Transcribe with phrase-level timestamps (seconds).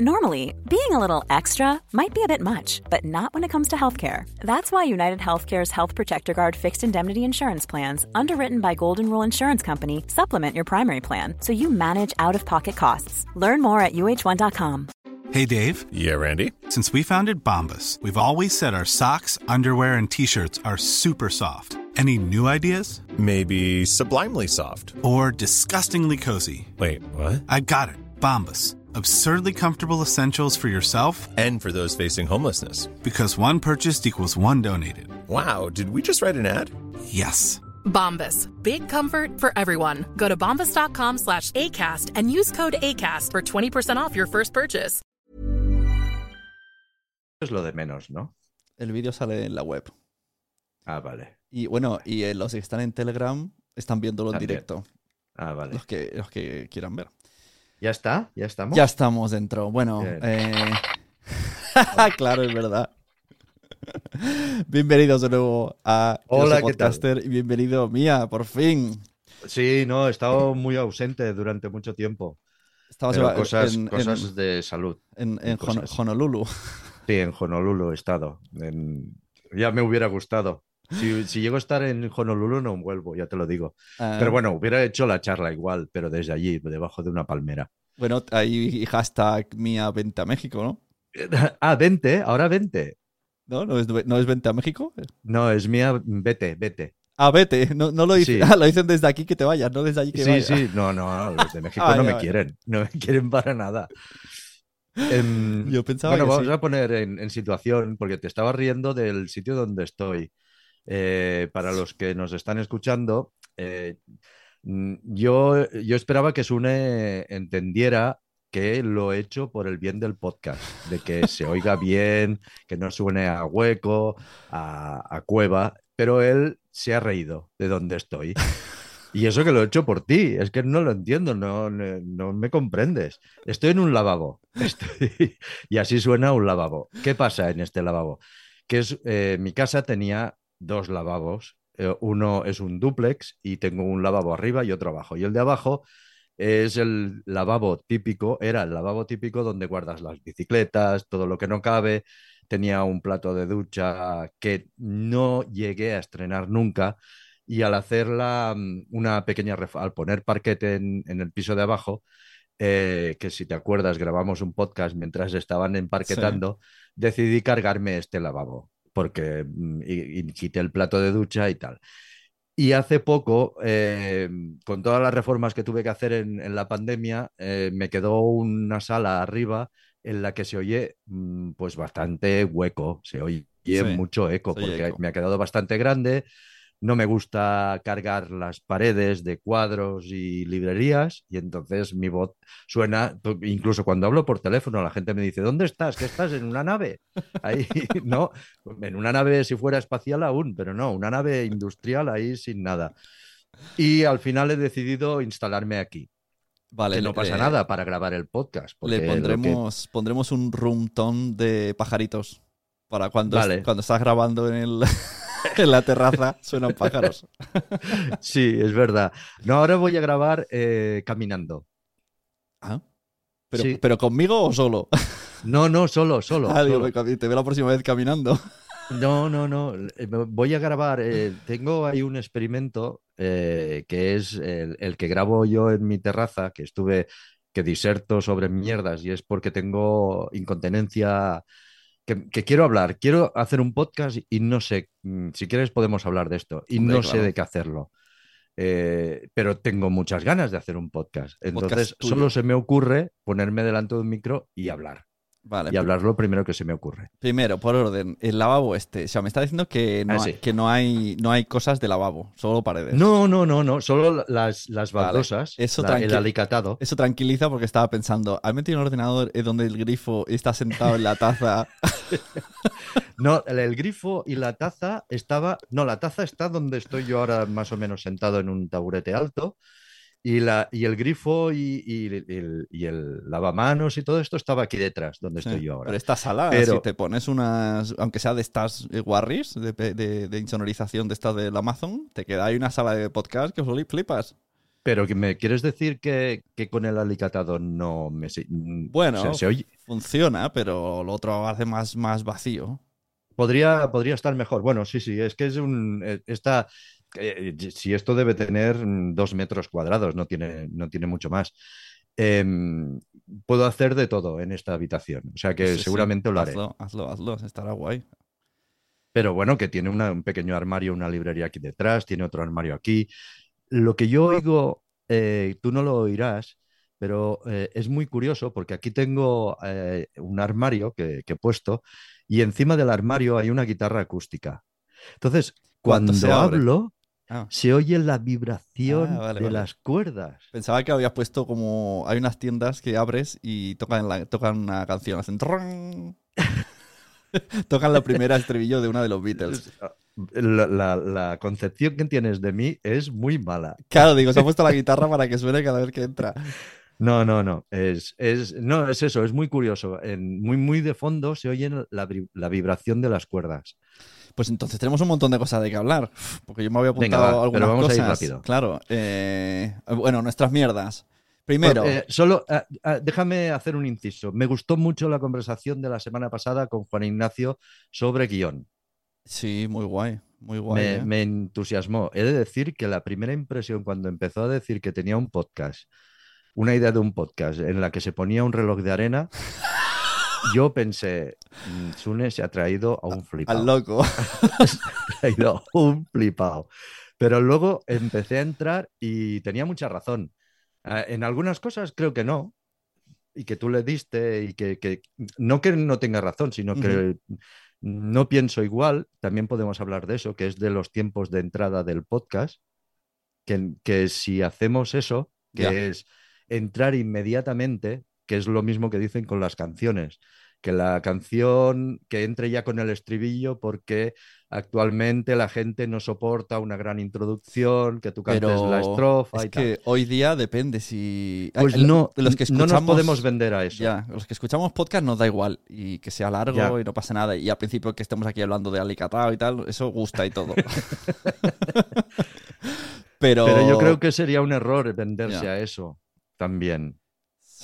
[0.00, 3.68] Normally, being a little extra might be a bit much, but not when it comes
[3.68, 4.28] to healthcare.
[4.40, 9.22] That's why United Healthcare's Health Protector Guard fixed indemnity insurance plans, underwritten by Golden Rule
[9.22, 13.24] Insurance Company, supplement your primary plan so you manage out of pocket costs.
[13.36, 14.88] Learn more at uh1.com.
[15.30, 15.86] Hey, Dave.
[15.92, 16.52] Yeah, Randy.
[16.70, 21.30] Since we founded Bombus, we've always said our socks, underwear, and t shirts are super
[21.30, 21.78] soft.
[21.96, 23.00] Any new ideas?
[23.16, 24.94] Maybe sublimely soft.
[25.02, 26.66] Or disgustingly cozy?
[26.78, 27.44] Wait, what?
[27.48, 27.96] I got it.
[28.18, 28.74] Bombus.
[28.96, 32.86] Absurdly comfortable essentials for yourself and for those facing homelessness.
[33.02, 35.08] Because one purchased equals one donated.
[35.26, 36.70] Wow, did we just write an ad?
[37.06, 37.60] Yes.
[37.84, 38.48] Bombas.
[38.62, 40.04] Big comfort for everyone.
[40.16, 45.02] Go to bombas.com slash ACAST and use code ACAST for 20% off your first purchase.
[47.40, 48.32] Es lo de menos, ¿no?
[48.78, 49.92] El vídeo sale en la web.
[50.86, 51.36] Ah, vale.
[51.50, 54.84] Y bueno, y eh, los que están en Telegram están viéndolo en directo.
[55.36, 55.74] Ah, vale.
[55.74, 57.08] Los que, los que quieran ver.
[57.84, 58.30] ¿Ya está?
[58.34, 58.74] ¿Ya estamos?
[58.74, 59.70] Ya estamos dentro.
[59.70, 60.54] Bueno, eh...
[62.16, 62.88] claro, es verdad.
[64.68, 66.92] Bienvenidos de nuevo a Hola, Soy ¿qué tal?
[66.92, 69.02] Podcaster y bienvenido Mía, por fin.
[69.46, 72.38] Sí, no, he estado muy ausente durante mucho tiempo.
[73.12, 74.96] Eva- cosas, en, cosas en- de salud.
[75.16, 75.98] en- en Hon- cosas.
[75.98, 76.46] Honolulu.
[77.06, 78.40] Sí, en Honolulu he estado.
[79.54, 80.64] Ya me hubiera gustado.
[80.90, 83.74] Si, si llego a estar en Honolulu no vuelvo, ya te lo digo.
[83.98, 87.70] Ah, Pero bueno, hubiera hecho la charla igual, pero desde allí, debajo de una palmera.
[87.96, 90.82] Bueno, ahí hashtag Mía vente a México, ¿no?
[91.60, 92.98] Ah, 20, ahora 20.
[93.46, 93.64] ¿No?
[93.66, 94.92] ¿No es, ¿no es vente a México?
[95.22, 96.94] No, es mía, vete, vete.
[97.16, 97.74] Ah, vete.
[97.74, 98.36] No, no lo dicen.
[98.36, 98.42] Sí.
[98.42, 100.46] Ah, lo dicen desde aquí que te vayas, no desde allí que Sí, vayas.
[100.46, 103.88] sí, no, no, los de México Ah, no me quieren, no me quieren para nada.
[104.96, 106.52] Em, Yo pensaba bueno, que vamos sí.
[106.52, 110.30] a poner en, en situación, porque te estaba riendo del sitio donde estoy.
[110.86, 113.96] Eh, para los que nos están escuchando, eh,
[114.62, 120.16] mm, yo, yo esperaba que Sune entendiera que lo he hecho por el bien del
[120.16, 124.16] podcast, de que se oiga bien, que no suene a hueco,
[124.50, 128.34] a, a cueva, pero él se ha reído de donde estoy.
[129.12, 132.00] Y eso que lo he hecho por ti, es que no lo entiendo, no, no,
[132.00, 133.20] no me comprendes.
[133.46, 136.88] Estoy en un lavabo estoy- y así suena un lavabo.
[137.02, 138.18] ¿Qué pasa en este lavabo?
[138.66, 143.82] Que es, eh, mi casa tenía dos lavabos, eh, uno es un dúplex y tengo
[143.84, 145.16] un lavabo arriba y otro abajo.
[145.16, 145.82] Y el de abajo
[146.36, 151.48] es el lavabo típico, era el lavabo típico donde guardas las bicicletas, todo lo que
[151.48, 152.04] no cabe.
[152.48, 156.96] Tenía un plato de ducha que no llegué a estrenar nunca
[157.46, 161.62] y al hacer la, mm, una pequeña al poner parquete en, en el piso de
[161.62, 162.02] abajo,
[162.58, 166.60] eh, que si te acuerdas grabamos un podcast mientras estaban emparquetando,
[166.94, 171.80] decidí cargarme este lavabo porque mm, y, y quité el plato de ducha y tal.
[172.56, 174.28] Y hace poco, eh,
[174.64, 178.20] con todas las reformas que tuve que hacer en, en la pandemia, eh, me quedó
[178.20, 179.70] una sala arriba
[180.04, 184.94] en la que se oye mm, pues bastante hueco, se oye Sí, mucho eco, porque
[184.94, 184.98] eco.
[184.98, 186.24] me ha quedado bastante grande.
[186.84, 192.32] No me gusta cargar las paredes de cuadros y librerías y entonces mi voz
[192.66, 195.96] suena, incluso cuando hablo por teléfono, la gente me dice, ¿dónde estás?
[195.96, 197.00] ¿Que estás en una nave?
[197.42, 197.66] Ahí,
[198.04, 198.30] no,
[198.82, 202.92] en una nave si fuera espacial aún, pero no, una nave industrial ahí sin nada.
[203.78, 206.10] Y al final he decidido instalarme aquí.
[206.70, 208.76] Vale, que no pasa le- nada para grabar el podcast.
[208.82, 212.42] Le que- pondremos, pondremos un room tone de pajaritos.
[212.88, 213.62] Para cuando, Vale.
[213.62, 214.80] cuando estás grabando en, el,
[215.62, 217.26] en la terraza, suenan pájaros.
[218.20, 219.12] Sí, es verdad.
[219.44, 221.66] No, ahora voy a grabar eh, caminando.
[222.60, 222.80] Ah,
[223.50, 223.78] Pero, Sí.
[223.80, 224.88] pero conmigo o solo.
[225.44, 226.50] No, no, solo, solo.
[226.50, 227.16] Ah, digo, solo.
[227.18, 228.38] te veo la próxima vez caminando.
[228.90, 229.74] No, no, no.
[229.96, 231.00] eh, Voy a grabar.
[231.00, 235.98] eh, tengo ahí un experimento eh, que es el, el que grabo yo en mi
[235.98, 237.06] terraza, que estuve,
[237.52, 241.42] que diserto sobre mierdas y es porque tengo incontinencia.
[242.04, 246.04] Que, que quiero hablar, quiero hacer un podcast y no sé, mm, si quieres podemos
[246.04, 247.90] hablar de esto y Hombre, no sé de qué hacerlo.
[248.56, 251.36] Eh, pero tengo muchas ganas de hacer un podcast.
[251.40, 255.06] Entonces, solo se me ocurre ponerme delante de un micro y hablar.
[255.70, 257.10] Y hablar lo primero que se me ocurre.
[257.18, 259.04] Primero, por orden, el lavabo este.
[259.04, 261.80] O sea, me está diciendo que no, ah, hay, que no, hay, no hay cosas
[261.80, 262.94] de lavabo, solo paredes.
[262.94, 266.78] No, no, no, no, solo las, las baldosas, el alicatado.
[266.80, 271.02] Eso tranquiliza porque estaba pensando, ¿han metido un ordenador donde el grifo está sentado en
[271.02, 271.68] la taza?
[273.18, 275.58] no, el, el, grifo y la taza estaba...
[275.70, 279.14] No, la taza está donde estoy yo ahora más o menos sentado en un taburete
[279.14, 279.56] alto.
[280.26, 282.24] Y, la, y el grifo y, y,
[282.70, 285.88] y el, lavamanos y todo esto estaba aquí detrás, donde estoy yo ahora.
[285.88, 286.76] Pero esta sala, pero...
[286.76, 291.14] si te pones unas, aunque sea de estas eh, warriors, de, de, de, insonorización de
[291.14, 294.34] estas del Amazon, te queda ahí una sala de podcast que os flipas.
[294.82, 298.28] Pero me quieres decir que, que, con el alicatado no me...
[298.48, 299.32] Mm, bueno,
[299.86, 302.82] funciona, pero lo otro hace más, más vacío.
[303.34, 304.60] Podría, podría estar mejor.
[304.60, 306.02] Bueno, sí, sí, es que es un...
[306.04, 306.68] Eh, está,
[307.14, 311.52] eh, si esto debe tener mm, dos metros cuadrados, no tiene, no tiene mucho más.
[312.16, 313.00] Em,
[313.46, 315.22] puedo hacer de todo en esta habitación.
[315.34, 316.52] O sea que seguramente lo haré.
[316.52, 318.04] Hazlo, hazlo, hazlo, estará guay.
[319.12, 323.08] Pero bueno, que tiene un pequeño armario, una librería aquí detrás, tiene otro armario aquí.
[323.68, 326.58] Lo que yo oigo, eh, tú no lo oirás,
[326.98, 329.56] pero eh, es muy curioso porque aquí tengo
[330.16, 331.82] un armario que, he puesto
[332.26, 334.64] y encima del armario hay una guitarra acústica.
[335.14, 336.94] Entonces, cuando hablo,
[337.34, 337.48] Ah.
[337.50, 340.40] Se oye la vibración ah, de las cuerdas.
[340.52, 342.04] Pensaba que habías puesto como.
[342.06, 345.18] Hay unas tiendas que abres y tocan, tocan una canción.
[345.18, 345.36] Hacen.
[347.68, 349.72] tocan la primera estribillo de una de los Beatles.
[349.82, 349.94] Ah,
[350.32, 353.76] la, concepción que tienes de mí es muy mala.
[353.88, 356.34] Claro, digo, se ha puesto la guitarra para que suene cada vez que entra.
[356.96, 357.66] No, no, no.
[357.72, 360.00] Es, es, no, es eso, es muy curioso.
[360.00, 363.76] En, muy, muy de fondo se oye la vibración de las cuerdas.
[364.34, 366.10] Pues entonces tenemos un montón de cosas de que hablar.
[366.44, 368.18] Porque yo me había Venga, apuntado va, algunas pero vamos a ir cosas.
[368.20, 368.42] rápido.
[368.42, 368.80] Claro.
[368.88, 371.06] eh, bueno, nuestras mierdas.
[371.44, 374.32] Primero, Eh, solo ah, ah, déjame hacer un inciso.
[374.32, 377.58] Me gustó mucho la conversación de la semana pasada con Juan Ignacio
[377.90, 378.66] sobre guion.
[379.24, 380.20] sí, muy guay.
[380.40, 380.82] Muy guay.
[380.84, 381.02] me, ¿eh?
[381.04, 382.10] me entusiasmó.
[382.14, 385.82] He de decir que la primera impresión cuando empezó a decir que tenía un podcast,
[386.54, 389.28] una idea de un podcast en la que se ponía un reloj de arena,
[390.54, 391.36] yo pensé,
[391.70, 393.58] "Mm, Sune se ha traído a un flipado.
[393.60, 394.04] Al loco.
[394.66, 396.68] Se ha traído a un flipado.
[397.16, 400.32] Pero luego empecé a entrar y tenía mucha razón.
[400.82, 402.54] Ah, En algunas cosas creo que no,
[403.34, 405.02] y que tú le diste, y que, que-
[405.38, 407.16] no que no tenga razón, sino que
[407.80, 409.08] no pienso igual.
[409.20, 412.60] También podemos hablar de eso, que es de los tiempos de entrada del podcast,
[413.46, 416.06] que, que si hacemos eso, que es
[416.48, 420.18] entrar inmediatamente, que es lo mismo que dicen con las canciones,
[420.60, 424.14] que la canción que entre ya con el estribillo porque
[424.48, 429.44] actualmente la gente no soporta una gran introducción, que tú cantes Pero la estrofa es
[429.44, 429.62] y tal.
[429.62, 431.50] que hoy día depende si.
[431.54, 433.82] Pues no, los que no nos escuchamos- podemos vender a eso.
[433.84, 436.80] Ya, los que escuchamos podcast nos da igual y que sea largo Ya.
[436.80, 437.36] y no pasa nada.
[437.36, 440.54] Y al principio que estemos aquí hablando de Alicatao y tal, eso gusta y todo.
[443.18, 443.46] Pero...
[443.46, 445.52] Pero yo creo que sería un error venderse Ya.
[445.52, 445.98] a eso
[446.36, 446.98] también.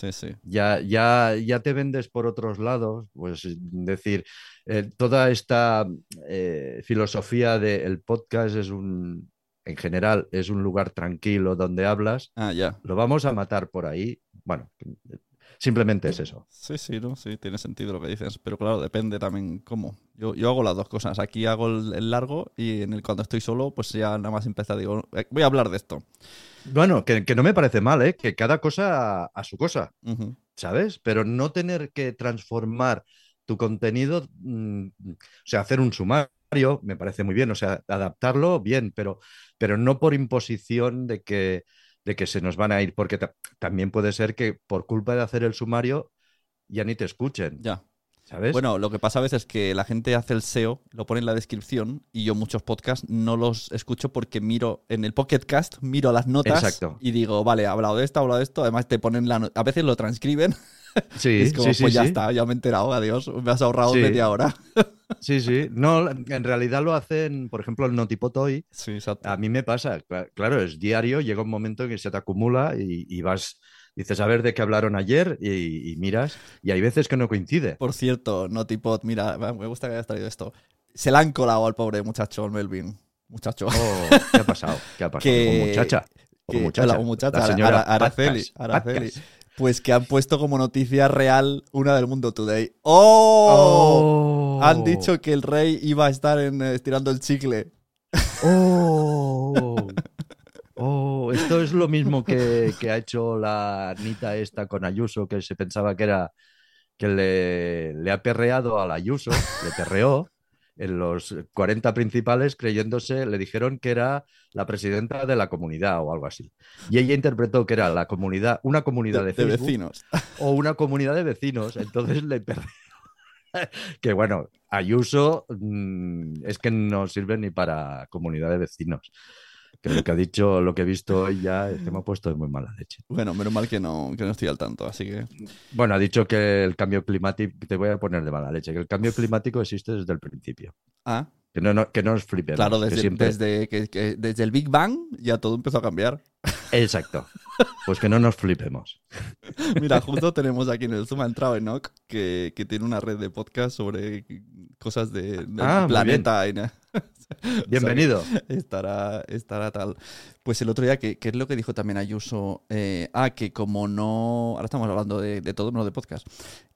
[0.01, 0.29] Sí, sí.
[0.43, 4.25] Ya, ya, ya te vendes por otros lados, pues decir,
[4.65, 5.87] eh, toda esta
[6.27, 9.31] eh, filosofía del podcast es un,
[9.67, 12.79] en general, es un lugar tranquilo donde hablas, Ah, ya.
[12.83, 14.19] lo vamos a matar por ahí.
[14.45, 14.71] Bueno,
[15.61, 16.49] simplemente es eso.
[16.49, 17.15] Sí, sí, ¿no?
[17.17, 18.39] Sí, tiene sentido lo que dices.
[18.39, 19.97] Pero claro, depende también cómo.
[20.15, 21.19] Yo, yo hago las dos cosas.
[21.21, 24.47] Aquí hago el, el largo y en el cuando estoy solo, pues ya nada más
[24.47, 26.03] empezar, digo, "Eh, voy a hablar de esto.
[26.65, 28.15] Bueno, que, que no me parece mal, ¿eh?
[28.17, 29.93] Que cada cosa a, a su cosa.
[30.57, 30.99] ¿sabes?
[31.01, 33.05] Pero no tener que transformar
[33.47, 38.61] tu contenido, mm, o sea, hacer un sumario, me parece muy bien, o sea, adaptarlo
[38.61, 39.21] bien, pero,
[39.59, 41.65] pero no por imposición de que,
[42.05, 45.15] de que se nos van a ir, porque ta- también puede ser que por culpa
[45.17, 46.13] de hacer el sumario
[46.69, 47.85] ya ni te escuchen, Ya.
[48.31, 48.53] ¿Sabes?
[48.53, 51.19] Bueno, lo que pasa a veces es que la gente hace el SEO, lo pone
[51.21, 55.41] en la descripción y yo muchos podcasts no los escucho porque miro en el Pocket
[55.41, 56.97] Cast, miro las notas Exacto.
[57.01, 58.63] y digo, vale, he hablado de esto, he hablado de esto.
[58.63, 60.55] Además, te ponen la no- A veces lo transcriben.
[61.17, 62.09] sí, es como, sí, sí, pues ya sí.
[62.09, 63.29] está, ya me he enterado, adiós.
[63.43, 64.55] Me has ahorrado media hora.
[65.19, 65.69] Sí, sí.
[65.73, 68.65] No, en realidad lo hacen, por ejemplo, el Notipot hoy.
[68.71, 69.29] Sí, exacto.
[69.29, 72.17] A mí me pasa, cla- claro, es diario, llega un momento en que se te
[72.17, 73.61] acumula y, y vas,
[73.97, 77.29] dices a ver de qué hablaron ayer y, y miras, y hay veces que no
[77.29, 77.77] coincide.
[77.77, 80.53] Por cierto, Notipod, mira, me gusta que hayas traído esto.
[80.95, 82.99] Se le han colado al pobre muchacho, el Melvin.
[83.29, 83.69] Muchacho.
[83.69, 84.77] Oh, ¿qué ha pasado?
[84.99, 85.23] ¿Qué ha pasado?
[85.23, 86.05] Que- O muchacha.
[86.47, 86.99] O muchacha.
[86.99, 89.07] o muchacha, La Ara- señora Ara- Araceli, Patcas, Araceli.
[89.11, 89.23] Patcas.
[89.57, 92.73] Pues que han puesto como noticia real una del Mundo Today.
[92.83, 94.59] ¡Oh!
[94.59, 94.65] Oh.
[94.65, 97.71] Han dicho que el rey iba a estar en, estirando el chicle.
[98.43, 99.77] Oh.
[100.83, 105.43] Oh, esto es lo mismo que, que ha hecho la Anita esta con Ayuso, que
[105.43, 106.33] se pensaba que era,
[106.97, 110.31] que le, le ha perreado a la Ayuso, le perreó
[110.79, 116.15] en los 40 principales creyéndose, le dijeron que era la presidenta de la comunidad o
[116.15, 116.51] algo así.
[116.89, 120.05] Y ella interpretó que era la comunidad, una comunidad de, de Facebook vecinos.
[120.39, 121.77] o una comunidad de vecinos.
[121.77, 122.65] Entonces le perreó.
[124.01, 129.13] que bueno, Ayuso mm, es que no sirve ni para comunidad de vecinos.
[129.83, 132.03] Que lo que ha dicho, lo que he visto hoy ya es que me ha
[132.03, 133.03] puesto de muy mala leche.
[133.09, 135.25] Bueno, menos mal que no, que no estoy al tanto, así que.
[135.73, 138.79] Bueno, ha dicho que el cambio climático, te voy a poner de mala leche, que
[138.81, 140.75] el cambio climático existe desde el principio.
[141.07, 142.57] Ah, Que no, no- que no os flipemos.
[142.57, 145.83] claro, que desde, siempre- desde, que, que desde el Big Bang ya todo empezó a
[145.83, 146.23] cambiar.
[146.73, 147.27] Exacto.
[147.85, 149.01] Pues que no nos flipemos.
[149.81, 153.19] Mira, justo tenemos aquí en el Zoom ha entrado Enoch, que, que tiene una red
[153.19, 154.25] de podcast sobre
[154.79, 156.43] cosas de, del Ah, planeta.
[157.69, 158.23] Bienvenido.
[158.49, 159.97] estará, estará tal.
[160.43, 163.53] Pues el otro día, que, que es lo que dijo también Ayuso, eh, ah, que
[163.53, 166.27] como no, ahora estamos hablando de, de todo, no de podcast,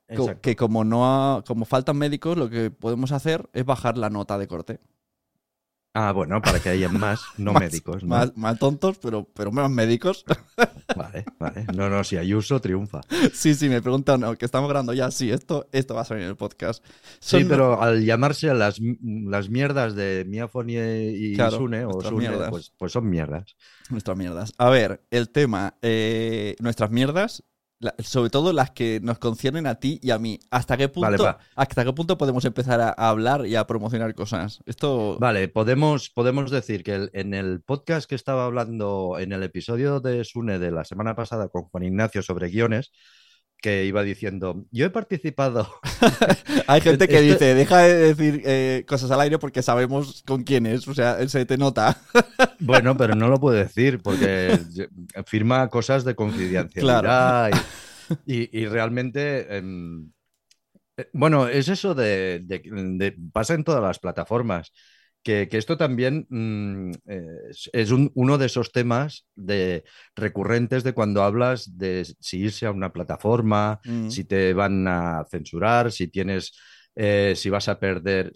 [0.08, 0.40] Exacto.
[0.42, 4.36] que como no ha- como faltan médicos, lo que podemos hacer es bajar la nota
[4.38, 4.80] de corte.
[5.96, 8.02] Ah, bueno, para que haya más no Más- médicos.
[8.02, 8.08] ¿no?
[8.08, 10.24] Más, más tontos, pero, pero menos médicos.
[10.96, 11.64] Vale, vale.
[11.74, 13.00] No, no, si Ayuso triunfa.
[13.32, 16.24] sí, sí, me preguntan, no, que estamos grabando ya, sí, esto, esto va a salir
[16.24, 16.84] en el podcast.
[17.20, 22.30] Sí, pero al llamarse a las, las mierdas de Miafoni y Claro, Sune, o Sune,
[22.50, 23.56] pues, pues son mierdas.
[23.88, 24.52] Nuestras mierdas.
[24.58, 27.42] A ver, el tema, eh, nuestras mierdas,
[27.84, 30.40] la- sobre todo las que nos conciernen a ti y a mí.
[30.50, 34.14] ¿Hasta qué punto, Vale, hasta qué punto podemos empezar a, a hablar y a promocionar
[34.14, 34.60] cosas?
[34.66, 35.18] Esto.
[35.20, 40.00] Vale, podemos, podemos decir que el- en el podcast que estaba hablando, en el episodio
[40.00, 42.90] de Sune de la semana pasada con Juan Ignacio sobre guiones,
[43.64, 45.66] que iba diciendo, yo he participado
[46.66, 50.66] Hay gente que dice, deja de decir eh, cosas al aire porque sabemos con quién
[50.66, 50.86] es.
[50.86, 51.96] O sea, se te nota.
[52.60, 54.58] Bueno, pero no lo puedo decir porque
[55.26, 57.50] firma cosas de confidencialidad
[58.26, 60.10] y, y- y realmente, em,
[60.96, 64.72] eh, bueno, es eso de, de- de- pasa en todas las plataformas,
[65.24, 66.90] que, que esto también mm,
[67.50, 69.82] es, es un- uno de esos temas de,
[70.14, 74.10] recurrentes de cuando hablas de si irse a una plataforma, Mm.
[74.10, 76.52] si te van a censurar, si tienes,
[76.94, 78.30] eh, si vas a perder,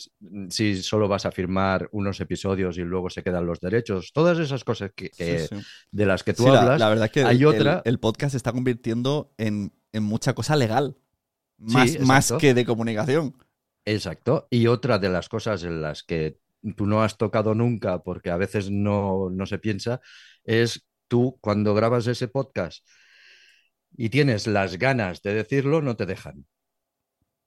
[0.48, 4.64] si solo vas a firmar unos episodios y luego se quedan los derechos, todas esas
[4.64, 5.62] cosas que, que- Sí, sí.
[5.92, 6.80] de las que tú Sí, hablas.
[6.80, 10.32] la, verdad es que hay el, otra- el- podcast se está convirtiendo en, en mucha
[10.34, 10.96] cosa legal.
[11.58, 13.34] Más, que de comunicación.
[13.84, 14.46] Exacto.
[14.50, 16.38] Y otra de las cosas en las que
[16.76, 20.00] tú no has tocado nunca, porque a veces no, no se piensa,
[20.44, 22.86] es tú cuando grabas ese podcast
[23.96, 26.46] y tienes las ganas de decirlo, no te dejan.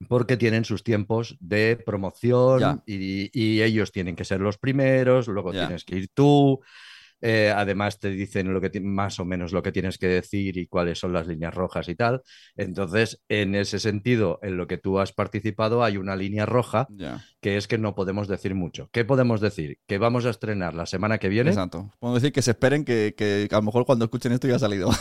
[0.08, 5.52] Porque tienen sus tiempos de promoción y, y ellos tienen que ser los primeros, luego
[5.52, 5.66] Ya.
[5.66, 6.60] tienes que ir tú.
[7.22, 10.58] Eh, además te dicen lo que ti- más o menos lo que tienes que decir
[10.58, 12.20] y cuáles son las líneas rojas y tal.
[12.56, 16.86] Entonces, en ese sentido, en lo que tú has participado, hay una línea roja
[17.40, 18.88] que es que no podemos decir mucho.
[18.92, 19.78] ¿Qué podemos decir?
[19.86, 21.50] Que vamos a estrenar la semana que viene.
[21.50, 21.90] Exacto.
[21.98, 24.58] Podemos decir que se esperen que, que a lo mejor cuando escuchen esto ya ha
[24.58, 24.90] salido.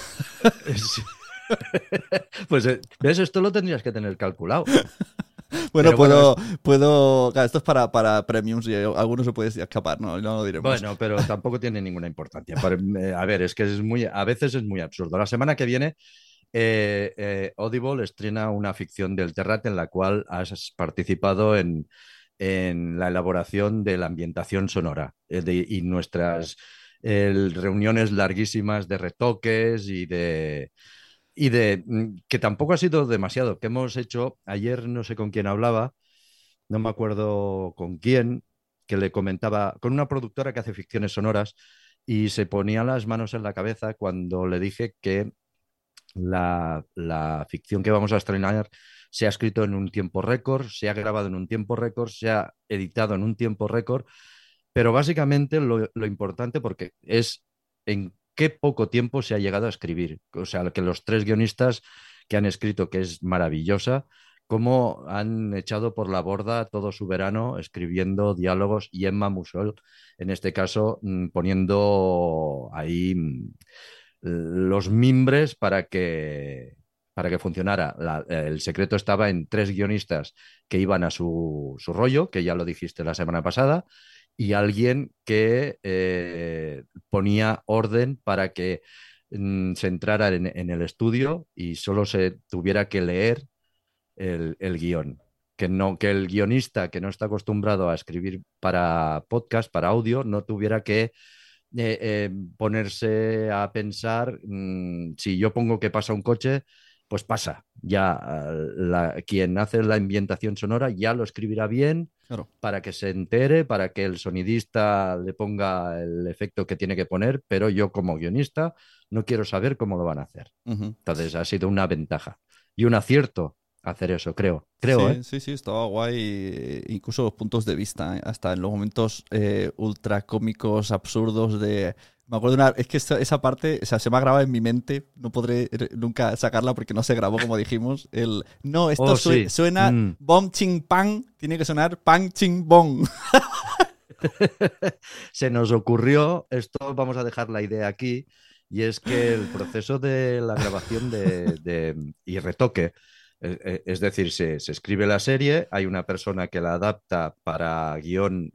[0.75, 1.01] Sí.
[2.47, 3.19] pues, eh, ¿ves?
[3.19, 4.63] Esto lo tendrías que tener calculado.
[5.73, 7.31] bueno, puedo, puedo.
[7.31, 10.69] claro, esto es para, para premiums y algunos se puede escapar, no, no lo diremos.
[10.69, 12.55] Bueno, pero tampoco tiene ninguna importancia.
[12.55, 15.17] Por- eh, a ver, es que es muy, a veces es muy absurdo.
[15.17, 15.95] La semana que viene,
[16.53, 21.87] eh, eh, Audible estrena una ficción del Terrat en la cual has participado en,
[22.39, 26.57] en la elaboración de la ambientación sonora de- y nuestras
[27.03, 30.71] reuniones larguísimas de retoques y de,
[31.41, 35.31] y de mm, que tampoco ha sido demasiado, que hemos hecho, ayer no sé con
[35.31, 35.95] quién hablaba,
[36.69, 38.43] no me acuerdo con quién,
[38.87, 41.55] que le comentaba, con una productora que hace ficciones sonoras,
[42.05, 45.31] y se ponía las manos en la cabeza cuando le dije que
[46.15, 48.69] la, la ficción que vamos a estrenar
[49.11, 52.29] se ha escrito en un tiempo récord, se ha grabado en un tiempo récord, se
[52.31, 54.05] ha editado en un tiempo récord,
[54.73, 57.43] pero básicamente lo, lo importante porque es
[57.85, 60.19] en qué poco tiempo se ha llegado a escribir.
[60.33, 61.83] O sea, que los tres guionistas
[62.27, 64.07] que han escrito, que es maravillosa,
[64.47, 69.75] cómo han echado por la borda todo su verano escribiendo diálogos y Emma Musol,
[70.17, 73.53] en este caso, mm, poniendo ahí mm,
[74.21, 76.77] los mimbres para que,
[77.13, 77.95] para que funcionara.
[78.27, 80.33] El secreto estaba en tres guionistas
[80.67, 83.85] que iban a su, su rollo, que ya lo dijiste la semana pasada,
[84.37, 88.81] y alguien que eh, ponía orden para que
[89.29, 93.43] mm, se entrara en, el estudio y solo se tuviera que leer
[94.15, 95.19] el, el guion.
[95.55, 100.23] Que, no, que el guionista que no está acostumbrado a escribir para podcast, para audio,
[100.23, 101.11] no tuviera que
[101.77, 106.63] eh, eh, ponerse a pensar mm, si yo pongo que pasa un coche,
[107.11, 107.65] pues pasa.
[107.81, 112.49] Ya eh, la- quien hace la ambientación sonora ya lo escribirá bien Claro.
[112.61, 117.05] para que se entere, para que el sonidista le ponga el efecto que tiene que
[117.05, 118.73] poner, pero yo como guionista
[119.09, 120.51] no quiero saber cómo lo van a hacer.
[120.63, 122.39] Entonces ha sido una ventaja
[122.77, 124.67] y un acierto hacer eso, creo.
[124.79, 125.23] Creo, sí, ¿eh?
[125.23, 126.15] sí, sí, estaba guay.
[126.17, 131.59] eh, Incluso los puntos de vista, eh, hasta en los momentos eh, ultra cómicos, absurdos
[131.59, 131.95] de.
[132.27, 132.69] Me acuerdo una.
[132.77, 135.09] Es que esa, esa parte, o sea, se me ha grabado en mi mente.
[135.15, 138.07] No podré nunca sacarla porque no se grabó como dijimos.
[138.11, 138.43] El.
[138.63, 139.49] No, esto Oh, sí.
[139.49, 140.15] suena Mm.
[140.19, 141.23] bom ching pang.
[141.37, 143.05] Tiene que sonar pang ching bong.
[145.31, 148.27] Se nos ocurrió, esto vamos a dejar la idea aquí,
[148.69, 152.93] y es que el proceso de la grabación de, de- y retoque,
[153.41, 158.51] es decir, se, se escribe la serie, hay una persona que la adapta para guion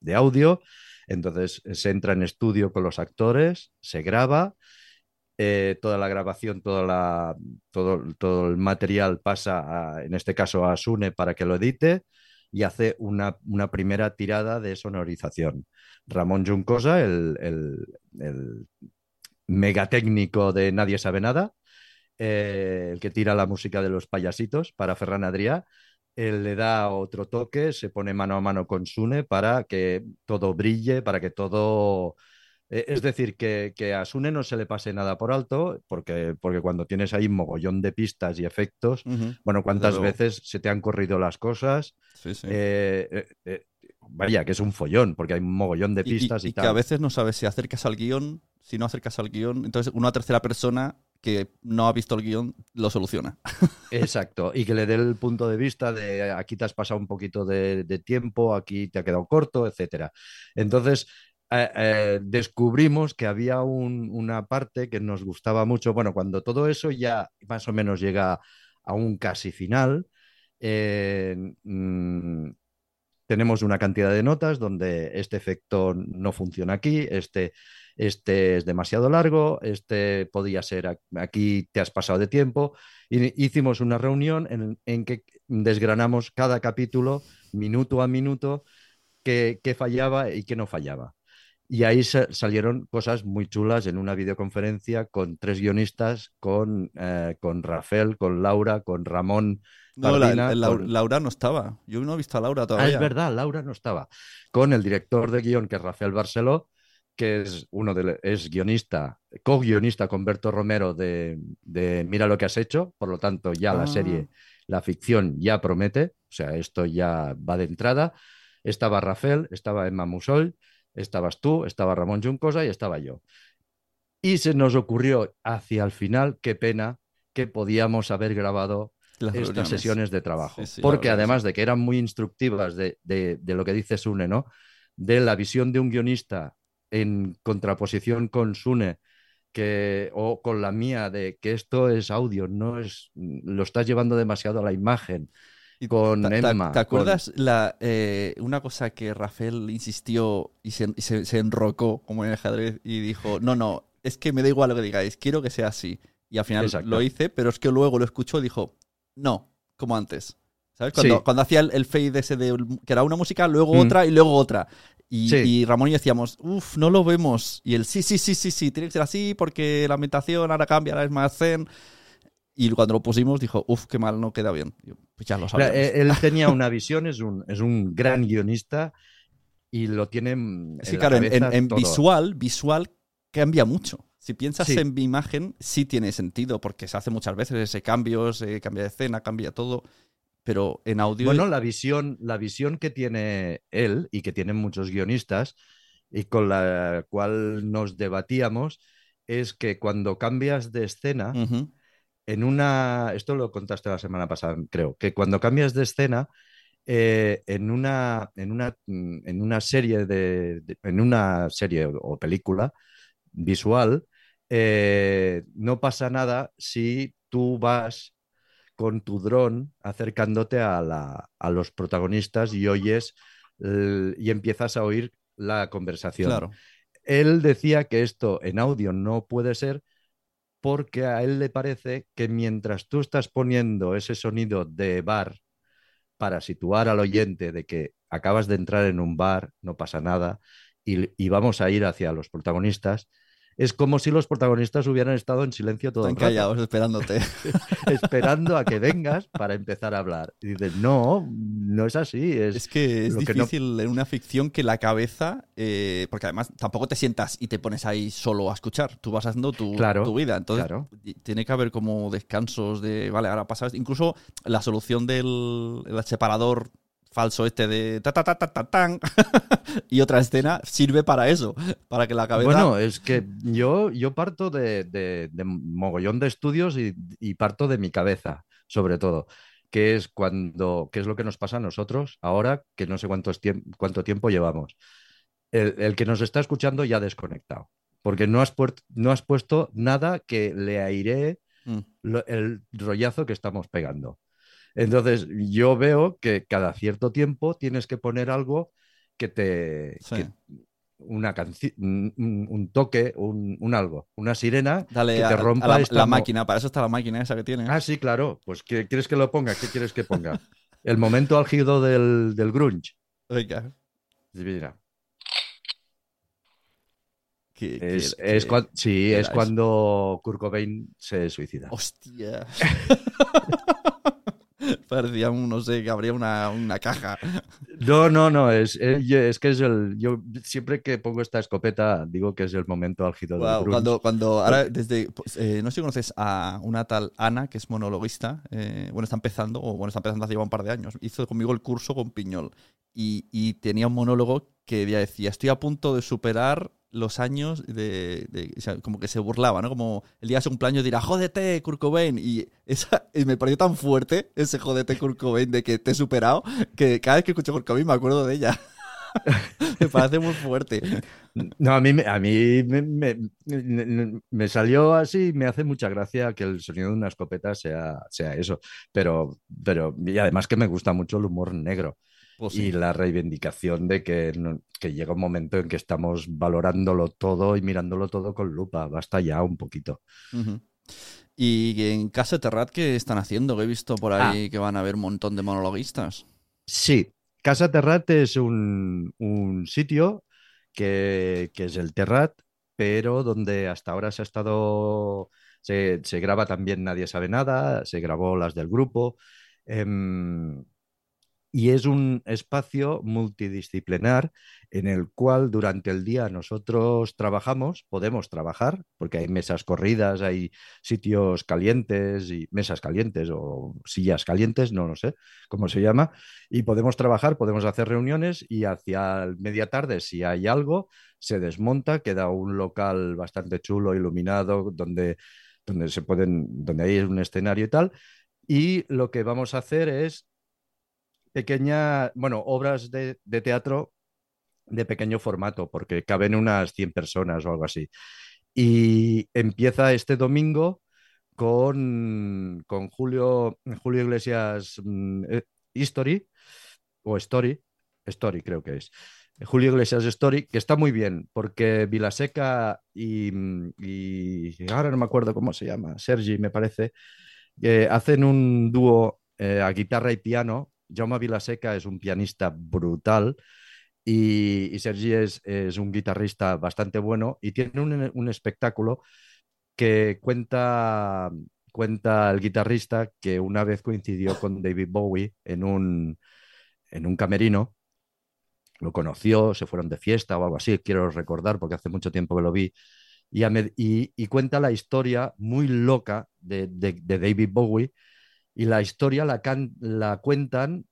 [0.00, 0.60] de audio,
[1.06, 4.54] entonces se entra en estudio con los actores, se graba,
[5.38, 7.36] eh, toda la grabación, toda la,
[7.70, 12.02] todo, todo el material pasa, a- en este caso, a Sune para que lo edite
[12.52, 15.66] y hace una, una primera tirada de sonorización.
[16.06, 17.86] Ramón Juncosa, el, el,
[18.20, 18.66] el
[19.46, 21.52] megatécnico de Nadie sabe nada,
[22.18, 25.64] eh, el que tira la música de los payasitos para Ferran Adrià,
[26.16, 30.54] él le da otro toque, se pone mano a mano con Sune para que todo
[30.54, 32.16] brille, para que todo...
[32.70, 36.36] eh, Es decir, que, que a Sune no se le pase nada por alto, porque,
[36.40, 39.06] porque cuando tienes ahí un mogollón de pistas y efectos,
[39.44, 41.96] bueno, ¿cuántas veces se te han corrido las cosas?
[42.12, 42.48] Sí, sí.
[42.48, 43.26] Eh,
[44.00, 46.52] vaya, que es un follón, porque hay un mogollón de Y- y- pistas y, y
[46.54, 49.64] que a veces no sabes si acercas al guion, si no acercas al guion.
[49.64, 50.96] Entonces, una tercera persona
[51.26, 53.36] que no ha visto el guion lo soluciona.
[53.90, 57.08] Exacto, y que le dé el punto de vista de aquí te has pasado un
[57.08, 60.12] poquito de, tiempo, aquí te ha quedado corto, etcétera.
[60.54, 61.08] Entonces,
[61.50, 65.92] eh, eh, descubrimos que había un- una parte que nos gustaba mucho.
[65.92, 68.38] Bueno, cuando todo eso ya más o menos llega
[68.84, 70.06] a un casi final,
[70.60, 72.50] eh, mm,
[73.26, 77.52] tenemos una cantidad de notas donde este efecto no funciona aquí, este,
[77.96, 82.76] este es demasiado largo, este podía ser aquí te has pasado de tiempo.
[83.08, 87.22] Y hicimos una reunión en, en que desgranamos cada capítulo,
[87.52, 88.64] minuto a minuto,
[89.22, 91.14] qué, qué fallaba y qué no fallaba.
[91.68, 97.36] Y ahí sa- salieron cosas muy chulas en una videoconferencia con tres guionistas, con, eh,
[97.40, 99.62] con Rafael, con Laura, con Ramón.
[99.96, 101.78] No, la- Pardina, la- con- Laura no estaba.
[101.86, 102.94] Yo no he visto a Laura Ah, todavía.
[102.94, 104.08] es verdad, Laura no estaba.
[104.52, 106.68] Con el director de guion, que es Rafael Barceló,
[107.16, 112.44] que es uno de, es guionista, co-guionista con Berto Romero de, de Mira lo que
[112.44, 113.74] has hecho, por lo tanto ya Ah.
[113.74, 114.28] la serie,
[114.66, 118.12] la ficción ya promete, o sea, esto ya va de entrada.
[118.64, 120.56] Estaba Rafael, estaba Emma Musol,
[120.94, 123.22] estabas tú, estaba Ramón Juncosa y estaba yo.
[124.22, 126.98] Y se nos ocurrió hacia el final, qué pena
[127.32, 129.68] que podíamos haber grabado Las estas reuniones.
[129.68, 130.60] sesiones de trabajo.
[130.62, 133.72] Sí, sí, la Porque además de que eran muy instructivas de, de- de lo que
[133.72, 134.46] dice Sune, ¿no?
[134.96, 136.54] De la visión de un guionista
[136.90, 138.98] en contraposición con Sune,
[139.52, 144.16] que, o con la mía, de que esto es audio, no es, lo estás llevando
[144.16, 145.30] demasiado a la imagen.
[145.78, 150.52] Y con ¿te- te- Emma, ¿Te con- acuerdas la, eh, una cosa que Rafael insistió
[150.62, 154.18] y se, y se- se enrocó como en el ajedrez y dijo, no, no, es
[154.18, 156.00] que me da igual lo que digáis, quiero que sea así.
[156.30, 156.88] Y al final Exacto.
[156.88, 158.76] lo hice, pero es que luego lo escuchó y dijo,
[159.14, 160.36] no, como antes.
[160.74, 160.92] ¿Sabes?
[160.92, 161.24] Cuando, Sí.
[161.24, 162.54] cuando hacía el, el fade ese de
[162.86, 163.78] que era una música, luego Mm.
[163.78, 164.68] otra y luego otra.
[165.08, 165.36] Y, Sí.
[165.36, 167.60] y Ramón y yo decíamos, uff, no lo vemos.
[167.64, 170.66] Y él, sí, sí, sí, sí, sí, tiene que ser así porque la ambientación ahora
[170.66, 171.68] cambia, ahora es más zen.
[172.54, 174.74] Y cuando lo pusimos dijo, uff, qué mal, no queda bien.
[174.82, 175.74] Yo, pues ya lo sabemos.
[175.76, 178.92] eh, él tenía una visión, es un, es un gran guionista
[179.70, 182.90] y lo tiene en Sí, la claro, en, visual, visual
[183.30, 184.06] cambia mucho.
[184.18, 184.76] Si piensas Sí.
[184.78, 188.82] en mi imagen, sí tiene sentido, porque se hace muchas veces ese cambio, se cambia
[188.82, 189.84] de escena, cambia todo.
[190.46, 191.26] Pero en audio.
[191.26, 195.56] Bueno, la visión, la visión que tiene él y que tienen muchos guionistas
[196.10, 198.80] y con la cual nos debatíamos
[199.26, 201.34] es que cuando cambias de escena,
[202.26, 206.28] en una, esto lo contaste la semana pasada, creo, que cuando cambias de escena,
[206.86, 211.92] eh, en una, en una, mm, en una serie de, de- en una serie o,
[211.98, 212.72] o película
[213.32, 214.06] visual,
[214.50, 218.14] eh, no pasa nada si tú vas
[218.76, 223.14] con tu dron acercándote a, la- a los protagonistas y oyes
[223.58, 226.28] y empiezas a oír la conversación.
[226.30, 226.50] Claro.
[227.02, 229.82] Él decía que esto en audio no puede ser
[230.60, 235.38] porque a él le parece que mientras tú estás poniendo ese sonido de bar
[236.16, 240.40] para situar al oyente de que acabas de entrar en un bar, no pasa nada,
[240.84, 243.08] y, y vamos a ir hacia los protagonistas,
[243.56, 247.20] es como si los protagonistas hubieran estado en silencio todo Están el rato, callados esperándote.
[247.86, 250.34] esperando a que vengas para empezar a hablar.
[250.40, 252.32] Y dices, no, no es así.
[252.32, 256.06] Es, Es que es lo que no- difícil en una ficción que la cabeza, eh,
[256.10, 259.52] porque además tampoco te sientas y te pones ahí solo a escuchar, tú vas haciendo
[259.52, 260.88] tu, Claro, tu vida, entonces claro.
[261.22, 263.76] tiene que haber como descansos de, vale, ahora pasa esto.
[263.76, 266.70] incluso la solución del el separador
[267.16, 269.00] falso este de ta ta ta ta ta tan
[269.88, 271.54] y otra escena sirve para eso,
[271.88, 276.26] para que la cabeza Bueno, es que yo, yo parto de, de- de mogollón de
[276.26, 279.26] estudios y, y parto de mi cabeza, sobre todo,
[279.70, 283.08] que es cuando, que es lo que nos pasa a nosotros ahora, que no sé
[283.08, 284.76] cuántos tiemp- cuánto tiempo llevamos.
[285.52, 287.70] El, el que nos está escuchando ya ha desconectado,
[288.02, 288.52] porque no has,
[288.94, 291.78] no has puesto nada que le airee Mm.
[292.02, 294.20] lo- el rollazo que estamos pegando.
[294.76, 298.72] Entonces, yo veo que cada cierto tiempo tienes que poner algo
[299.16, 299.98] que te...
[300.00, 300.16] Sí.
[300.16, 300.28] que-
[300.98, 305.78] una canción, un, toque, un, un algo, una sirena Dale que te a rompa la,
[305.80, 307.66] esta la mo- máquina, para eso está la máquina esa que tiene.
[307.68, 308.40] Ah, sí, claro.
[308.46, 309.52] Pues ¿qué quieres que lo ponga?
[309.54, 310.40] ¿Qué quieres que ponga?
[310.84, 312.92] El momento álgido del, del grunge.
[313.28, 313.72] Venga.
[314.32, 314.78] Mira,
[317.60, 321.68] es, es cuan- sí, es cuando Kurt Cobain se suicida.
[321.70, 322.46] Hostia.
[324.88, 327.18] Parecía, un, no sé, que habría una, una caja.
[327.80, 329.96] No, no, no, es, es, es que es el.
[329.98, 333.74] Yo siempre que pongo esta escopeta digo que es el momento álgido del Guau, grunge.
[333.74, 337.58] cuando, cuando ahora desde pues, eh, no sé si conoces a una tal Ana que
[337.58, 340.70] es monologuista eh, bueno está empezando o bueno está empezando hace ya un par de
[340.70, 342.50] años hizo conmigo el curso con Piñol
[342.94, 348.26] y, y tenía un monólogo que decía estoy a punto de superar los años de,
[348.30, 351.00] de- o sea, como que se burlaba no como el día de su cumpleaños dirá
[351.00, 355.62] jódete Kurt Cobain y esa y me pareció tan fuerte ese jódete Kurt Cobain de
[355.62, 356.42] que te he superado
[356.76, 358.58] que cada vez que escucho Kurt Cobain me acuerdo de ella.
[359.80, 360.82] Me parece muy fuerte.
[361.58, 366.32] No, a mí, a mí me, me- me- me salió así, me hace mucha gracia
[366.34, 368.60] que el sonido de una escopeta sea, sea eso,
[368.92, 371.98] pero, pero y además que me gusta mucho el humor negro
[372.38, 377.08] Pues y la reivindicación de que, no- que llega un momento en que estamos valorándolo
[377.08, 380.02] todo y mirándolo todo con lupa, basta ya un poquito.
[381.36, 383.56] Y en Casa Terrat, ¿qué están haciendo?
[383.56, 384.30] Que he visto por Ah.
[384.30, 386.26] ahí que van a haber un montón de monologuistas.
[386.66, 390.24] Sí, Casa Terrat es un, un sitio
[390.72, 392.32] que, que es el Terrat,
[392.74, 398.00] pero donde hasta ahora se ha estado, se, se graba también Nadie sabe nada, se
[398.00, 399.16] grabó las del grupo,
[399.66, 400.64] em,
[401.56, 404.30] y es un espacio multidisciplinar
[404.70, 410.50] en el cual durante el día nosotros trabajamos, podemos trabajar, porque hay mesas corridas, hay
[410.82, 415.14] sitios calientes y mesas calientes o sillas calientes, no lo sé
[415.48, 416.10] cómo se llama,
[416.50, 422.00] y podemos trabajar, podemos hacer reuniones y hacia media tarde, si hay algo, se desmonta,
[422.00, 425.16] queda un local bastante chulo, iluminado, donde,
[425.64, 427.92] donde se pueden, donde hay un escenario y tal.
[428.46, 430.26] Y lo que vamos a hacer es
[431.36, 433.92] pequeñas, bueno, obras de, de teatro
[434.66, 437.88] de pequeño formato, porque caben unas 100 personas o algo así.
[438.54, 440.82] Y empieza este domingo
[441.36, 445.42] con, con Julio, Julio Iglesias mm, eh,
[445.74, 446.28] History,
[447.02, 447.60] o Story,
[448.06, 448.90] Story creo que es.
[449.44, 453.72] Julio Iglesias Story, que está muy bien, porque Vilaseca y, mm,
[454.72, 456.92] ahora no me acuerdo cómo se llama, Sergi me parece,
[457.62, 460.70] eh, hacen un dúo eh, a guitarra y piano.
[460.94, 463.36] Jaume Vilaseca es un pianista brutal
[464.04, 465.42] y, Sergi es,
[465.78, 469.02] un guitarrista bastante bueno y tiene un, espectáculo
[469.76, 471.30] que cuenta,
[471.72, 476.18] cuenta el guitarrista que una vez coincidió con David Bowie en un,
[476.90, 477.74] en un camerino,
[478.80, 482.36] lo conoció, se fueron de fiesta o algo así, quiero recordar porque hace mucho tiempo
[482.36, 482.72] que lo vi,
[483.30, 487.92] y, cuenta la historia muy loca de David Bowie
[488.56, 490.86] y la historia la, can- la cuentan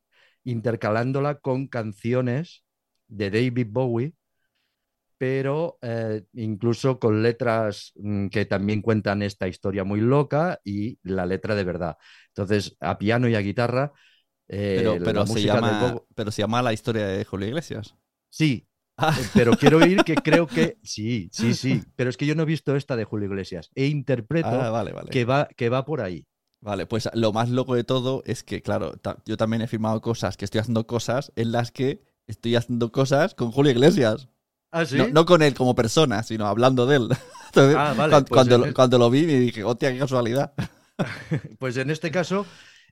[0.44, 2.64] intercalándola con canciones
[3.08, 4.14] de David Bowie
[5.18, 11.24] pero eh, incluso con letras mm, que también cuentan esta historia muy loca y la
[11.26, 11.96] letra de verdad.
[12.28, 13.92] Entonces, a piano y a guitarra.
[14.48, 17.96] eh, Pero, se llama, pero se llama la historia de Julio Iglesias.
[18.28, 21.88] Sí, Ah, eh, pero quiero oír que creo que sí, sí, sí.
[21.96, 24.92] Pero es que yo no he visto esta de Julio Iglesias e interpreto ah, vale,
[24.92, 25.10] vale.
[25.10, 26.26] que, va, que va por ahí.
[26.64, 30.00] Vale, pues lo más loco de todo es que, claro, ta- yo también he firmado
[30.00, 34.28] cosas, que estoy haciendo cosas en las que estoy haciendo cosas con Julio Iglesias.
[34.72, 34.98] ¿Ah, sí?
[34.98, 37.08] No, no con él como persona, sino hablando de él.
[37.48, 40.54] Entonces, Ah, vale, pues cuando, lo- el- cuando lo vi me dije, hostia, qué casualidad.
[41.58, 42.46] Pues en este caso,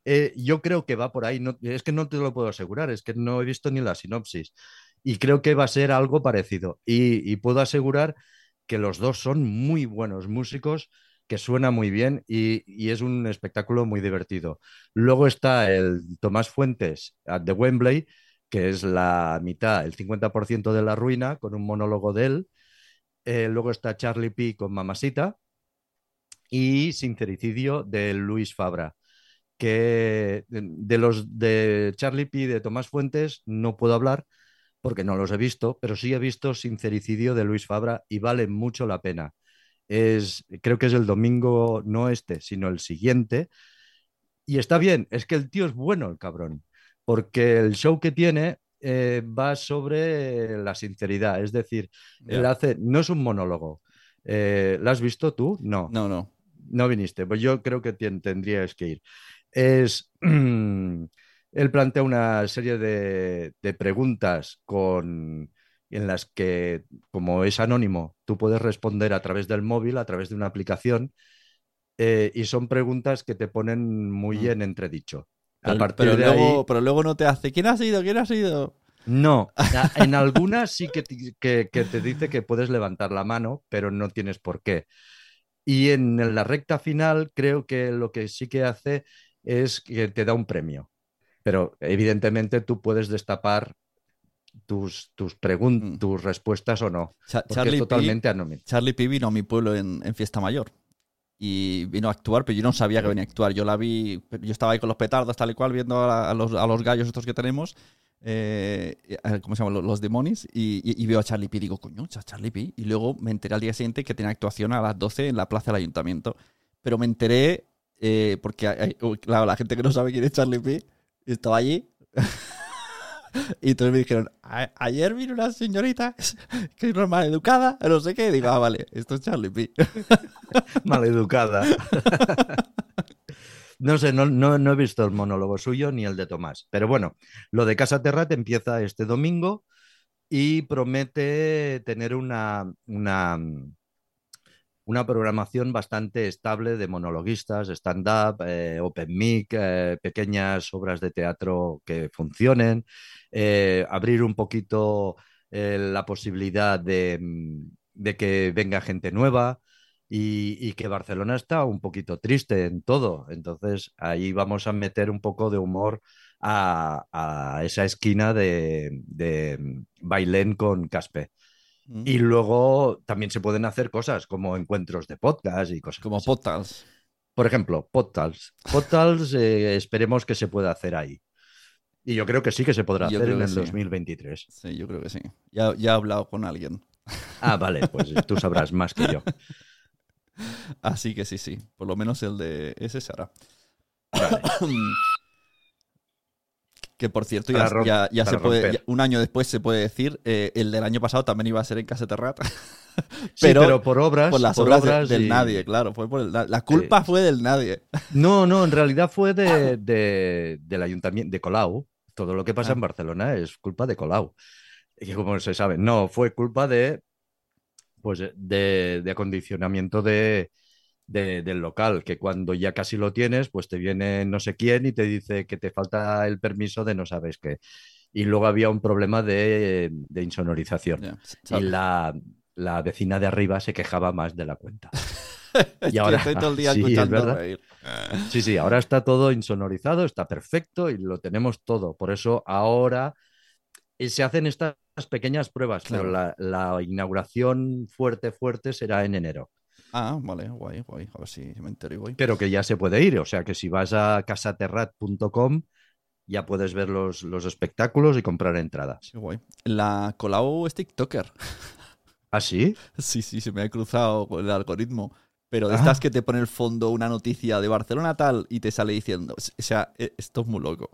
[0.05, 1.41] eh, yo creo que va por ahí.
[1.41, 3.95] No, es que no te lo puedo asegurar, es que no he visto ni la
[3.95, 4.53] sinopsis.
[5.03, 6.81] Y creo que va a ser algo parecido.
[6.85, 8.15] Y, y puedo asegurar
[8.67, 10.91] que los dos son muy buenos músicos,
[11.39, 14.61] suena muy bien y, es un espectáculo muy divertido.
[14.95, 18.07] Luego está el Tomás Fuentes at the Wembley,
[18.49, 22.49] que es la mitad, el 50% de la ruina, con un monólogo de él.
[23.25, 25.37] Eh, luego está Charlie P con Mamasita
[26.51, 28.95] y Sincericidio de Luis Fabra
[29.59, 32.49] que de los de Charlie P.
[32.49, 34.27] de Tomás Fuentes no puedo hablar
[34.83, 38.49] porque no los he visto, pero sí he visto Sincericidio de Luis Fabra y vale
[38.49, 39.35] mucho la pena.
[39.93, 43.51] Es, creo que es el domingo, no este, sino el siguiente.
[44.47, 46.65] Y está bien, es que el tío es bueno, el cabrón,
[47.05, 51.91] porque el show que tiene eh, va sobre la sinceridad, es decir,
[52.27, 53.83] él hace, no es un monólogo.
[54.25, 55.59] Eh, ¿Lo has visto tú?
[55.61, 55.89] No.
[55.93, 56.33] No, no.
[56.71, 59.03] No viniste, pues yo creo que tendrías que ir.
[59.51, 65.51] Es, él plantea una serie de, de preguntas con,
[65.97, 70.29] en las que, como es anónimo, tú puedes responder a través del móvil, a través
[70.31, 71.13] de una aplicación,
[71.99, 74.49] eh, y son preguntas que te ponen muy Mm.
[74.49, 75.29] en entredicho.
[75.65, 77.53] A Pero, partir pero de luego, ahí, pero luego no te hace.
[77.53, 78.03] ¿Quién ha sido?
[78.03, 78.75] ¿Quién ha sido?
[79.05, 79.55] no.
[79.95, 84.39] En algunas sí que- que te dice que puedes levantar la mano, pero no tienes
[84.39, 84.87] por qué.
[85.65, 89.05] Y en la recta final creo que lo que sí que hace
[89.45, 90.91] es que te da un premio.
[91.45, 93.75] Pero evidentemente tú puedes destapar
[94.67, 95.99] tus, tus, Mm.
[95.99, 97.15] tus respuestas o no.
[97.29, 98.29] Cha- Charlie es totalmente.
[98.65, 100.73] Charlie P vino a mi pueblo en, en Fiesta Mayor.
[101.39, 103.53] Y vino a actuar, pero yo no sabía que venía a actuar.
[103.53, 106.35] Yo la vi, yo estaba ahí con los petardos, tal y cual, viendo a, a
[106.35, 107.75] los, a los gallos estos que tenemos.
[108.21, 108.97] eh,
[109.43, 109.75] ¿Cómo se llaman?
[109.75, 110.45] Los, los demonios.
[110.53, 111.57] Y, y- y veo a Charlie P.
[111.57, 112.73] y digo, coño, Cha- Charlie P.
[112.77, 115.49] Y luego me enteré al día siguiente que tenía actuación a las 12 en la
[115.49, 116.37] plaza del ayuntamiento.
[116.81, 117.67] Pero me enteré
[117.99, 120.85] eh, porque, hay- claro, la gente que no sabe quién es Charlie P.
[121.27, 121.89] estaba allí.
[123.61, 126.15] Y entonces me dijeron, "A- ayer vino una señorita
[126.77, 128.29] que es normal educada, no sé qué.
[128.29, 129.73] Y digo, ah, vale, esto es Charlie P.
[130.85, 131.65] Maleducada.
[133.79, 136.69] No sé, no, no, no he visto el monólogo suyo ni el de Tomás.
[136.71, 137.17] Pero bueno,
[137.51, 139.65] lo de Casa Terrat empieza este domingo
[140.31, 143.39] y promete tener una, una,
[144.85, 151.81] una programación bastante estable de monologuistas, stand-up, eh, open mic, eh, pequeñas obras de teatro
[151.87, 152.85] que funcionen,
[153.33, 155.17] eh, abrir un poquito
[155.51, 159.61] eh, la posibilidad de, mm, de que venga gente nueva
[160.09, 163.27] y, y que Barcelona está un poquito triste en todo.
[163.31, 166.03] Entonces ahí vamos a meter un poco de humor
[166.41, 171.31] a, a esa esquina de, de mm, Bailén con Caspe.
[171.87, 172.03] Mm.
[172.07, 176.21] Y luego también se pueden hacer cosas como encuentros de podcast y cosas Como.
[176.21, 176.87] Potals.
[177.35, 178.55] Por ejemplo, Podtals.
[178.71, 181.21] Podtals eh, esperemos que se pueda hacer ahí.
[182.05, 183.55] Y yo creo que sí que se podrá Yo hacer en el sí.
[183.57, 184.47] 2023.
[184.49, 185.21] Sí, yo creo que sí.
[185.53, 186.85] Ya, ya he hablado con alguien.
[187.41, 189.23] Ah, vale, pues tú sabrás más que yo.
[190.81, 191.59] Así que sí, sí.
[191.77, 193.31] Por lo menos el de ese se hará.
[196.97, 200.21] que por cierto, ya, ya, ya se puede, ya- un año después se puede decir,
[200.25, 202.39] eh, el del año pasado también iba a ser en Caseterrat.
[202.45, 202.51] Sí,
[203.41, 204.31] Pero pero, por obras.
[204.31, 205.93] por las por obras, de- obras del nadie, claro.
[205.95, 207.83] Fue por el la culpa fue del nadie.
[208.13, 211.89] No, no, en realidad fue de, de- del ayuntamiento de Colau.
[212.15, 212.75] Todo lo que pasa Ah.
[212.75, 214.35] en Barcelona es culpa de Colau.
[214.97, 217.01] Y como se sabe, no, fue culpa de,
[218.01, 220.51] pues, de, de acondicionamiento de,
[221.07, 224.87] de- del local, que cuando ya casi lo tienes, pues te viene no sé quién
[224.87, 227.59] y te dice que te falta el permiso de no sabes qué.
[228.13, 231.01] Y luego había un problema de, de insonorización.
[231.51, 232.15] Y la,
[232.57, 234.91] la vecina de arriba se quejaba más de la cuenta.
[235.93, 237.61] Y ahora- que estoy todo el día sí, es escuchando reír.
[238.31, 241.95] Sí, sí, ahora está todo insonorizado, está perfecto y lo tenemos todo.
[241.97, 243.15] Por eso ahora
[243.99, 244.77] eh, se hacen estas
[245.11, 249.51] pequeñas pruebas, pero la, la inauguración fuerte, fuerte será en enero.
[249.93, 251.09] Ah, vale, guay, guay.
[251.15, 252.15] A ver si me entero y voy.
[252.15, 255.63] Pero que ya se puede ir, o sea que si vas a casaterrat.com
[256.27, 259.11] ya puedes ver los, los espectáculos y comprar entradas.
[259.13, 259.39] Qué guay.
[259.65, 261.33] La Colau es TikToker.
[262.31, 262.75] ¿Ah, sí?
[262.99, 265.15] Sí, sí, se me ha cruzado con el algoritmo.
[265.53, 265.79] Pero de Ah.
[265.81, 269.35] estas que te pone el fondo una noticia de Barcelona tal y te sale diciendo,
[269.37, 270.89] o sea, e- esto es muy loco.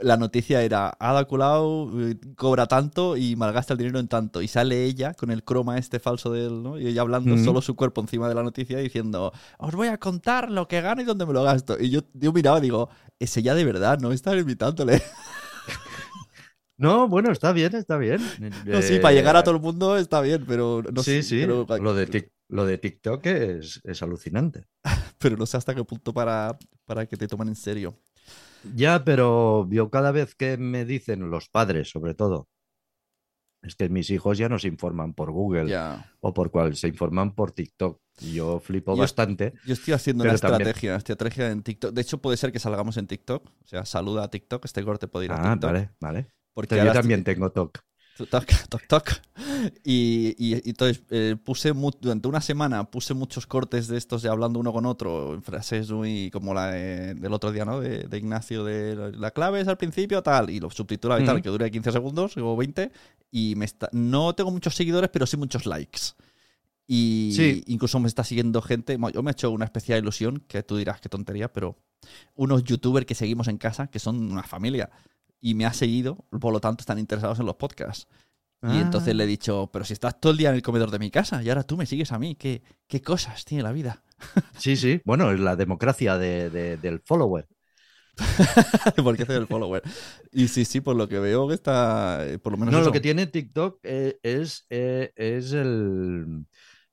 [0.00, 4.40] La noticia era, Ada Colau eh, cobra tanto y malgasta el dinero en tanto.
[4.40, 6.78] Y sale ella con el croma este falso de él, ¿no?
[6.78, 10.50] Y ella hablando solo su cuerpo encima de la noticia diciendo, os voy a contar
[10.50, 11.76] lo que gano y dónde me lo gasto.
[11.78, 15.02] Y yo, yo miraba y digo, es ella de verdad, no están invitándole.
[16.76, 18.20] No, bueno, está bien, está bien.
[18.64, 21.22] No, sí, Eh, para llegar a todo el mundo está bien, pero no sí, sé.
[21.24, 24.66] sí, pero- lo de, lo de TikTok es, es alucinante.
[25.18, 27.98] pero no sé hasta qué punto para, para que te tomen en serio.
[28.74, 32.48] Ya, pero yo cada vez que me dicen los padres, sobre todo,
[33.60, 35.74] Es que mis hijos ya no se informan por Google
[36.20, 38.00] o por cual, se informan por TikTok.
[38.32, 39.52] Yo flipo Yo- bastante.
[39.66, 41.92] Yo estoy haciendo una también- estrategia, una estrategia en TikTok.
[41.92, 43.44] De hecho, puede ser que salgamos en TikTok.
[43.46, 44.64] O sea, saluda a TikTok.
[44.64, 45.72] Este corte puede ir a Ah, TikTok.
[45.72, 46.28] vale, vale.
[46.54, 47.80] Porque Yo también estoy- tengo TOC.
[48.26, 49.10] Toc, toc, toc.
[49.84, 54.22] Y, y- y entonces eh, puse mu- durante una semana puse muchos cortes de estos
[54.22, 57.80] de hablando uno con otro en frases muy como la de- del otro día, ¿no?
[57.80, 61.24] De, de Ignacio de la- la clave es al principio tal y lo subtitulaba y
[61.24, 62.90] tal que dura 15 segundos o 20
[63.30, 66.00] y me está, no tengo muchos seguidores pero sí muchos likes.
[66.86, 67.62] Y Sí.
[67.66, 68.96] incluso me está siguiendo gente.
[68.96, 71.76] Bueno, Yo me he hecho una especial ilusión, que tú dirás qué tontería, pero
[72.34, 74.88] unos youtubers que seguimos en casa, que son una familia,
[75.40, 78.06] y me ha seguido, por lo tanto están interesados en los podcasts.
[78.62, 78.80] Y Ah.
[78.80, 81.10] entonces le he dicho, pero si estás todo el día en el comedor de mi
[81.12, 84.02] casa y ahora tú me sigues a mí, ¿qué, qué cosas tiene la vida?
[84.58, 85.00] Sí, sí.
[85.04, 87.46] Bueno, es la democracia de- de- del follower.
[89.04, 89.82] Porque soy el follower.
[90.32, 92.86] Y sí, sí, por lo que veo que está, eh, por lo menos No, eso.
[92.88, 96.44] lo que tiene TikTok eh, es, eh, es el,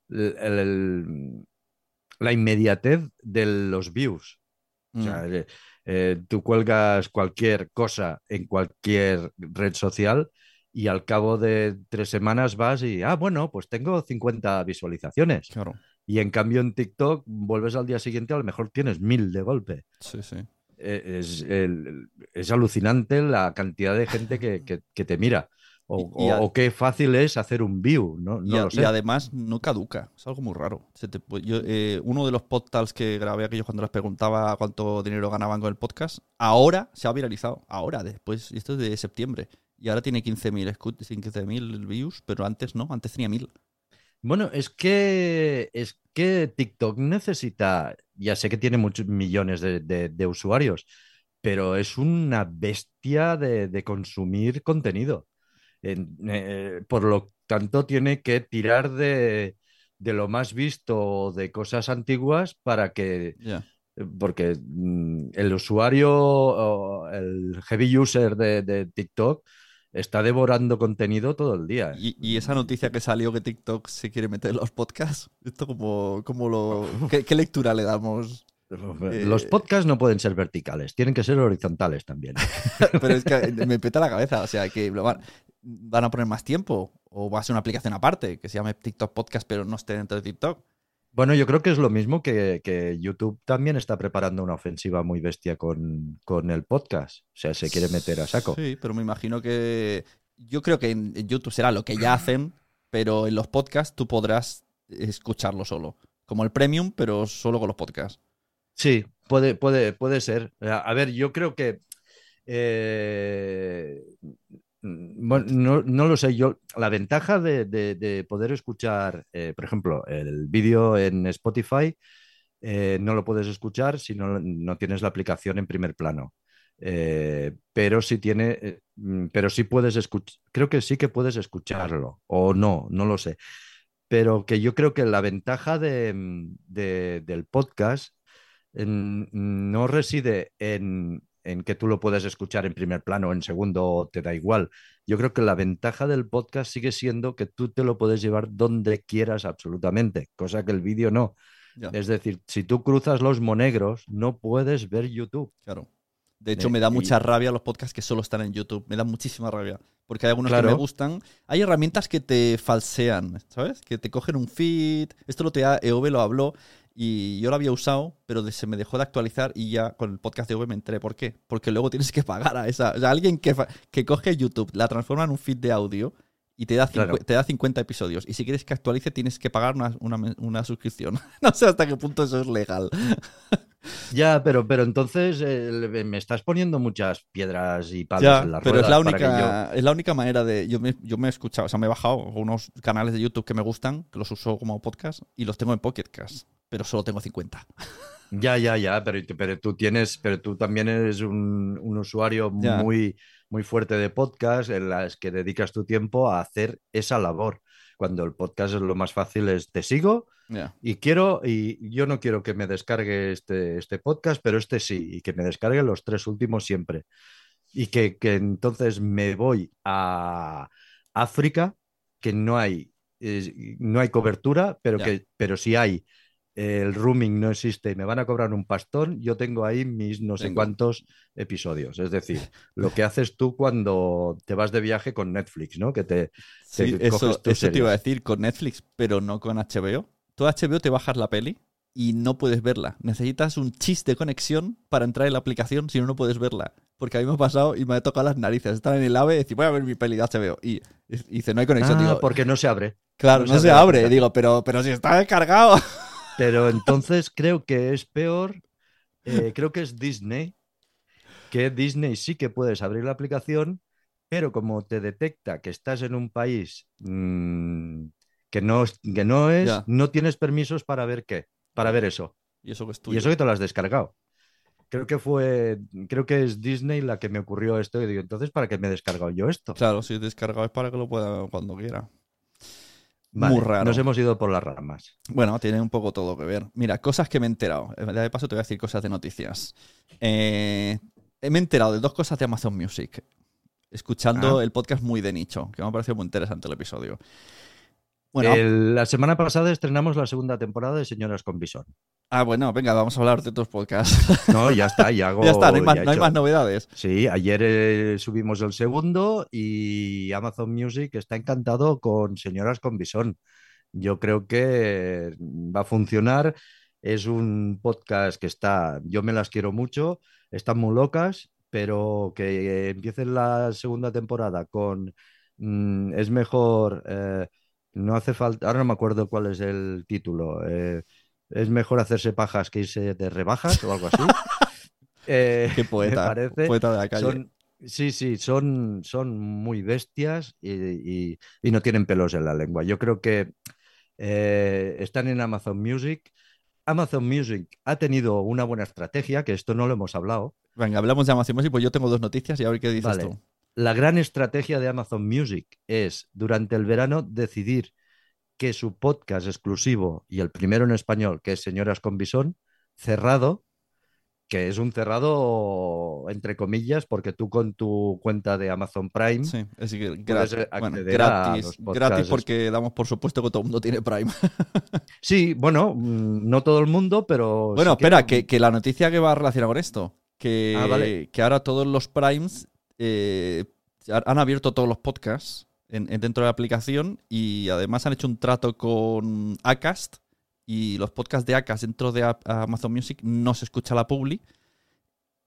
[0.09, 1.45] el- el-
[2.19, 4.39] la inmediatez de los views.
[4.93, 5.45] O sea, Mm,
[5.85, 10.29] eh, tú cuelgas cualquier cosa en cualquier red social
[10.73, 15.51] y al cabo de tres semanas vas y, ah, bueno, pues tengo 50 visualizaciones.
[15.51, 15.73] claro,
[16.05, 19.41] Y en cambio en TikTok vuelves al día siguiente, a lo mejor tienes mil de
[19.41, 19.83] golpe.
[19.99, 20.37] sí, sí.
[20.77, 25.49] Eh, Es, el- es alucinante la cantidad de gente que, que- que te mira.
[25.87, 28.61] O, Y- y a- o- o qué fácil es hacer un view, no, Y, a-
[28.63, 28.85] lo y sé.
[28.85, 30.89] además no caduca, es algo muy raro.
[30.95, 34.55] Se te pu- yo, eh, uno de los podcasts que grabé aquellos cuando les preguntaba
[34.57, 38.79] cuánto dinero ganaban con el podcast, ahora se ha viralizado, ahora, después, y esto es
[38.79, 43.51] de septiembre, y ahora tiene 15.000 escu- 15.000 views, pero antes no, antes tenía 1.000.
[44.23, 50.09] Bueno, es que, es que TikTok necesita, ya sé que tiene muchos millones de, de-
[50.09, 50.87] de usuarios,
[51.41, 55.27] pero es una bestia de, de consumir contenido.
[55.81, 59.57] En- eh, por lo tanto, tiene que tirar de,
[59.99, 63.37] de lo más visto de cosas antiguas para que,
[64.19, 69.45] porque mm, el usuario, el heavy user de, de TikTok
[69.93, 71.95] está devorando contenido todo el día.
[71.97, 75.67] Y, y esa noticia que salió que TikTok se quiere meter en los podcasts, ¿esto
[75.67, 78.45] como, como lo, qué, qué lectura le damos?
[78.69, 82.35] Los Eh, podcasts no pueden ser verticales, tienen que ser horizontales también.
[83.01, 85.21] Pero es que me peta la cabeza, o sea, que van,
[85.61, 88.73] van a poner más tiempo o va a ser una aplicación aparte que se llame
[88.73, 90.63] TikTok Podcast pero no esté dentro de TikTok.
[91.11, 95.01] Bueno, yo creo que es lo mismo que, que YouTube también está preparando una ofensiva
[95.01, 97.19] muy bestia con, con el podcast.
[97.27, 98.53] O sea, se quiere meter a saco.
[98.55, 100.03] Sí, pero me imagino que
[100.35, 102.53] yo creo que en YouTube será lo que ya hacen,
[102.89, 107.77] pero en los podcasts tú podrás escucharlo solo, como el premium, pero solo con los
[107.77, 108.19] podcasts.
[108.75, 110.51] Sí, puede, puede, puede ser.
[110.61, 111.79] A ver, yo creo que.
[112.45, 114.01] eh,
[114.81, 116.35] bueno, no, lo sé.
[116.35, 121.97] Yo, la ventaja de, de- de poder escuchar, eh, por ejemplo, el vídeo en Spotify,
[122.61, 126.33] eh, no lo puedes escuchar si no, no tienes la aplicación en primer plano.
[126.79, 132.21] Eh, pero sí tiene, mm, pero sí puedes escuchar, creo que sí que puedes escucharlo,
[132.27, 133.37] o no, no lo sé.
[134.07, 138.14] Pero que yo creo que la ventaja de, mm, de- del podcast
[138.75, 144.09] en- no reside en, en que tú lo puedes escuchar en primer plano, en segundo,
[144.11, 144.69] te da igual.
[145.07, 148.47] Yo creo que la ventaja del podcast sigue siendo que tú te lo puedes llevar
[148.51, 151.35] donde quieras absolutamente, cosa que el vídeo no.
[151.77, 155.51] Ya, Es decir, si tú cruzas los monegros, no puedes ver YouTube.
[155.63, 155.89] claro.
[156.37, 158.85] De hecho, Eh, me da y- mucha rabia los podcasts que solo están en YouTube.
[158.87, 159.79] Me da muchísima rabia.
[160.05, 161.19] Porque hay algunos que me gustan.
[161.47, 163.81] Hay herramientas que te falsean, ¿sabes?
[163.81, 165.09] Que te cogen un feed.
[165.25, 166.53] Esto lo te EOB lo habló
[166.95, 170.19] y yo lo había usado, pero se me dejó de actualizar y ya con el
[170.19, 171.37] podcast de EOB me enteré por qué.
[171.47, 172.93] Porque luego tienes que pagar a esa.
[172.95, 173.53] O sea, alguien que,
[173.91, 176.13] que coge YouTube, la transforma en un feed de audio
[176.57, 177.17] y te da, Claro.
[177.17, 178.25] te da 50 episodios.
[178.27, 181.19] Y si quieres que actualice, tienes que pagar una, una, una suscripción.
[181.41, 182.89] no sé hasta qué punto eso es legal.
[184.11, 188.63] Ya, pero, pero entonces eh, me estás poniendo muchas piedras y palos Ya, en las
[188.63, 190.67] pero es la que yo- única, es la única manera de.
[190.67, 193.45] Yo me, yo me he escuchado, o sea, me he bajado unos canales de YouTube
[193.45, 196.83] que me gustan, que los uso como podcast, y los tengo en Pocket Cast, pero
[196.83, 197.63] solo tengo 50.
[198.31, 202.81] Ya, ya, ya, pero, pero tú tienes, pero tú también eres un, un usuario Ya.
[202.83, 203.15] muy,
[203.49, 207.61] muy fuerte de podcast en las que dedicas tu tiempo a hacer esa labor.
[207.97, 210.27] Cuando el podcast es lo más fácil es te sigo
[210.81, 215.09] y quiero, y yo no quiero que me descargue este, este podcast, pero este sí,
[215.13, 217.03] y que me descargue los tres últimos siempre.
[217.73, 220.67] Y que, que entonces me voy a
[221.13, 221.73] África,
[222.19, 226.05] que no hay, eh, no hay cobertura, pero, que, pero sí hay
[226.55, 230.21] el rooming no existe y me van a cobrar un pastón, yo tengo ahí mis
[230.21, 231.99] no sé cuántos episodios.
[231.99, 232.39] Es decir,
[232.75, 235.93] lo que haces tú cuando te vas de viaje con Netflix, ¿no?
[235.93, 236.31] Que te,
[236.63, 240.09] Sí, te eso, coges eso te iba a decir con Netflix, pero no con HBO.
[240.35, 241.57] Tú HBO te bajas la peli
[241.93, 242.97] y no puedes verla.
[243.01, 246.73] Necesitas un chis de conexión para entrar en la aplicación, si no, no puedes verla.
[246.97, 248.73] Porque a mí me ha pasado y me ha tocado las narices.
[248.73, 250.57] Estar en el AVE y decir, voy a ver mi peli de HBO.
[250.61, 251.97] Y, y dice, no hay conexión.
[251.99, 252.97] Ah, Digo, porque no se abre.
[253.17, 254.09] claro, no no, se se abre.
[254.09, 255.77] Digo, pero, pero si está descargado.
[256.35, 258.61] Pero entonces creo que es peor,
[259.25, 260.55] eh, creo que es Disney,
[261.49, 263.81] que Disney sí que puedes abrir la aplicación,
[264.29, 268.07] pero como te detecta que estás en un país mm,
[268.49, 269.85] que no, es- que no es, Ya.
[269.87, 272.35] no tienes permisos para ver qué, para ver eso.
[272.63, 273.19] Y eso que es Y tuyo.
[273.19, 274.15] eso que te lo has descargado.
[274.89, 275.79] Creo que fue,
[276.09, 278.87] creo que es Disney la que me ocurrió esto y digo, entonces, ¿para qué me
[278.87, 279.79] he descargado yo esto?
[279.79, 282.09] Claro, si es descargado es para que lo pueda cuando quiera.
[283.37, 283.83] Vale, Muy raro.
[283.85, 285.19] Nos hemos ido por las ramas.
[285.29, 286.67] Bueno, tiene un poco todo que ver.
[286.73, 287.89] Mira, cosas que me he enterado.
[287.97, 289.75] Eh, De paso te voy a decir cosas de noticias.
[290.21, 290.97] Eh,
[291.41, 293.23] me he enterado de dos cosas de Amazon Music.
[293.91, 294.63] Escuchando Ah.
[294.63, 297.19] el podcast muy de nicho, que me ha parecido muy interesante el episodio.
[298.35, 301.85] Bueno, El- la semana pasada estrenamos la segunda temporada de Señoras con Bisón.
[302.29, 304.13] ah, bueno, venga, vamos a hablar de otros podcasts.
[304.53, 305.41] No, ya está, ya hago.
[305.45, 306.89] ya está, no hay, más, no hay novedades.
[306.93, 313.37] Sí, ayer eh, subimos el segundo y Amazon Music está encantado con Señoras con Bisón.
[313.93, 316.55] Yo creo que va a funcionar.
[317.01, 320.19] Es un podcast que está, yo me las quiero mucho,
[320.51, 325.13] están muy locas, pero que empiecen la segunda temporada con
[325.57, 327.47] mm, es mejor, eh,
[327.95, 331.03] no hace falta, ahora no me acuerdo cuál es el título, eh,
[331.49, 334.17] es mejor hacerse pajas que irse de rebajas o algo así.
[335.27, 336.65] Eh, Qué me poeta, parece.
[336.65, 337.27] poeta de la calle.
[337.27, 337.51] Son,
[337.85, 340.71] sí, sí, son, son muy bestias y,
[341.33, 342.83] y- y no tienen pelos en la lengua.
[342.83, 343.53] Yo creo que
[344.17, 346.31] eh, están en Amazon Music.
[346.85, 350.55] Amazon Music ha tenido una buena estrategia, que esto no lo hemos hablado.
[350.75, 353.03] Venga, hablamos de Amazon Music, pues yo tengo dos noticias y a ver qué dices
[353.03, 353.23] Vale.
[353.23, 353.39] tú.
[353.75, 357.91] La gran estrategia de Amazon Music es durante el verano decidir
[358.57, 362.55] que su podcast exclusivo y el primero en español, que es Señoras con Bisón,
[362.95, 363.65] cerrado,
[364.47, 369.65] que es un cerrado entre comillas, porque tú con tu cuenta de Amazon Prime Sí,
[369.77, 374.01] es que gratis, bueno, gratis, gratis porque damos por supuesto que todo el mundo tiene
[374.01, 374.31] Prime.
[375.21, 377.73] Sí, bueno, mm, no todo el mundo, pero.
[377.75, 380.85] Bueno, sí que- espera, que, que la noticia que va relacionada con esto, que, Ah,
[380.87, 381.29] vale.
[381.31, 383.65] que ahora todos los Primes eh,
[384.11, 388.13] ha- han abierto todos los podcasts en- en- dentro de la aplicación y además han
[388.13, 390.17] hecho un trato con Acast
[390.65, 394.41] y los podcasts de Acast dentro de A- Amazon Music no se escucha la publi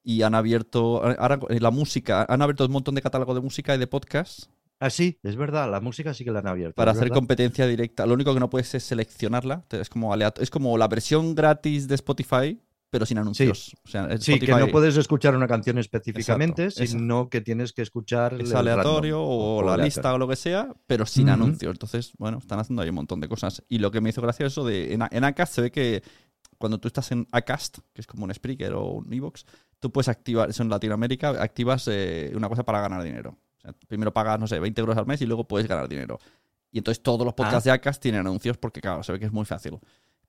[0.05, 3.75] y han abierto ahora eh, la música, han abierto un montón de catálogo de música
[3.75, 4.49] y de podcasts
[4.81, 6.77] Ah, sí, es verdad, la música sí que la han abierto.
[6.77, 7.17] para hacer verdad.
[7.17, 8.07] competencia directa.
[8.07, 11.89] Lo único que no puedes es seleccionarla, es como aleato- es como la versión gratis
[11.89, 12.61] de Spotify,
[12.91, 13.77] pero sin anuncios.
[13.85, 17.83] O sea, Sí, que no puedes escuchar una canción específicamente, Exacto, sino que tienes que
[17.83, 18.35] escuchar.
[18.41, 19.85] es el aleatorio o, la aleatorio.
[19.85, 21.35] lista o lo que sea, pero sin Ujú.
[21.35, 21.71] anuncios.
[21.73, 23.63] Entonces, bueno, están haciendo ahí un montón de cosas.
[23.69, 26.03] Y lo que me hizo gracia es eso de en, en Acast se ve que
[26.57, 29.45] cuando tú estás en Acast, que es como un Spreaker o un Evox,
[29.79, 33.37] tú puedes activar, eso en Latinoamérica, activas eh, una cosa para ganar dinero.
[33.59, 36.19] O sea, primero pagas, no sé, 20 euros al mes y luego puedes ganar dinero.
[36.71, 39.33] Y entonces todos los podcasts de Acast tienen anuncios porque, claro, se ve que es
[39.33, 39.79] muy fácil.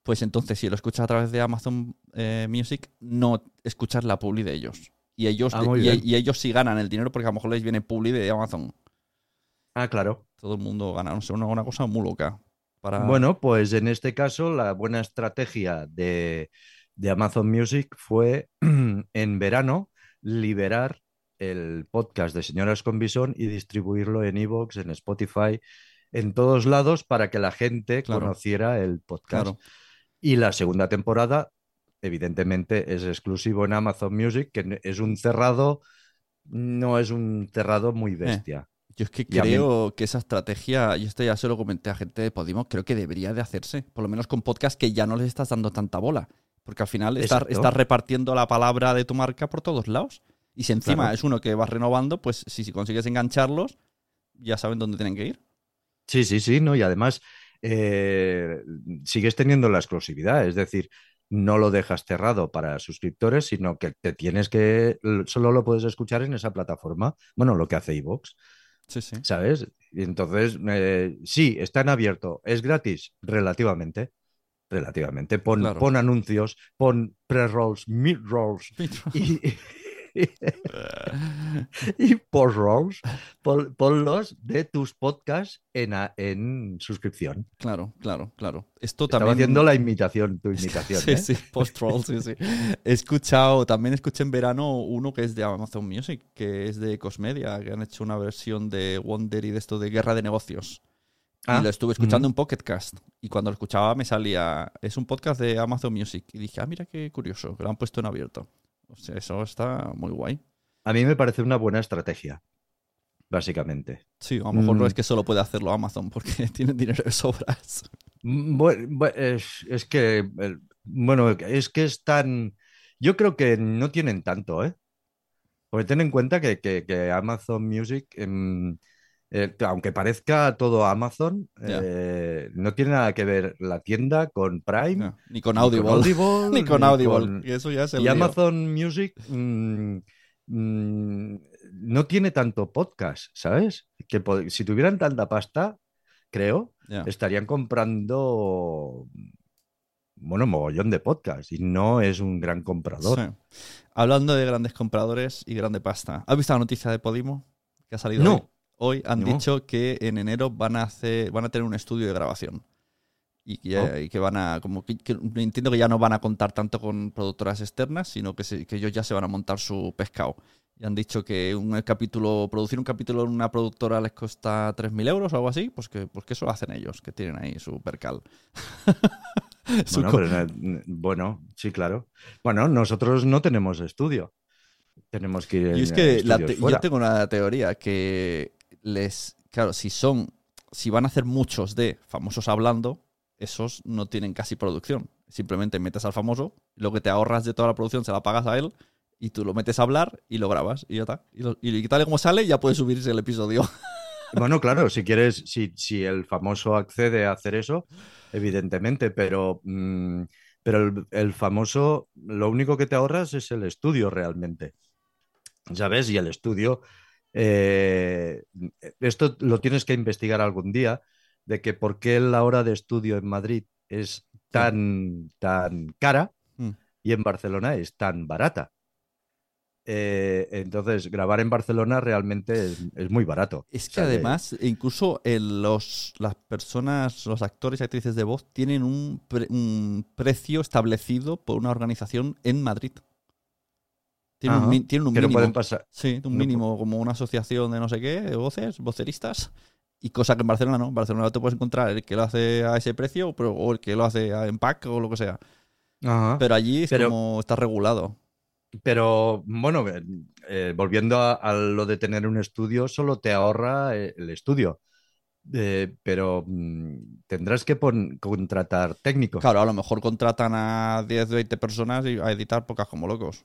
[0.03, 4.43] Pues entonces, si lo escuchas a través de Amazon eh, Music, no escuchas la publi
[4.43, 4.91] de ellos.
[5.15, 7.81] Y ellos, Ah, y, ellos sí ganan el dinero porque a lo mejor les viene
[7.81, 8.73] publi de Amazon.
[9.75, 10.25] Ah, claro.
[10.39, 11.13] Todo el mundo gana.
[11.13, 12.39] No sé, una, una cosa muy loca.
[12.81, 12.99] Para...
[12.99, 16.49] Bueno, pues en este caso, la buena estrategia de,
[16.95, 19.89] de Amazon Music fue en verano
[20.21, 21.01] liberar
[21.37, 25.59] el podcast de Señoras con Bisón y distribuirlo en Evox, en Spotify,
[26.11, 28.21] en todos lados para que la gente Claro.
[28.21, 29.43] conociera el podcast.
[29.43, 29.57] Claro.
[30.21, 31.51] Y la segunda temporada,
[32.01, 35.81] evidentemente, es exclusivo en Amazon Music, que es un cerrado,
[36.45, 38.69] no es un cerrado muy bestia.
[38.97, 41.55] Yo es que Y a mí- creo que esa estrategia, y esto ya se lo
[41.55, 43.83] comenté a gente de Podimo, creo que debería de hacerse.
[43.83, 46.27] Por lo menos con podcast que ya no les estás dando tanta bola.
[46.63, 50.21] Porque al final estás, estás repartiendo la palabra de tu marca por todos lados.
[50.53, 51.13] Y si encima Claro.
[51.15, 53.77] es uno que vas renovando, pues si, si consigues engancharlos,
[54.33, 55.41] ya saben dónde tienen que ir.
[56.07, 56.75] Sí, sí, sí, ¿no?
[56.75, 57.21] Y además
[57.61, 58.61] eh,
[59.05, 60.89] sigues teniendo la exclusividad, es decir,
[61.29, 66.23] no lo dejas cerrado para suscriptores, sino que te tienes que, solo lo puedes escuchar
[66.23, 68.31] en esa plataforma, bueno, lo que hace iVoox,
[68.87, 69.17] Sí, sí.
[69.21, 69.67] ¿sabes?
[69.91, 74.11] Y entonces, eh, sí, está en abierto, es gratis, relativamente,
[74.67, 75.79] relativamente, pon, Claro.
[75.79, 78.71] pon anuncios, pon pre-rolls, mid-rolls,
[79.13, 79.39] y,
[81.97, 83.01] y post-rolls,
[83.41, 87.47] pon- ponlos de tus podcasts en, a- en suscripción.
[87.57, 88.67] Claro, claro, claro.
[88.79, 89.45] Esto Estaba también.
[89.45, 91.01] haciendo la imitación, tu imitación.
[91.01, 91.17] Sí, ¿eh?
[91.17, 92.33] sí, post-roll, sí, sí.
[92.83, 96.97] He escuchado, también escuché en verano uno que es de Amazon Music, que es de
[96.99, 100.81] Cosmedia, que han hecho una versión de Wonder y de esto de Guerra de Negocios.
[101.47, 102.31] Ah, y lo estuve escuchando ujú.
[102.31, 102.97] en Pocketcast.
[103.21, 106.25] Y cuando lo escuchaba me salía, es un podcast de Amazon Music.
[106.33, 108.47] Y dije, ah, mira qué curioso, que lo han puesto en abierto.
[108.89, 110.39] O sea, eso está muy guay.
[110.83, 112.43] A mí me parece una buena estrategia,
[113.29, 114.07] básicamente.
[114.19, 114.87] Sí, a lo mejor no Mm.
[114.87, 117.83] es que solo puede hacerlo Amazon porque tienen dinero de sobras.
[118.21, 120.29] Bueno, es, es que,
[120.83, 122.55] bueno, es que es tan...
[122.99, 124.75] Yo creo que no tienen tanto, ¿eh?
[125.69, 128.77] Porque ten en cuenta que, que- que Amazon Music, em,
[129.31, 134.95] eh, aunque parezca todo Amazon, eh, no tiene nada que ver la tienda con Prime,
[134.95, 135.89] No, ni con ni Audible.
[135.91, 137.13] Audible, Ni con Audible.
[137.19, 138.07] con- Y eso ya es el Y.
[138.07, 139.97] Amazon Music mm,
[140.47, 141.35] mm,
[141.81, 143.87] no tiene tanto podcast, ¿sabes?
[144.07, 145.77] Que si tuvieran tanta pasta,
[146.31, 146.73] creo,
[147.05, 149.07] estarían comprando,
[150.15, 153.19] bueno, mogollón de podcast y no es un gran comprador.
[153.49, 153.65] Sí.
[153.93, 156.23] Hablando de grandes compradores y grande pasta.
[156.25, 157.47] ¿Has visto la noticia de Podimo?
[157.89, 158.33] Que ha salido No.
[158.35, 158.41] hoy.
[158.81, 159.27] Hoy han No.
[159.27, 162.63] dicho que en enero van a hacer, van a tener un estudio de grabación.
[163.43, 163.97] Y que, Oh.
[163.97, 166.79] y que van a, como que, que entiendo que ya no van a contar tanto
[166.79, 170.35] con productoras externas, sino que, se- que ellos ya se van a montar su pescado.
[170.77, 175.07] Y han dicho que un capítulo, producir un capítulo en una productora les cuesta 3.000
[175.09, 177.59] euros o algo así, pues que, pues que eso lo hacen ellos, que tienen ahí
[177.59, 178.21] su percal.
[179.93, 182.07] Bueno, pero sí, claro.
[182.43, 184.33] Bueno, nosotros no tenemos estudio.
[185.11, 188.55] Tenemos que ir Y es que la estudios te- yo tengo una teoría que
[189.51, 190.29] claro, si son,
[190.71, 193.03] si van a hacer muchos de famosos hablando,
[193.37, 195.09] esos no tienen casi producción.
[195.29, 198.47] Simplemente metes al famoso, lo que te ahorras de toda la producción se la pagas
[198.47, 198.73] a él
[199.19, 201.23] y tú lo metes a hablar y lo grabas y ya está.
[201.33, 203.61] Y, lo- y tal como sale ya puedes subirse el episodio.
[204.31, 207.87] Bueno, claro, si quieres, si, si el famoso accede a hacer eso,
[208.31, 210.23] evidentemente, pero, mm,
[210.61, 214.75] pero el, el famoso, lo único que te ahorras es el estudio realmente.
[215.73, 216.09] ¿Sabes?
[216.09, 216.81] Y el estudio,
[217.33, 218.43] eh,
[218.99, 221.01] esto lo tienes que investigar algún día,
[221.45, 226.75] de que por qué la hora de estudio en Madrid es tan, tan cara Mm.
[227.03, 228.71] y en Barcelona es tan barata.
[229.85, 233.65] Eh, entonces, grabar en Barcelona realmente es, es muy barato.
[233.71, 238.23] Es O que sea, además, incluso el- los, las personas, los actores y actrices de
[238.23, 242.91] voz tienen un, pre- un precio establecido por una organización en Madrid.
[244.39, 245.37] Tienen un, Ajá, mi- tienen un que no mínimo.
[245.39, 245.85] pueden pasar.
[245.91, 249.51] Sí, un mínimo, como una asociación de no sé qué, de voces, voceristas.
[250.01, 250.87] Y cosa que en Barcelona no.
[250.87, 253.79] En Barcelona te puedes encontrar el que lo hace a ese precio pero- o el
[253.81, 255.37] que lo hace en pack o lo que sea.
[256.03, 256.37] Ajá.
[256.39, 258.15] Pero allí es Pero- como está regulado.
[258.83, 260.03] Pero bueno, eh,
[260.47, 264.79] eh, volviendo a, a lo de tener un estudio, solo te ahorra eh, el estudio.
[265.51, 267.77] Eh, pero mm, tendrás que
[268.19, 269.41] contratar técnicos.
[269.41, 273.43] Claro, a lo mejor contratan a 10, 20 personas y a editar pocas como locos.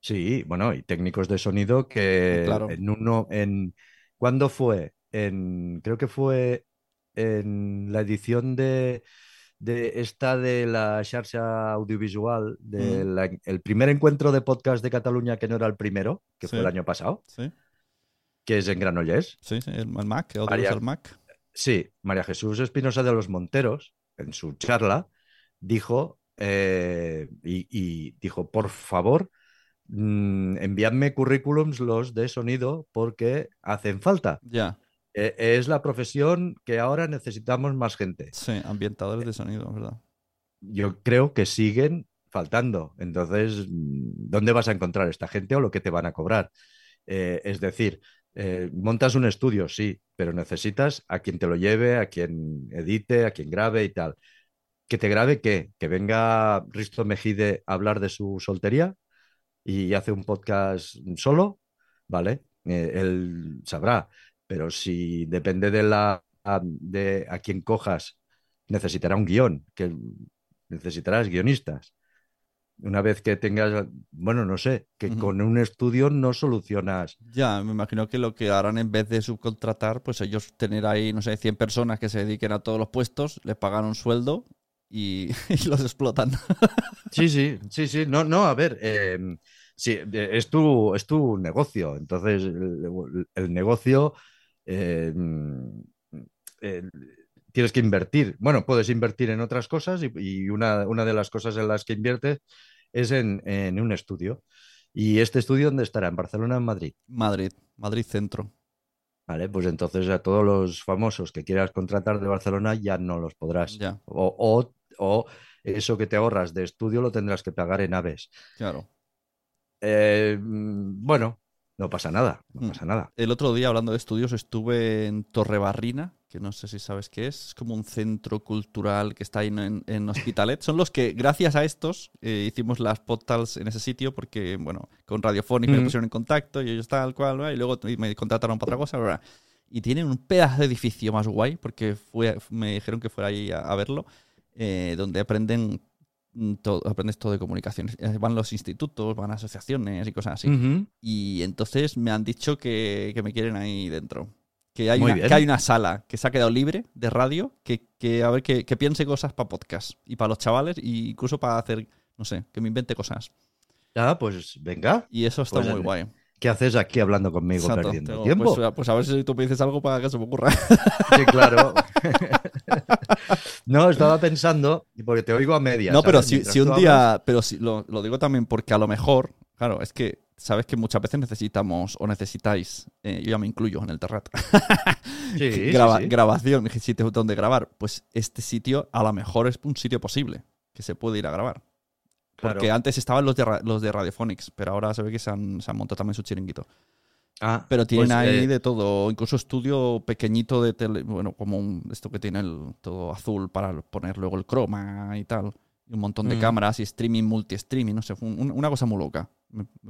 [0.00, 2.70] Sí, bueno, y técnicos de sonido que Claro.
[2.70, 3.74] en uno, en
[4.16, 4.94] ¿cuándo fue?
[5.12, 6.64] En, creo que fue
[7.14, 9.02] en la edición de,
[9.58, 13.14] de esta de la Xarxa Audiovisual, de Mm.
[13.14, 16.60] la- el primer encuentro de podcast de Cataluña, que no era el primero, que fue
[16.60, 17.52] el año pasado, Sí,
[18.46, 19.36] que es en Granollers.
[19.42, 21.18] sí, sí, el, el Mac, el María- el Mac.
[21.52, 25.08] Sí, María Jesús Espinosa de los Monteros, en su charla,
[25.58, 29.30] dijo, eh, y, y dijo, por favor,
[29.90, 34.40] mm, enviadme currículums los de sonido porque hacen falta.
[34.42, 34.76] Ya,
[35.12, 38.30] Eh, es la profesión que ahora necesitamos más gente.
[38.32, 39.98] sí, ambientadores de sonido, ¿verdad?
[40.60, 42.94] Yo creo que siguen faltando.
[42.98, 46.50] Entonces, ¿dónde vas a encontrar esta gente o lo que te van a cobrar?
[47.06, 48.00] Eh, es decir,
[48.34, 53.24] eh, montas un estudio, sí, pero necesitas a quien te lo lleve, a quien edite,
[53.26, 54.14] a quien grabe y tal.
[54.88, 55.72] ¿Que te grabe qué?
[55.78, 58.94] ¿Que venga Risto Mejide a hablar de su soltería
[59.64, 61.60] y hace un podcast solo?
[62.08, 64.08] Vale, eh, él sabrá.
[64.46, 68.18] Pero si depende de la a, de a quien cojas,
[68.68, 69.94] necesitará un guion, que
[70.68, 71.94] necesitarás guionistas.
[72.82, 77.18] Una vez que tengas, bueno, no sé, que con un estudio no solucionas.
[77.30, 81.12] Ya, me imagino que lo que harán en vez de subcontratar, pues ellos tener ahí,
[81.12, 84.46] no sé, 100 personas que se dediquen a todos los puestos, les pagan un sueldo
[84.90, 86.32] y, y los explotan.
[87.08, 88.06] Sí, sí, sí, sí.
[88.06, 89.18] No, no, a ver, eh,
[89.76, 91.96] sí, eh, es tu, es tu negocio.
[91.96, 94.14] Entonces, el, el negocio
[94.66, 95.12] eh,
[96.60, 96.82] eh,
[97.52, 98.36] tienes que invertir.
[98.38, 101.84] Bueno, puedes invertir en otras cosas y, y una, una de las cosas en las
[101.84, 102.40] que inviertes
[102.92, 104.42] es en, en un estudio.
[104.92, 106.08] ¿Y este estudio dónde estará?
[106.08, 106.94] ¿En Barcelona o en Madrid?
[107.08, 108.50] Madrid, Madrid Centro.
[109.26, 113.34] Vale, pues entonces a todos los famosos que quieras contratar de Barcelona ya no los
[113.36, 113.78] podrás.
[113.78, 115.26] Ya, O, o- o
[115.64, 118.30] eso que te ahorras de estudio lo tendrás que pagar en aves.
[118.56, 118.88] claro.
[119.80, 121.38] Eh, mm, bueno,
[121.78, 122.68] no pasa nada, no Mm.
[122.68, 123.12] pasa nada.
[123.16, 127.26] El otro día, hablando de estudios, estuve en Torrebarrina, que no sé si sabes qué
[127.26, 127.46] es.
[127.48, 130.60] Es como un centro cultural que está ahí en, en Hospitalet.
[130.62, 134.88] Son los que, gracias a estos, eh, hicimos las podcasts en ese sitio porque, bueno,
[135.06, 135.84] con Radiophonic me Mm.
[135.84, 138.98] pusieron en contacto y ellos tal cual, y luego me contrataron para otra cosa.
[138.98, 139.20] ¿verdad?
[139.70, 143.50] Y tienen un pedazo de edificio más guay porque fue, me dijeron que fuera ahí
[143.50, 144.04] a, a verlo,
[144.54, 145.80] eh, donde aprenden
[146.62, 147.96] todo, aprendes todo de comunicaciones.
[147.98, 150.48] Eh, Van los institutos, van asociaciones y cosas así.
[150.48, 150.86] Ujú.
[151.00, 154.28] Y entonces me han dicho que, que me quieren ahí dentro.
[154.72, 157.88] Que hay, una, que hay una sala que se ha quedado libre de radio, que,
[157.98, 161.40] que a ver, que, que piense cosas para podcast y para los chavales, e incluso
[161.40, 163.32] para hacer, no sé, que me invente cosas.
[163.96, 165.06] Ah, pues venga.
[165.10, 166.06] Y eso está Pues, muy guay.
[166.38, 167.82] ¿Qué haces aquí hablando conmigo Exacto.
[167.82, 168.54] perdiendo Tengo- tiempo?
[168.54, 170.50] Pues, pues a ver si tú me dices algo para que se me ocurra.
[170.52, 171.74] Sí, claro.
[173.66, 175.92] no, estaba pensando, porque te oigo a medias.
[175.92, 178.86] no, pero si, un día, hablas- pero si, lo, lo digo también porque a lo
[178.88, 183.46] mejor, claro, es que sabes que muchas veces necesitamos o necesitáis, eh, yo ya me
[183.46, 184.28] incluyo en el terrat,
[185.38, 186.06] Sí, sí, graba- sí.
[186.08, 190.42] grabación, sitio donde grabar, pues este sitio a lo mejor es un sitio posible
[190.72, 191.62] que se puede ir a grabar.
[192.40, 192.74] Porque Claro.
[192.76, 195.70] antes estaban los de, los de Radiophonics, pero ahora se ve que se han, se
[195.70, 196.66] han montado también su chiringuito.
[197.40, 201.56] Ah, Pero tienen pues, ahí eh, de todo, incluso estudio pequeñito de tele, bueno, como
[201.58, 205.52] un- esto que tiene el todo azul para poner luego el croma y tal.
[205.86, 206.40] Y un montón de Mm.
[206.40, 209.30] cámaras y streaming, multi-streaming, no sé, fue un- una cosa muy loca.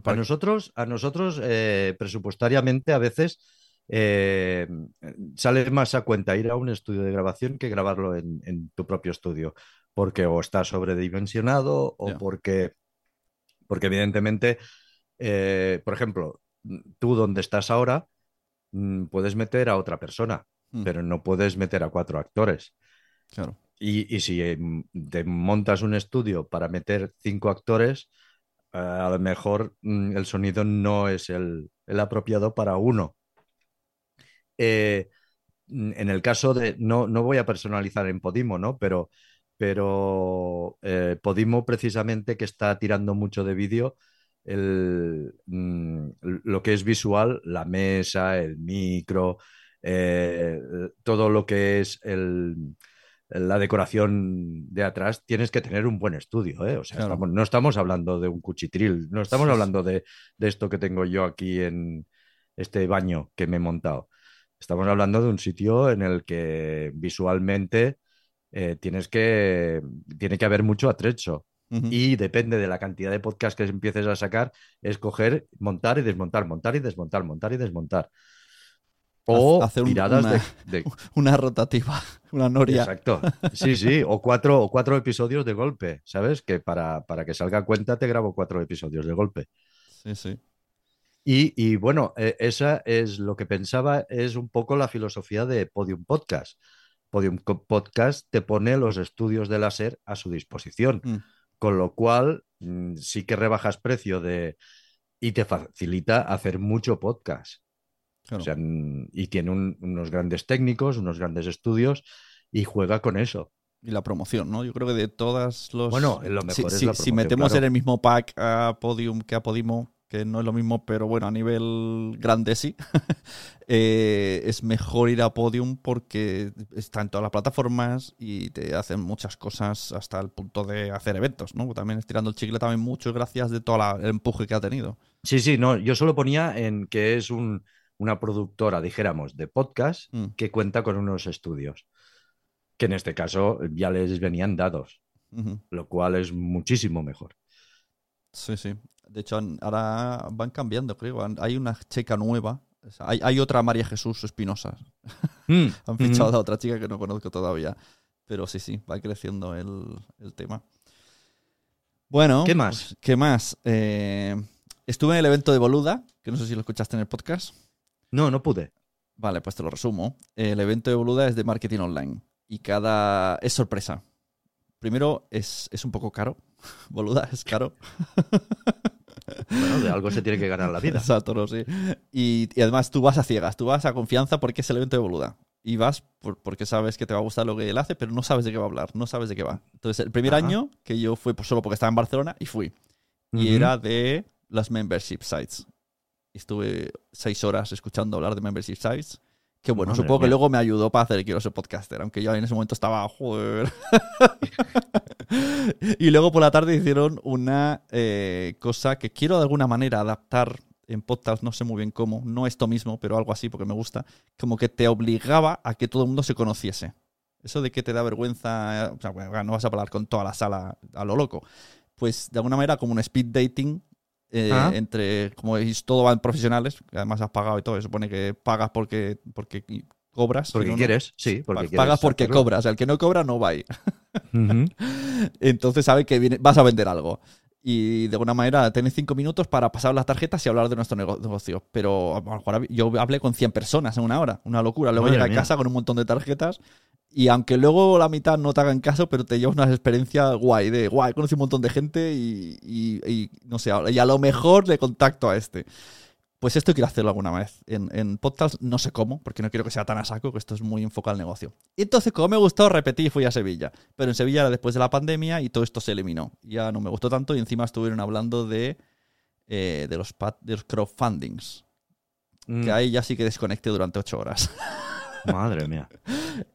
[0.04, 3.38] A nosotros, a nosotros eh, presupuestariamente a veces
[3.88, 4.68] eh,
[5.36, 8.86] sale más a cuenta ir a un estudio de grabación que grabarlo en, en tu
[8.86, 9.54] propio estudio,
[9.94, 12.72] porque o está sobredimensionado o porque,
[13.66, 14.58] porque evidentemente,
[15.84, 16.40] por ejemplo,
[16.98, 18.06] tú donde estás ahora
[18.72, 20.84] mm, puedes meter a otra persona, Mm.
[20.84, 22.74] pero no puedes meter a cuatro actores.
[23.30, 23.56] Claro.
[23.78, 28.10] Y, y si em, te montas un estudio para meter cinco actores,
[28.72, 33.16] eh, a lo mejor mm, el sonido no es el, el apropiado para uno.
[34.58, 35.08] Eh,
[35.68, 38.78] mm, en el caso de, no, no voy a personalizar en Podimo, ¿no?
[38.78, 39.10] Pero,
[39.56, 43.96] pero eh, Podimo precisamente que está tirando mucho de vídeo,
[44.44, 49.38] el, mm, lo que es visual, la mesa, el micro,
[49.82, 50.60] eh,
[51.02, 52.76] todo lo que es el,
[53.28, 56.76] la decoración de atrás, tienes que tener un buen estudio, ¿eh?
[56.78, 57.14] O sea, Claro.
[57.14, 60.04] estamos- no estamos hablando de un cuchitril, no estamos hablando de,
[60.36, 62.06] de esto que tengo yo aquí en
[62.56, 64.08] este baño que me he montado.
[64.58, 67.96] Estamos hablando de un sitio en el que visualmente
[68.52, 69.80] eh, tienes que,
[70.18, 71.46] tiene que haber mucho atrecho.
[71.70, 74.50] Y depende de la cantidad de podcasts que empieces a sacar,
[74.82, 78.10] es coger, montar y desmontar, montar y desmontar, montar y desmontar.
[79.26, 82.02] O Hacer un- tiradas una- de, de- Una rotativa,
[82.32, 82.82] una noria.
[82.82, 83.20] Exacto.
[83.52, 84.02] Sí, sí.
[84.04, 86.42] O cuatro, o cuatro episodios de golpe, ¿sabes?
[86.42, 89.46] Que para, para que salga a cuenta te grabo cuatro episodios de golpe.
[90.02, 90.40] Sí, sí.
[91.22, 95.66] Y, y bueno, eh, esa es lo que pensaba, es un poco la filosofía de
[95.66, 96.58] Podium Podcast.
[97.10, 101.16] Podium Podcast te pone los estudios de láser a su disposición, Mm.
[101.60, 104.58] Con lo cual mm, sí que rebajas precio de
[105.20, 107.62] y te facilita hacer mucho podcast.
[108.26, 108.42] Claro.
[108.42, 112.04] O sea, mm, y tiene un- unos grandes técnicos, unos grandes estudios
[112.52, 113.52] y juega con eso.
[113.82, 114.64] Y la promoción, ¿no?
[114.64, 115.90] Yo creo que de todas los.
[115.90, 117.58] Bueno, lo mejor si, es si- la si promoción, metemos claro.
[117.58, 121.06] en el mismo pack a Podium que a Podimo, que no es lo mismo, pero
[121.06, 122.74] bueno, a nivel grande sí,
[123.68, 129.00] eh, es mejor ir a Podium porque está en todas las plataformas y te hacen
[129.00, 131.72] muchas cosas hasta el punto de hacer eventos, ¿no?
[131.74, 134.98] También estirando el chicle también mucho gracias de todo la- el empuje que ha tenido.
[135.22, 137.64] Sí, sí, no, yo solo ponía en que es un-
[137.96, 140.34] una productora, dijéramos, de podcast Mm.
[140.36, 141.86] que cuenta con unos estudios,
[142.76, 145.00] que en este caso ya les venían dados,
[145.70, 147.36] lo cual es muchísimo mejor.
[148.32, 148.74] Sí, sí.
[149.10, 151.26] De hecho, ahora van cambiando, creo.
[151.40, 152.60] Hay una chica nueva.
[152.86, 154.76] O sea, hay, hay otra María Jesús Espinosa.
[155.48, 157.76] Mm, Han fichado a otra chica que no conozco todavía.
[158.24, 160.62] Pero sí, sí, va creciendo el, el tema.
[162.08, 162.44] Bueno.
[162.46, 162.84] ¿Qué más?
[162.84, 163.58] pues, ¿Qué más?
[163.64, 164.40] Eh,
[164.86, 167.54] estuve en el evento de Boluda, que no sé si lo escuchaste en el podcast.
[168.12, 168.72] No, no pude.
[169.16, 170.16] Vale, pues te lo resumo.
[170.36, 172.20] El evento de Boluda es de marketing online.
[172.46, 173.40] Y cada.
[173.42, 174.04] es sorpresa.
[174.78, 176.36] Primero, es, es un poco caro.
[176.88, 177.74] Boluda es caro.
[179.50, 180.98] Bueno, de algo se tiene que ganar la vida.
[180.98, 181.64] Exacto, no, sí.
[182.12, 184.96] Y, y además tú vas a ciegas, tú vas a confianza porque es el evento
[184.96, 185.36] de Boluda.
[185.62, 188.12] Y vas por- porque sabes que te va a gustar lo que él hace, pero
[188.12, 189.60] no sabes de qué va a hablar, no sabes de qué va.
[189.74, 190.46] Entonces, el primer Ajá.
[190.46, 192.72] año que yo fui pues, solo porque estaba en Barcelona y fui.
[193.32, 193.56] Y Ujú.
[193.56, 195.66] era de las membership sites.
[196.32, 199.20] Estuve seis horas escuchando hablar de membership sites.
[199.62, 202.34] Que bueno, Madre supongo que luego me ayudó para hacer Quiero ser podcaster, aunque yo
[202.34, 203.70] en ese momento estaba, joder.
[205.98, 210.58] y luego por la tarde hicieron una eh, cosa que quiero de alguna manera adaptar
[210.86, 213.74] en podcast, no sé muy bien cómo, no esto mismo, pero algo así porque me
[213.74, 214.04] gusta,
[214.38, 216.94] como que te obligaba a que todo el mundo se conociese.
[217.42, 220.24] Eso de que te da vergüenza, o sea, bueno, no vas a hablar con toda
[220.24, 221.42] la sala a lo loco.
[221.94, 223.82] Pues de alguna manera como un speed dating
[224.32, 224.70] eh, Ah.
[224.74, 228.34] entre, como es todo van profesionales, que además has pagado y todo, se supone que
[228.34, 229.64] pagas porque, porque
[230.12, 230.52] cobras.
[230.52, 233.38] Porque no- quieres, sí, porque pa- quieres pagas porque cobras, el que no cobra no
[233.38, 233.64] va ahí.
[234.32, 234.64] Ujú.
[235.40, 237.20] Entonces sabe que viene- vas a vender algo.
[237.62, 240.96] Y de alguna manera tenés cinco minutos para pasar las tarjetas y hablar de nuestro
[240.96, 241.62] nego- negocio.
[241.72, 244.92] Pero a lo mejor hab- yo hablé con 100 personas en una hora, una locura.
[244.92, 246.60] Luego llegué a casa con un montón de tarjetas
[247.12, 250.70] y aunque luego la mitad no te hagan caso, pero te llevas una experiencia guay,
[250.70, 254.18] de guay, conocí un montón de gente y, y- y no sé, y a lo
[254.18, 255.66] mejor le contacto a este.
[256.40, 257.62] Pues esto quiero hacerlo alguna vez.
[257.66, 260.38] En, en podcast no sé cómo, porque no quiero que sea tan a saco, que
[260.38, 261.52] esto es muy enfocado al negocio.
[261.76, 263.70] Y entonces, como me gustó, repetí y fui a Sevilla.
[263.94, 266.32] Pero en Sevilla era después de la pandemia y todo esto se eliminó.
[266.42, 268.78] Ya no me gustó tanto y encima estuvieron hablando de,
[269.48, 271.64] eh, de, los, de los crowdfundings.
[272.46, 274.50] Mm, Que ahí ya sí que desconecté durante ocho horas.
[275.26, 275.90] Madre mía.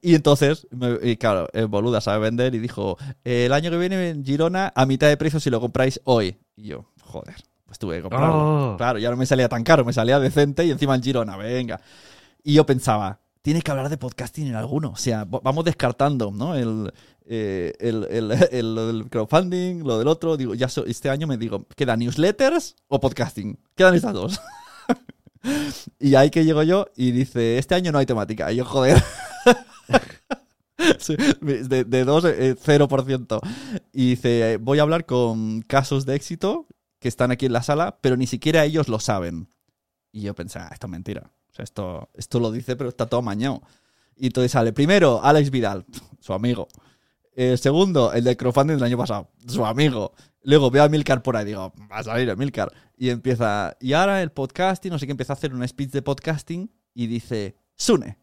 [0.01, 3.77] Y entonces, me- y claro, el boluda sabe vender y dijo, "Eh, el año que
[3.77, 6.39] viene en Girona a mitad de precio si lo compráis hoy.
[6.55, 7.36] Y yo, joder,
[7.66, 8.74] pues tuve que comprarlo.
[8.74, 8.78] Oh.
[8.78, 11.80] Claro, ya no me salía tan caro, me salía decente y encima en Girona, venga.
[12.43, 14.89] Y yo pensaba, tiene que hablar de podcasting en alguno.
[14.91, 16.55] O sea, vamos descartando, ¿no?
[16.55, 16.93] El,
[17.26, 20.38] eh, el, el- el- lo del crowdfunding, lo del otro.
[20.38, 23.57] Digo, ya so- este año me digo, ¿queda newsletters o podcasting?
[23.76, 24.39] Quedan estas dos.
[25.99, 28.51] y ahí que llego yo y dice, este año no hay temática.
[28.51, 29.01] Y yo, joder.
[31.41, 33.39] De, de dos, eh, 0%.
[33.93, 36.68] Y dice, voy a hablar con casos de éxito
[37.06, 39.47] que están aquí en la sala, pero ni siquiera ellos lo saben.
[40.12, 41.32] Y yo pensé, ah, esto es mentira.
[41.51, 43.62] O sea, esto, esto lo dice, pero está todo amañado.
[44.16, 45.86] Y entonces sale, primero, Alex Vidal,
[46.20, 46.68] su amigo.
[47.36, 50.14] El segundo, el de crowdfunding del año pasado, su amigo.
[50.41, 52.74] Luego veo a Milcar por ahí, digo, va a salir Milcar.
[52.97, 56.01] Y empieza, y ahora el podcasting, no sé qué, empieza a hacer un speech de
[56.01, 58.18] podcasting y dice, Sune.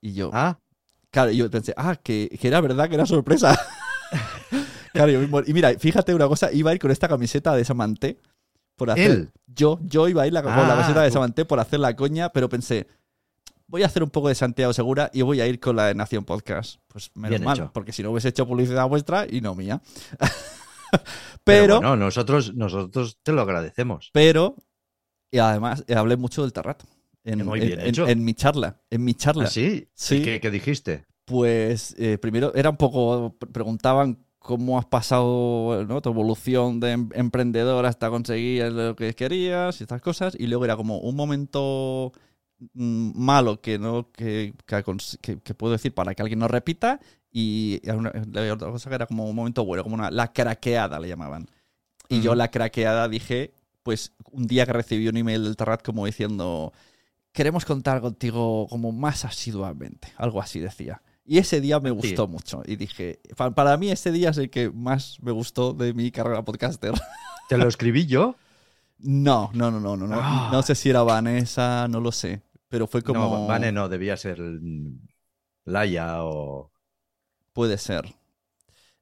[0.00, 0.58] Y yo, Ah,
[1.10, 3.54] Claro, yo pensé, ah, que, que era verdad, que era sorpresa.
[4.92, 7.64] claro, yo mismo- y mira, fíjate una cosa, iba a ir con esta camiseta de
[7.64, 8.18] Samanté
[8.76, 9.10] por hacer.
[9.10, 9.30] Él.
[9.46, 11.10] Yo, yo iba a ir la- con la Ah, camiseta de.
[11.10, 12.86] Samanté por hacer la coña, pero pensé,
[13.66, 15.94] voy a hacer un poco de Santiago Segura y voy a ir con la de
[15.94, 16.80] Nación Podcast.
[16.88, 17.70] Pues menos mal, hecho.
[17.72, 19.80] porque si no hubiese hecho publicidad vuestra y no mía.
[20.90, 21.00] pero,
[21.44, 24.10] pero, bueno, nosotros, nosotros te lo agradecemos.
[24.12, 24.56] pero,
[25.30, 26.82] y además eh, hablé mucho del Terrat.
[27.24, 28.08] En, Muy en- bien en- hecho.
[28.08, 28.80] en mi charla.
[28.90, 29.44] En mi charla.
[29.44, 29.88] ¿Ah, sí?
[29.94, 30.16] Sí.
[30.16, 31.04] ¿Y ¿Qué, qué dijiste?
[31.24, 36.00] Pues eh, primero era un poco, pre- preguntaban cómo has pasado ¿no?
[36.02, 40.64] tu evolución de em- emprendedor hasta conseguir lo que querías y estas cosas, y luego
[40.64, 42.12] era como un momento
[42.74, 48.12] mm, malo que no que, que, puedo decir para que alguien no repita, y una-
[48.30, 51.48] la otra cosa que era como un momento bueno, como una, la craqueada le llamaban.
[52.08, 56.04] Y yo la craqueada dije, pues un día que recibí un email del Terrat como
[56.04, 56.72] diciendo,
[57.32, 61.00] queremos contar contigo como más asiduamente, algo así decía.
[61.24, 64.50] Y ese día me gustó mucho y dije, pa- para mí ese día es el
[64.50, 66.92] que más me gustó de mi carrera podcaster.
[67.48, 68.36] ¿Te lo escribí yo?
[68.98, 70.16] No, no, no, no, no, no.
[70.20, 70.48] Ah.
[70.52, 72.42] No sé si era Vanessa, no lo sé.
[72.68, 73.20] Pero fue como...
[73.40, 74.40] No, Vane no, debía ser
[75.64, 76.72] Laia o,
[77.52, 78.14] Puede ser.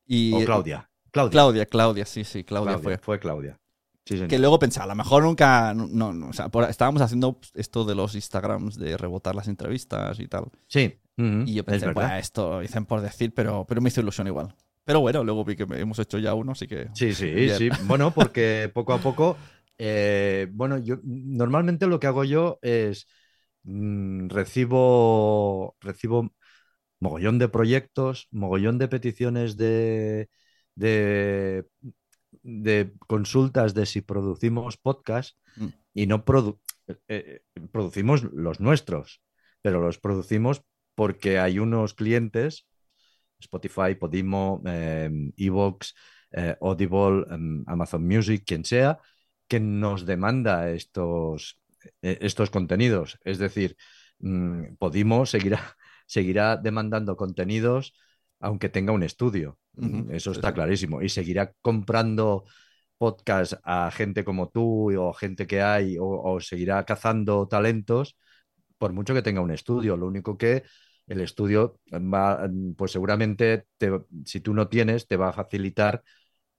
[0.06, 0.90] Y, o Claudia.
[1.10, 1.30] Claudia.
[1.30, 2.98] Claudia, Claudia, sí, sí, Claudia, Claudia, fue.
[2.98, 3.60] fue Claudia.
[4.04, 4.26] Sí.
[4.26, 5.72] Que luego pensaba, a lo mejor nunca.
[5.74, 10.18] No, no, o sea, por- estábamos haciendo esto de los Instagrams, de rebotar las entrevistas
[10.18, 10.46] y tal.
[10.68, 10.98] Sí.
[11.16, 14.54] Y yo pensé, pues esto dicen por decir, pero, pero me hizo ilusión igual.
[14.84, 16.88] Pero bueno, luego vi que hemos hecho ya uno, así que.
[16.94, 17.56] Sí, sí, Bien.
[17.56, 17.68] sí.
[17.84, 19.36] Bueno, porque poco a poco,
[19.78, 23.06] eh, bueno, yo normalmente lo que hago yo es
[23.64, 26.32] mm, recibo, recibo
[27.00, 30.28] mogollón de proyectos, mogollón de peticiones de,
[30.74, 31.66] de,
[32.42, 35.66] de consultas de si producimos podcast Mm.
[35.94, 39.20] y no produ- eh, eh, producimos los nuestros,
[39.62, 40.62] pero los producimos
[40.94, 42.66] porque hay unos clientes,
[43.40, 45.94] Spotify, Podimo, eh, Evox,
[46.32, 48.98] eh, Audible, em, Amazon Music, quien sea,
[49.48, 51.60] que nos demanda estos,
[52.02, 53.18] estos contenidos.
[53.24, 53.76] Es decir,
[54.20, 55.58] mm, Podimo seguirá,
[56.06, 57.94] seguirá demandando contenidos
[58.40, 59.58] aunque tenga un estudio.
[59.74, 61.02] Mm, Eso está clarísimo.
[61.02, 62.44] Y seguirá comprando
[62.98, 68.16] podcast a gente como tú o gente que hay o, o seguirá cazando talentos
[68.78, 69.96] por mucho que tenga un estudio.
[69.96, 70.64] Lo único que
[71.06, 76.02] el estudio va, pues seguramente te- si tú no tienes, te va a facilitar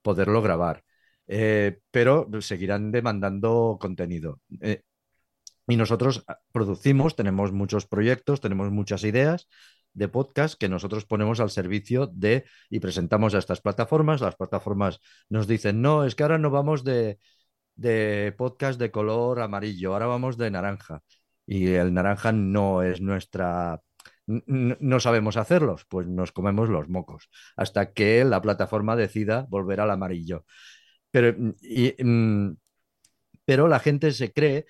[0.02, 0.84] poderlo grabar.
[1.28, 4.42] eh, pero seguirán demandando contenido.
[4.62, 4.82] Eh,
[5.68, 9.48] y nosotros ah, producimos, tenemos muchos proyectos, tenemos muchas ideas
[9.94, 14.22] de podcast que nosotros ponemos al servicio de y presentamos a estas plataformas.
[14.22, 17.20] Las plataformas nos dicen, no, es que ahora no vamos de,
[17.76, 21.02] de podcast de color amarillo, ahora vamos de naranja.
[21.46, 23.82] Y el naranja no es nuestra
[24.28, 29.92] no sabemos hacerlos, pues nos comemos los mocos hasta que la plataforma decida volver al
[29.92, 30.46] amarillo.
[31.12, 32.54] Pero, mm,
[33.46, 34.66] pero la gente se cree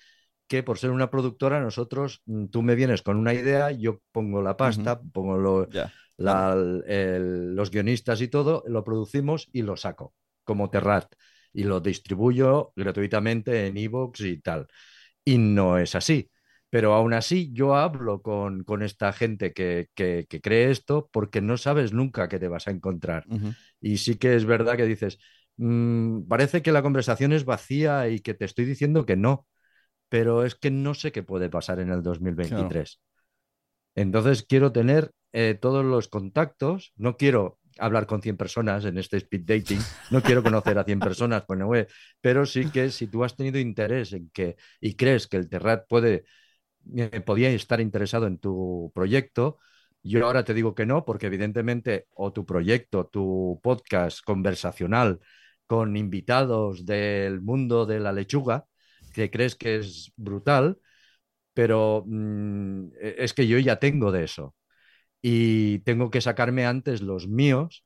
[0.52, 4.42] que por ser una productora, nosotros, mm, tú me vienes con una idea, yo pongo
[4.42, 5.70] la pasta, pongo los
[7.70, 11.14] guionistas y todo, lo producimos y lo saco como Terrat
[11.54, 14.66] y lo distribuyo gratuitamente en Evox y tal.
[15.24, 16.30] Y no es así.
[16.68, 22.28] Pero aún así yo hablo con, esta gente que, cree esto porque no sabes nunca
[22.28, 23.24] qué te vas a encontrar.
[23.80, 25.18] Y sí que es verdad que dices,
[25.56, 29.46] mm, parece que la conversación es vacía y que te estoy diciendo que no,
[30.12, 33.00] pero es que no sé qué puede pasar en el 2023.
[33.94, 39.16] Entonces quiero tener eh, todos los contactos, no quiero hablar con 100 personas en este
[39.16, 41.86] speed dating, no quiero conocer a 100 personas, pues
[42.20, 45.86] pero sí que si tú has tenido interés en que y crees que el Terrat
[45.88, 46.24] puede
[46.94, 49.60] eh, podía estar interesado en tu proyecto.
[50.02, 55.20] Yo ahora te digo que no, porque evidentemente o tu proyecto, tu podcast conversacional
[55.66, 58.66] con invitados del mundo de la lechuga,
[59.12, 60.78] que crees que es brutal,
[61.54, 64.54] pero mm, e, es que yo ya tengo de eso.
[65.22, 67.84] Y tengo que sacarme antes los míos,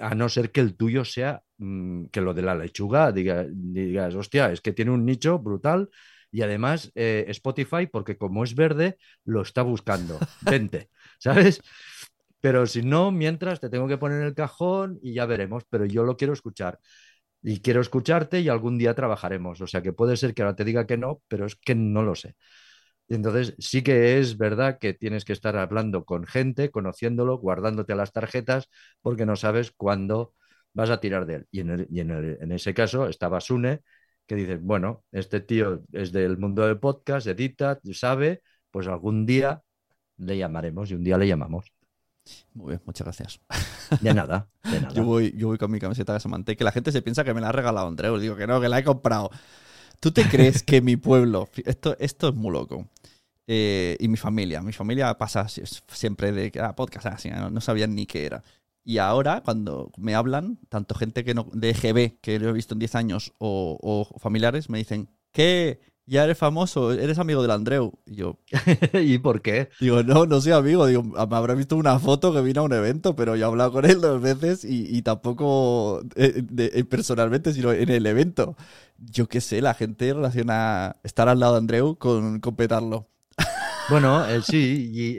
[0.00, 4.52] a no ser que el tuyo sea mm, que lo de la lechuga, digas, hostia,
[4.52, 5.88] es que tiene un nicho brutal
[6.30, 10.18] y además eh, Spotify, porque como es verde, lo está buscando.
[10.42, 11.62] Vente, ¿sabes?
[12.40, 15.84] Pero si no, mientras te tengo que poner en el cajón y ya veremos, pero
[15.86, 16.78] yo lo quiero escuchar.
[17.42, 19.60] Y quiero escucharte y algún día trabajaremos.
[19.60, 22.02] O sea que puede ser que ahora te diga que no, pero es que no
[22.02, 22.34] lo sé.
[23.08, 27.94] Y entonces sí que es verdad que tienes que estar hablando con gente, conociéndolo, guardándote
[27.94, 28.68] las tarjetas,
[29.00, 30.34] porque no sabes cuándo
[30.74, 31.46] vas a tirar de él.
[31.52, 33.82] Y en, en ese caso estaba Sune,
[34.26, 39.62] que dices, bueno, este tío es del mundo del podcast, edita, sabe, pues algún día
[40.18, 41.72] le llamaremos y un día le llamamos.
[42.54, 43.40] Muy bien, muchas gracias.
[44.00, 44.92] De nada, de nada.
[44.94, 47.34] Yo voy, yo voy con mi camiseta de Samante, que la gente se piensa que
[47.34, 48.18] me la ha regalado Andreu.
[48.18, 49.30] Digo que no, que la he comprado.
[50.00, 52.88] ¿Tú te crees que mi pueblo, esto, esto es muy loco,
[53.46, 57.94] eh, y mi familia, mi familia pasa siempre de ah, podcast, así, no, no sabían
[57.94, 58.42] ni qué era.
[58.86, 62.74] Y ahora, cuando me hablan, tanto gente que no, de EGB, que lo he visto
[62.74, 65.80] en 10 años, o, familiares, me dicen, ¿qué?
[66.08, 67.92] Ya eres famoso, eres amigo del Andreu.
[68.06, 68.38] Y yo,
[68.94, 69.70] ¿y por qué?
[69.80, 70.86] Digo, no, no soy amigo.
[70.86, 73.72] Digo, me habrá visto una foto que vino a un evento, pero yo he hablado
[73.72, 78.56] con él dos veces y, tampoco eh, eh, personalmente, sino en el evento.
[78.98, 83.08] Yo qué sé, la gente relaciona estar al lado de Andreu con, con petarlo.
[83.88, 85.18] Bueno, eh, sí, y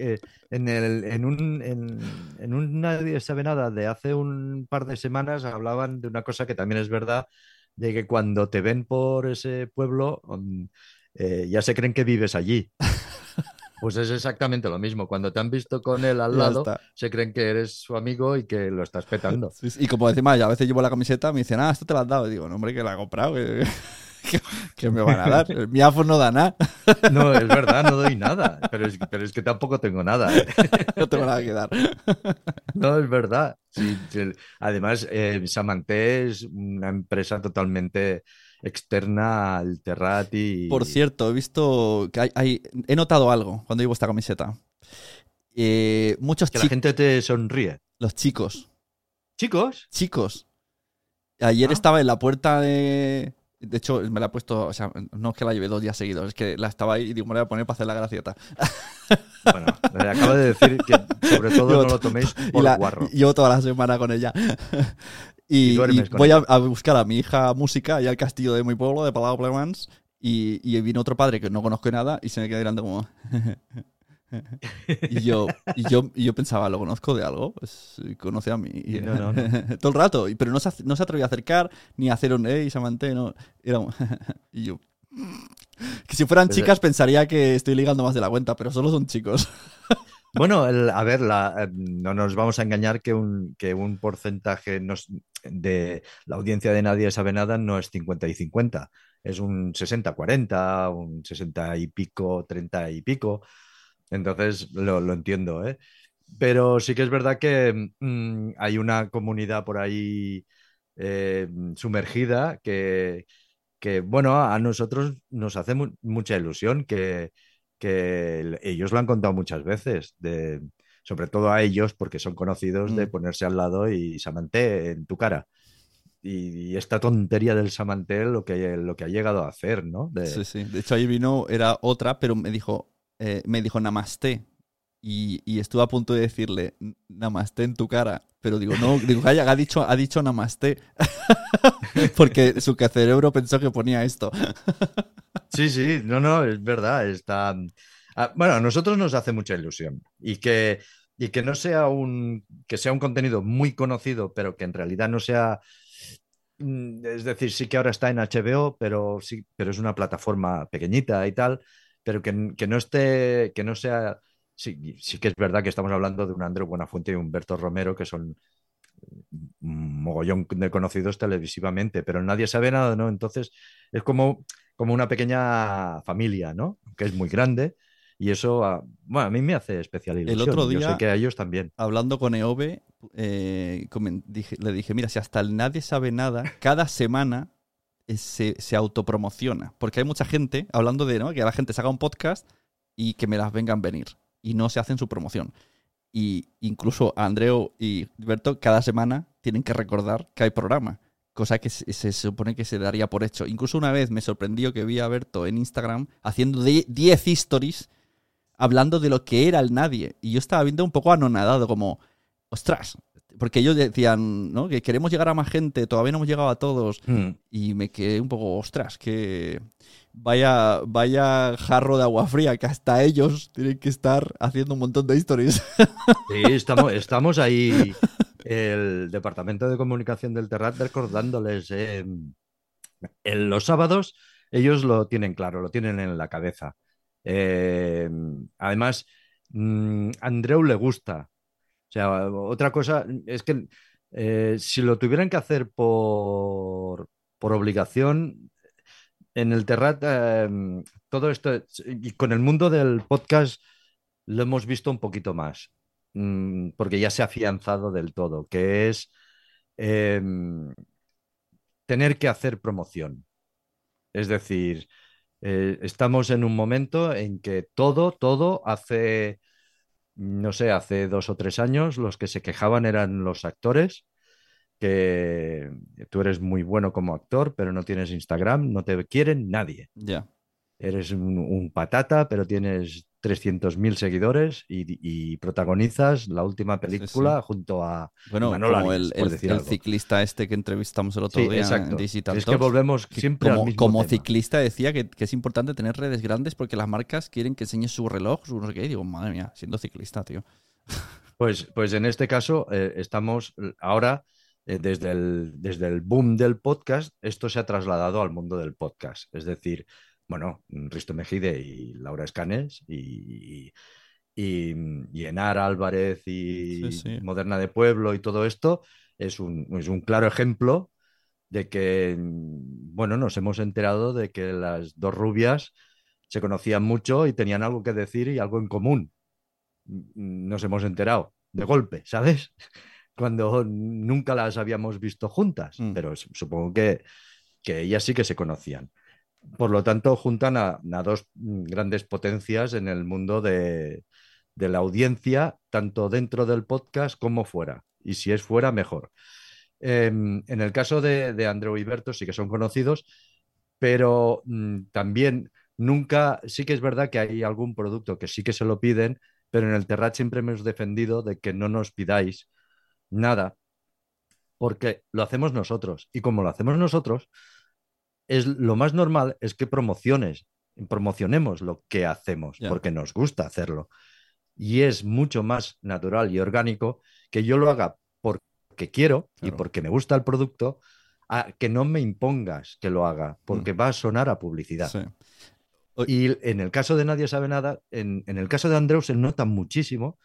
[0.50, 2.00] en, el, en, un, en,
[2.38, 6.46] en un Nadie sabe nada de hace un par de semanas hablaban de una cosa
[6.46, 7.28] que también es verdad,
[7.78, 10.66] de que cuando te ven por ese pueblo mm,
[11.16, 12.72] eh, ya se creen que vives allí.
[13.80, 15.08] Pues es exactamente lo mismo.
[15.08, 18.46] Cuando te han visto con él al lado, se creen que eres su amigo y
[18.46, 19.52] que lo estás petando.
[19.80, 22.08] Y como decimos, a veces llevo la camiseta, me dicen, ah, esto te lo has
[22.08, 22.28] dado.
[22.28, 23.36] Y digo, no, hombre, que la he comprado.
[24.76, 25.68] ¿Qué me van a dar?
[25.68, 26.55] Mi AFO no da nada.
[27.11, 28.59] No, es verdad, no doy nada.
[28.72, 30.32] Pero es, pero es que tampoco tengo nada.
[30.95, 31.70] No tengo nada que dar.
[32.74, 33.57] No, es verdad.
[34.59, 38.24] Además, eh, Samanté es una empresa totalmente
[38.61, 40.68] externa al Terrat y...
[40.68, 44.57] Por cierto, he visto que hay, he notado algo cuando llevo esta camiseta.
[45.55, 47.80] Eh, muchos Que la gente te sonríe.
[47.99, 48.70] Los chicos.
[49.38, 49.88] ¿Chicos?
[49.91, 50.47] Chicos.
[51.39, 51.74] Ayer ah.
[51.74, 55.36] estaba en la puerta de, de hecho, me la he puesto, o sea, no es
[55.36, 57.41] que la lleve dos días seguidos, es que la estaba ahí y digo, me la
[57.41, 58.36] voy a poner para hacer la gracieta.
[59.49, 63.08] Bueno, me acabo de decir que sobre todo no lo toméis por la, guarro.
[63.12, 64.34] Llevo toda la semana con ella.
[65.49, 69.14] Y, voy a, buscar a mi hija música allá al castillo de mi pueblo, de
[69.14, 69.88] Palau Plemans,
[70.20, 73.08] y, y vino otro padre que no conozco nada y se me queda mirando como...
[75.10, 77.54] y, yo, y, yo, y yo pensaba, ¿lo conozco de algo?
[77.54, 78.70] Pues conoce a mí.
[79.82, 80.28] Todo el rato.
[80.38, 83.34] Pero no se, no se atrevía a acercar ni a hacer un hey, Samante, no.
[83.64, 83.80] Era
[84.52, 84.80] y yo.
[86.08, 89.06] Que si fueran chicas pensaría que estoy ligando más de la cuenta, pero solo son
[89.06, 89.50] chicos.
[90.34, 94.80] Bueno, a ver, eh, no nos vamos a engañar que un, que un porcentaje
[95.44, 98.92] de la audiencia de Nadie sabe nada no es 50 y 50,
[99.24, 103.42] es un 60-40, un 60 y pico, 30 y pico.
[104.12, 105.78] Entonces lo, entiendo, ¿eh?
[106.39, 110.45] Pero sí que es verdad que mm, hay una comunidad por ahí
[110.97, 113.26] eh, sumergida que,
[113.80, 117.32] que, bueno, a nosotros nos hace mu- mucha ilusión que,
[117.80, 120.62] que el- ellos lo han contado muchas veces, de,
[121.03, 123.12] sobre todo a ellos, porque son conocidos de Mm.
[123.12, 125.47] ponerse al lado y Samanté en tu cara.
[126.22, 130.10] Y, y esta tontería del Samanté lo que, lo que ha llegado a hacer, ¿no?
[130.14, 130.64] De- Sí, sí.
[130.66, 134.45] De hecho, ahí vino, era otra, pero me dijo, eh, me dijo namaste.
[135.01, 136.76] Y, y estuve a punto de decirle
[137.07, 138.24] namaste en tu cara.
[138.41, 140.80] Pero digo, no, digo, calla, ha dicho, ha dicho namaste.
[142.18, 144.32] Porque su cerebro pensó que ponía esto.
[145.49, 147.09] Sí, sí, no, no, es verdad.
[147.09, 147.55] Está...
[148.15, 150.80] ah, bueno, a nosotros nos hace mucha ilusión y que,
[151.18, 155.09] y que no sea un, que sea un contenido muy conocido, pero que en realidad
[155.09, 155.59] no sea,
[156.57, 160.68] mm, es decir, sí que ahora está en HBO, pero sí, pero es una plataforma
[160.70, 161.59] pequeñita y tal,
[162.08, 164.22] pero que, que no esté, que no sea,
[164.55, 167.95] sí, sí que es verdad que estamos hablando de un Andreu Buenafuente y Humberto Romero,
[167.95, 168.38] que son
[169.62, 173.10] un mogollón de conocidos televisivamente, pero nadie sabe nada, ¿no?
[173.10, 173.51] Entonces
[173.91, 174.45] es como,
[174.78, 176.80] como una pequeña familia, ¿no?
[176.95, 177.76] Que es muy grande
[178.18, 180.55] y eso, ah, bueno, a mí me hace especial ilusión.
[180.55, 181.74] otro Yo día- sé que a ellos también.
[181.76, 182.84] Hablando con Eove,
[183.16, 183.88] eh,
[184.60, 187.49] le dije, mira, si hasta el nadie sabe nada, cada semana
[188.16, 189.74] se, se autopromociona.
[189.78, 191.34] Porque hay mucha gente hablando de ¿no?
[191.34, 192.47] que la gente se haga un podcast
[192.95, 194.08] y que me las vengan venir.
[194.41, 195.51] Y no se hacen su promoción.
[196.14, 200.99] Y incluso Andreu y Berto cada semana tienen que recordar que hay programa.
[201.34, 203.45] Cosa que se, se supone que se daría por hecho.
[203.45, 207.89] Incluso una vez me sorprendió que vi a Berto en Instagram haciendo de- 10 stories
[208.58, 210.16] hablando de lo que era el nadie.
[210.22, 211.99] Y yo estaba viendo un poco anonadado, como,
[212.49, 212.97] ostras,
[213.38, 214.68] porque ellos decían, ¿no?
[214.68, 217.02] Que queremos llegar a más gente, todavía no hemos llegado a todos.
[217.06, 217.30] Mm.
[217.50, 219.62] Y me quedé un poco, ostras, que
[220.14, 225.08] vaya, vaya jarro de agua fría, que hasta ellos tienen que estar haciendo un montón
[225.08, 225.64] de stories.
[226.30, 227.94] Sí, estamos, estamos ahí,
[228.44, 231.72] el Departamento de Comunicación del Terrat, recordándoles.
[231.72, 232.06] eh,
[233.24, 234.16] en los sábados
[234.52, 236.76] ellos lo tienen claro, lo tienen en la cabeza.
[237.24, 238.10] Eh,
[238.58, 239.06] además,
[239.50, 241.30] mm, Andreu le gusta.
[241.90, 243.68] O sea, otra cosa es que
[244.12, 247.10] eh, si lo tuvieran que hacer por,
[247.40, 248.52] por obligación,
[249.36, 250.50] en el Terrat, eh,
[251.10, 253.62] todo esto, y con el mundo del podcast
[254.26, 255.72] lo hemos visto un poquito más,
[256.14, 259.12] mm, porque ya se ha afianzado del todo, que es
[259.78, 260.22] eh,
[261.86, 263.26] tener que hacer promoción.
[264.14, 264.88] Es decir,
[265.42, 269.40] eh, estamos en un momento en que todo, todo hace,
[270.18, 274.05] no sé, hace dos o tres años los que se quejaban eran los actores,
[274.80, 275.72] que
[276.09, 279.89] tú eres muy bueno como actor, pero no tienes Instagram, no te quieren nadie.
[279.95, 280.28] ya.
[280.80, 284.86] Eres un, un patata, pero tienes 300.000 seguidores y,
[285.34, 289.58] y protagonizas la última película junto a Bueno, Manolo como el, por el- decir el
[289.58, 289.70] algo.
[289.70, 291.92] ciclista este que entrevistamos el otro Sí, día exacto.
[291.92, 294.10] en Digital Es que volvemos que siempre al como, mismo como tema.
[294.10, 297.92] ciclista decía que, que es importante tener redes grandes porque las marcas quieren que enseñes
[297.92, 298.86] su reloj, su no sé qué.
[298.86, 300.44] Y digo, madre mía, siendo ciclista, tío.
[301.38, 304.24] Pues, pues en este caso eh, estamos ahora,
[304.66, 308.74] eh, desde el, desde el boom del podcast, esto se ha trasladado al mundo del
[308.74, 309.26] podcast.
[309.34, 309.86] Es decir,
[310.28, 313.72] bueno, Risto Mejide y Laura Escanes y,
[314.36, 314.74] y,
[315.14, 317.20] y Enar Álvarez y Sí, sí.
[317.22, 318.82] Moderna de Pueblo y todo esto
[319.18, 320.92] es un, es un claro ejemplo
[321.50, 325.74] de que, mm, bueno, nos hemos enterado de que las dos rubias
[326.30, 329.12] se conocían mucho y tenían algo que decir y algo en común.
[329.86, 332.54] Mm, Nos hemos enterado de golpe, ¿sabes?
[333.16, 335.94] Cuando nunca las habíamos visto juntas, Mm.
[335.94, 337.04] pero supongo que,
[337.64, 338.92] que ellas sí que se conocían.
[339.58, 344.04] Por lo tanto, juntan a, dos mm, grandes potencias en el mundo de,
[344.56, 347.84] de la audiencia, tanto dentro del podcast como fuera.
[348.04, 349.12] Y si es fuera, mejor.
[349.80, 353.06] Em, en el caso de, de Andreu y Berto sí que son conocidos,
[353.80, 358.54] pero mm, también nunca, sí que es verdad que hay algún producto que sí que
[358.54, 359.20] se lo piden,
[359.50, 362.50] pero en el Terrat siempre hemos defendido de que no nos pidáis
[363.10, 363.56] nada,
[364.58, 366.10] porque lo hacemos nosotros.
[366.14, 367.30] Y como lo hacemos nosotros,
[368.28, 370.46] es lo más normal es que promociones,
[370.90, 373.90] promocionemos lo que hacemos, porque nos gusta hacerlo.
[374.56, 379.82] Y es mucho más natural y orgánico que yo lo haga porque quiero y porque
[379.82, 380.80] me gusta el producto,
[381.30, 384.90] a que no me impongas que lo haga, porque va a sonar a publicidad.
[384.90, 385.00] Sí.
[386.08, 389.16] Y en el caso de Nadie sabe nada, en, en el caso de Andreu se
[389.16, 390.20] nota muchísimo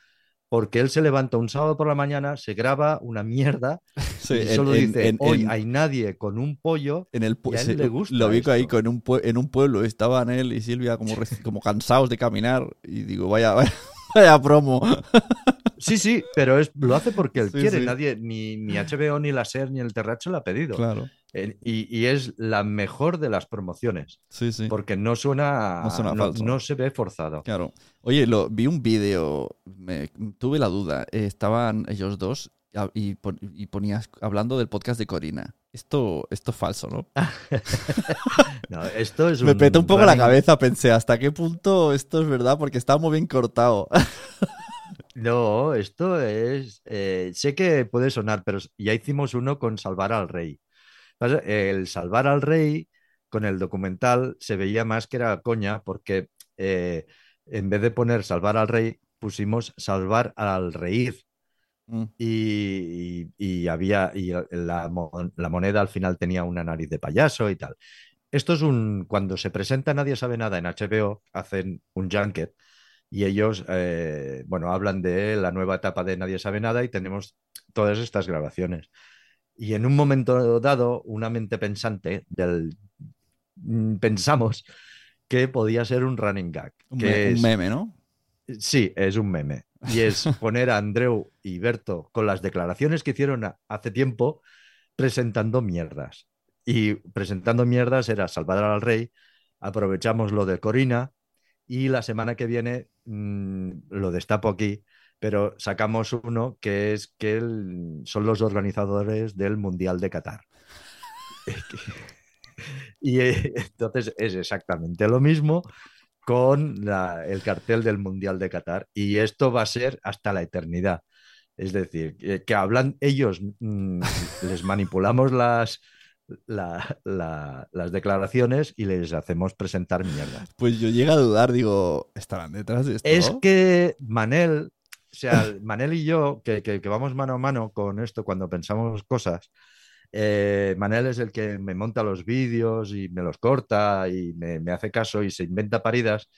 [0.53, 3.81] porque él se levanta un sábado por la mañana, se graba una mierda
[4.21, 7.09] Sí, y en- solo en- dice, en- hoy hay nadie con un pollo.
[7.13, 9.49] En el Y a él se- le gusta lo vi ahí con un en un
[9.49, 13.73] pueblo, estaban él y Silvia como, como cansados de caminar y digo, vaya, vaya,
[14.15, 14.83] vaya promo.
[15.83, 17.81] Sí, sí, pero es, lo hace porque él Sí, quiere.
[17.81, 17.85] sí.
[17.87, 20.77] Nadie, ni, ni HBO, ni la SER, ni el Terracho le ha pedido.
[20.77, 21.09] Claro.
[21.35, 24.67] Eh, y, y es la mejor de las promociones, Sí, sí.
[24.69, 26.45] porque no suena, No suena no, falso.
[26.45, 27.43] no se ve forzado.
[27.43, 27.73] Claro.
[28.03, 30.09] Oye, lo, vi un vídeo, me-
[30.39, 31.07] tuve la duda.
[31.11, 32.53] eh, estaban ellos dos
[32.95, 33.17] y,
[33.55, 35.55] y ponías hablando del podcast de Corina.
[35.73, 37.09] Esto, esto es falso, ¿no?
[38.69, 42.21] No, esto es Me un petó un poco la cabeza, pensé, ¿hasta qué punto esto
[42.23, 42.59] es verdad?
[42.59, 43.89] Porque está muy bien cortado.
[45.15, 46.81] No, esto es.
[46.87, 50.59] eh, sé que puede sonar, pero ya hicimos uno con Salvar al Rey.
[51.45, 52.89] El Salvar al Rey,
[53.29, 57.07] con el documental, se veía más que era coña, porque eh,
[57.47, 61.23] en vez de poner Salvar al Rey, pusimos Salvar al Reír.
[61.87, 64.13] Mm, Y, y- y había.
[64.15, 64.91] Y la,
[65.37, 67.77] la moneda al final tenía una nariz de payaso y tal.
[68.31, 69.07] Esto es un.
[69.09, 72.55] Cuando se presenta Nadie sabe nada en HBO, hacen un junket
[73.13, 77.37] y ellos, eh, bueno, hablan de la nueva etapa de Nadie sabe nada y tenemos
[77.75, 78.91] todas estas grabaciones.
[79.57, 82.77] Y en un momento dado, una mente pensante del
[83.57, 84.65] mm, pensamos
[85.29, 87.93] que podía ser un running gag, un, que me- un es- meme, ¿no?
[88.59, 89.65] Sí, es un meme.
[89.85, 94.43] Y es poner a Andreu y Berto con las declaraciones que hicieron hace tiempo
[94.97, 96.29] presentando mierdas.
[96.65, 99.13] Y presentando mierdas era salvar al rey,
[99.61, 101.13] aprovechamos lo de Corina
[101.67, 104.85] y la semana que viene mm, lo destapo aquí,
[105.19, 107.39] pero sacamos uno que es que
[108.05, 110.41] son los organizadores del Mundial de Qatar.
[113.01, 115.63] Y eh, entonces es exactamente lo mismo
[116.21, 116.77] con
[117.27, 118.87] el cartel del Mundial de Qatar.
[118.95, 121.03] Y esto va a ser hasta la eternidad.
[121.57, 124.01] Es decir, que, que hablan ellos, mm,
[124.49, 125.81] les manipulamos las,
[126.47, 130.45] la- la- las declaraciones y les hacemos presentar mierda.
[130.57, 133.09] Pues yo llego a dudar, digo, ¿estarán detrás de esto?
[133.09, 137.71] Es que Manel, o sea, Manel y yo, que, que- que vamos mano a mano
[137.73, 139.51] con esto cuando pensamos cosas,
[140.13, 144.61] eh, Manel es el que me monta los vídeos y me los corta y me,
[144.61, 146.29] me hace caso y se inventa paridas.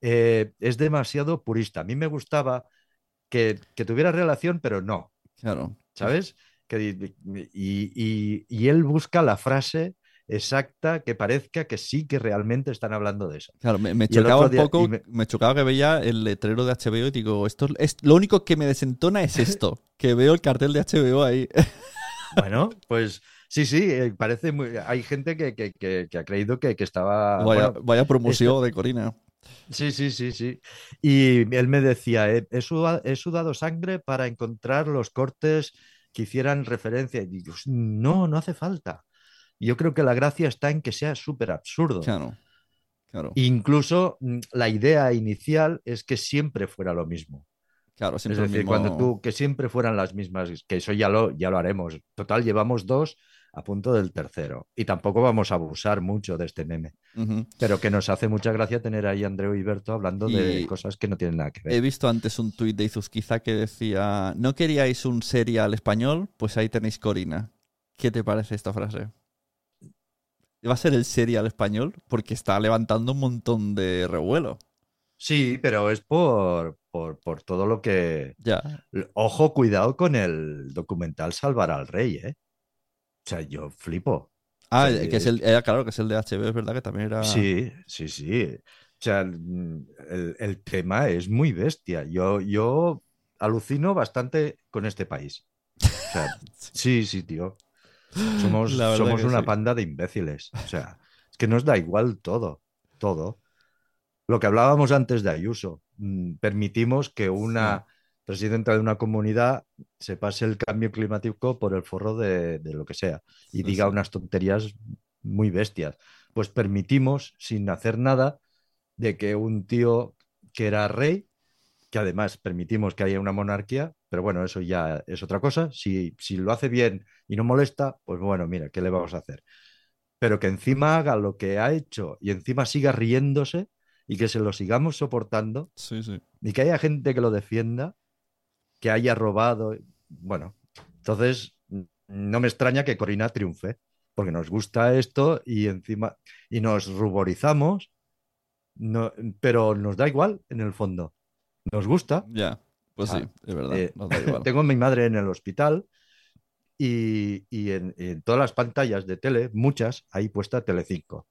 [0.00, 1.80] eh, es demasiado purista.
[1.80, 2.66] A mí me gustaba
[3.28, 5.76] que, que tuviera relación, pero no, Claro.
[5.94, 6.36] ¿sabes?
[6.66, 6.80] Que,
[7.52, 9.94] y, y- y él busca la frase
[10.28, 13.52] exacta que parezca que sí que realmente están hablando de eso.
[13.60, 15.02] Claro, me, chocaba un poco, me...
[15.06, 18.56] me- chocaba que veía el letrero de HBO y digo, esto es lo único que
[18.56, 21.48] me desentona es esto, que veo el cartel de HBO ahí.
[22.30, 24.76] Bueno, pues sí, sí, eh, parece muy...
[24.86, 27.46] Hay gente que, que- que- que ha creído que, que estaba...
[27.46, 29.14] vaya, bueno, este vaya promoción de Corina.
[29.70, 30.60] sí, sí, sí, sí.
[31.02, 35.72] Y él me decía, he, suda- he sudado sangre para encontrar los cortes
[36.14, 37.20] que hicieran referencia.
[37.22, 39.04] Y no, no hace falta.
[39.60, 42.00] Yo creo que la gracia está en que sea súper absurdo.
[42.00, 42.34] Claro,
[43.10, 43.32] claro.
[43.34, 47.44] Incluso mm, la idea inicial es que siempre fuera lo mismo.
[47.96, 50.92] claro, Es siempre el decir, mismo- cuando tú, que siempre fueran las mismas, que eso
[50.92, 51.98] ya lo, ya lo haremos.
[52.14, 53.16] Total, llevamos dos
[53.56, 54.68] a punto del tercero.
[54.74, 56.94] Y tampoco vamos a abusar mucho de este meme.
[57.58, 60.66] Pero que nos hace mucha gracia tener ahí a Andreu y Berto hablando Y- de
[60.66, 61.80] cosas que no tienen nada que He ver.
[61.82, 66.28] visto antes un tuit de Izuzquiza que decía, ¿no queríais un serial español?
[66.36, 67.50] Pues ahí tenéis Corina.
[67.96, 69.08] ¿Qué te parece esta frase?
[70.66, 71.94] ¿Va a ser el serial español?
[72.08, 74.58] Porque está levantando un montón de revuelo.
[75.16, 78.34] Sí, pero es por, por, por todo lo que...
[78.38, 78.84] Ya.
[79.14, 82.34] Ojo, cuidado con el documental Salvar al Rey, ¿eh?
[83.26, 84.30] O sea, yo flipo.
[84.70, 87.06] Ah, que es el, eh, claro, que es el de HBO, es verdad que también
[87.06, 87.22] era...
[87.22, 88.44] Sí, sí, sí.
[88.54, 92.04] O sea, mm, el, el tema es muy bestia.
[92.04, 93.02] Yo, yo
[93.38, 95.46] alucino bastante con este país.
[95.80, 97.56] O sea, sí, sí, tío.
[98.40, 99.44] Somos, somos una sí.
[99.44, 100.50] panda de imbéciles.
[100.52, 100.98] O sea,
[101.30, 102.62] es que nos da igual todo,
[102.98, 103.40] todo.
[104.26, 107.86] Lo que hablábamos antes de Ayuso, mm, permitimos que una
[108.24, 109.64] presidenta de una comunidad
[109.98, 113.22] se pase el cambio climático por el forro de, de lo que sea
[113.52, 113.88] y Sí, diga sí.
[113.88, 114.74] unas tonterías
[115.22, 115.96] muy bestias.
[116.34, 118.38] Pues permitimos, sin hacer nada,
[118.96, 120.16] de que un tío
[120.52, 121.28] que era rey,
[121.90, 125.70] que además permitimos que haya una monarquía, pero bueno, eso ya es otra cosa.
[125.72, 129.18] Si, si lo hace bien y no molesta, pues bueno, mira, ¿qué le vamos a
[129.18, 129.42] hacer?
[130.18, 133.68] Pero que encima haga lo que ha hecho y encima siga riéndose
[134.06, 136.20] y que se lo sigamos soportando Sí, sí.
[136.40, 137.96] y que haya gente que lo defienda,
[138.84, 139.74] que haya robado.
[140.10, 140.54] Bueno,
[140.98, 141.56] entonces
[142.06, 143.78] no me extraña que Corina triunfe,
[144.14, 146.18] porque nos gusta esto y encima
[146.50, 147.90] y nos ruborizamos,
[148.74, 151.14] no, pero nos da igual en el fondo.
[151.72, 152.26] Nos gusta.
[152.28, 152.60] Ya.
[152.94, 153.78] Pues sí, Ah, es verdad.
[153.78, 154.42] eh, nos da igual.
[154.44, 155.86] Tengo a mi madre en el hospital
[156.76, 161.26] y, y en, en todas las pantallas de tele, muchas, hay puesta Telecinco.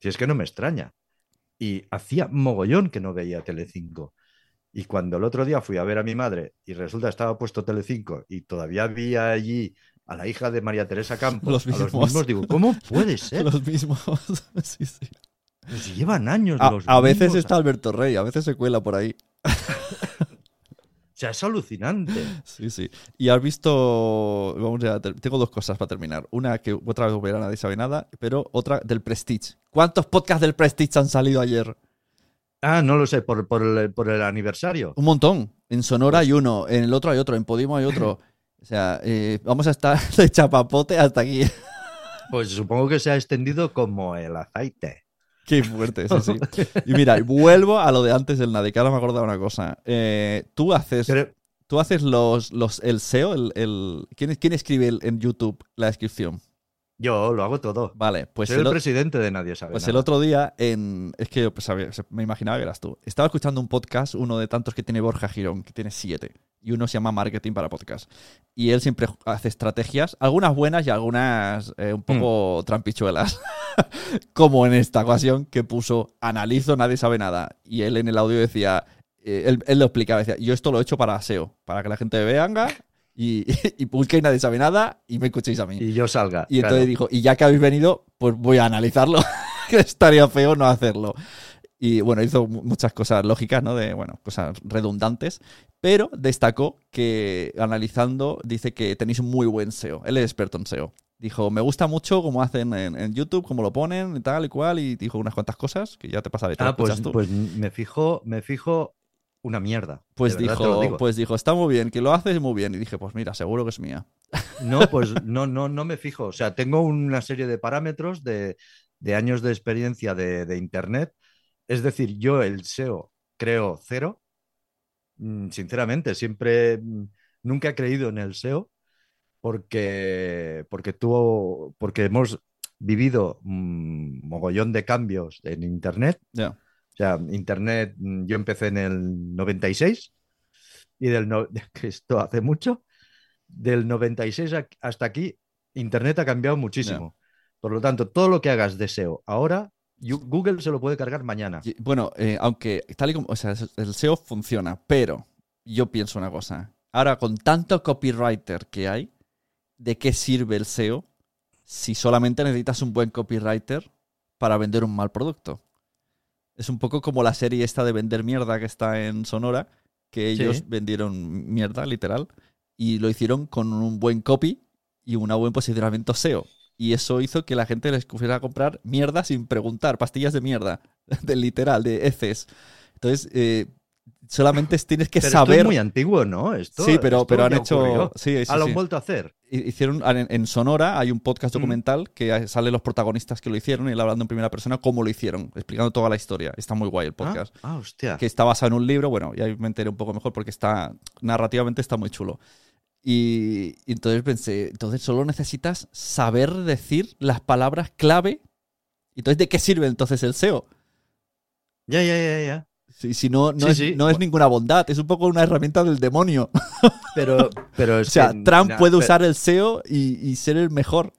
[0.00, 0.92] Si es que no me extraña.
[1.58, 4.14] Y hacía mogollón que no veía Telecinco.
[4.72, 7.38] Y cuando el otro día fui a ver a mi madre y resulta que estaba
[7.38, 9.74] puesto Telecinco y todavía había allí
[10.06, 12.04] a la hija de María Teresa Campos, Los a los mismos.
[12.04, 13.44] mismos, digo, ¿cómo puede ser?
[13.44, 14.00] Los mismos.
[14.62, 15.08] sí, sí.
[15.68, 17.36] Pues llevan años A, los a veces mismos.
[17.38, 19.14] está Alberto Rey, a veces se cuela por ahí.
[19.44, 19.50] O
[21.14, 22.24] sea, es alucinante.
[22.42, 22.90] Sí, sí.
[23.16, 24.56] Y has visto.
[24.58, 26.26] Vamos a tengo dos cosas para terminar.
[26.32, 29.54] Una que otra vez verá nadie sabe nada, pero otra del Prestige.
[29.70, 31.76] ¿Cuántos podcasts del Prestige han salido ayer?
[32.62, 34.92] Ah, no lo sé, por, por el, por el aniversario.
[34.96, 35.52] Un montón.
[35.68, 38.20] En Sonora hay uno, en el otro hay otro, en Podimo hay otro.
[38.60, 41.42] O sea, eh, vamos a estar de chapapote hasta aquí.
[42.30, 45.04] Pues supongo que se ha extendido como el aceite.
[45.44, 46.14] Qué fuerte, sí,
[46.52, 46.62] sí.
[46.86, 49.78] Y mira, vuelvo a lo de antes del que ahora me acordado una cosa.
[49.84, 51.32] Eh, tú haces, Pero-
[51.66, 55.86] tú haces los, los, el SEO, el, el- ¿quién, quién escribe el- en YouTube la
[55.86, 56.40] descripción?
[57.02, 57.92] Yo lo hago todo.
[57.96, 59.90] Vale, pues Soy el, presidente de Nadie Sabe Pues Nada.
[59.90, 61.68] el otro día, en, es que yo pues,
[62.10, 62.98] me imaginaba que eras tú.
[63.04, 66.32] Estaba escuchando un podcast, uno de tantos que tiene Borja Girón, que tiene siete.
[66.60, 68.10] Y uno se llama Marketing para Podcast.
[68.54, 73.40] Y él siempre hace estrategias, algunas buenas y algunas eh, un poco trampichuelas.
[74.32, 77.56] Como en esta ocasión que puso Analizo, nadie sabe nada.
[77.64, 78.84] Y él en el audio decía,
[79.24, 81.88] eh, él, él lo explicaba, decía, yo esto lo he hecho para SEO, para que
[81.88, 82.68] la gente venga
[83.14, 83.44] y,
[83.78, 85.76] y busque y nadie sabe nada y me escuchéis a mí.
[85.80, 86.46] Y yo salga.
[86.48, 86.86] Y entonces claro.
[86.88, 89.20] dijo, y ya que habéis venido, pues voy a analizarlo,
[89.68, 91.14] que estaría feo no hacerlo.
[91.78, 93.74] Y bueno, hizo mu- muchas cosas lógicas, ¿no?
[93.74, 95.40] De, bueno, cosas redundantes,
[95.80, 100.02] pero destacó que analizando dice que tenéis un muy buen SEO.
[100.04, 100.92] Él es experto en SEO.
[101.18, 104.48] Dijo, me gusta mucho cómo hacen en, en YouTube, cómo lo ponen y tal y
[104.48, 107.12] cual, y dijo unas cuantas cosas que ya te lo Ah, pues, tú.
[107.12, 108.94] pues me fijo, me fijo
[109.42, 110.02] una mierda.
[110.14, 112.74] Pues dijo, pues dijo, está muy bien, que lo haces muy bien.
[112.74, 114.06] Y dije, pues mira, seguro que es mía.
[114.60, 116.26] No, pues no, no, no me fijo.
[116.26, 118.56] O sea, tengo una serie de parámetros de,
[119.00, 121.12] de años de experiencia de, de Internet.
[121.68, 124.22] Es decir, yo el SEO creo cero.
[125.16, 127.04] Mm, Sinceramente, siempre, mm,
[127.42, 128.70] nunca he creído en el SEO
[129.40, 132.40] porque, porque tuvo, porque hemos
[132.78, 136.20] vivido un mogollón de cambios en Internet.
[136.32, 136.58] Ya.
[136.94, 140.12] O sea, Internet, mm, yo empecé en el 96
[140.98, 141.48] y del no-
[141.82, 142.84] esto hace mucho,
[143.48, 145.36] del 96 a- hasta aquí,
[145.74, 147.16] Internet ha cambiado muchísimo.
[147.60, 149.70] Por lo tanto, todo lo que hagas de SEO ahora,
[150.00, 151.62] Google se lo puede cargar mañana.
[151.78, 155.26] Bueno, eh, aunque tal y como, o sea, el SEO funciona, pero
[155.64, 156.72] yo pienso una cosa.
[156.92, 159.12] Ahora, con tanto copywriter que hay,
[159.78, 161.04] ¿de qué sirve el SEO
[161.64, 163.90] si solamente necesitas un buen copywriter
[164.38, 165.60] para vender un mal producto?
[166.56, 169.68] Es un poco como la serie esta de vender mierda que está en Sonora,
[170.10, 170.64] que ellos Sí.
[170.66, 172.28] vendieron mierda, literal,
[172.76, 174.60] y lo hicieron con un buen copy
[175.04, 176.46] y un buen posicionamiento SEO.
[176.76, 180.40] Y eso hizo que la gente les fuera a comprar mierda sin preguntar, pastillas de
[180.40, 180.80] mierda,
[181.22, 182.46] de literal, de heces.
[182.94, 183.66] Entonces, eh,
[184.32, 185.58] solamente tienes que Pero esto saber.
[185.60, 186.54] es muy antiguo, ¿no?
[186.54, 187.78] Esto, sí, pero, esto pero han ya hecho.
[187.78, 188.12] ocurrió.
[188.14, 188.70] Sí, sí, Ah, lo sí.
[188.70, 189.34] han vuelto a hacer.
[189.50, 191.58] Hi- Hicieron en, en Sonora hay un podcast Mm.
[191.58, 195.02] documental que salen los protagonistas que lo hicieron y él hablando en primera persona cómo
[195.02, 196.52] lo hicieron, explicando toda la historia.
[196.56, 197.54] Está muy guay el Ah, podcast.
[197.62, 198.16] ah, hostia.
[198.16, 200.50] Que está basado en un libro, bueno, y ahí me enteré un poco mejor porque
[200.50, 202.40] está narrativamente está muy chulo.
[203.04, 208.40] Y, y entonces pensé, entonces solo necesitas saber decir las palabras clave.
[209.16, 210.64] Entonces, ¿de qué sirve entonces el SEO?
[211.86, 212.66] Ya, ya, ya, ya.
[212.94, 213.94] Si, si no, no, Sí, es, sí.
[213.96, 216.50] no es ninguna bondad, es un poco una herramienta del demonio.
[217.14, 220.36] Pero, pero es O sea, que- Trump na- puede pero- usar el SEO y, y
[220.36, 221.12] ser el mejor.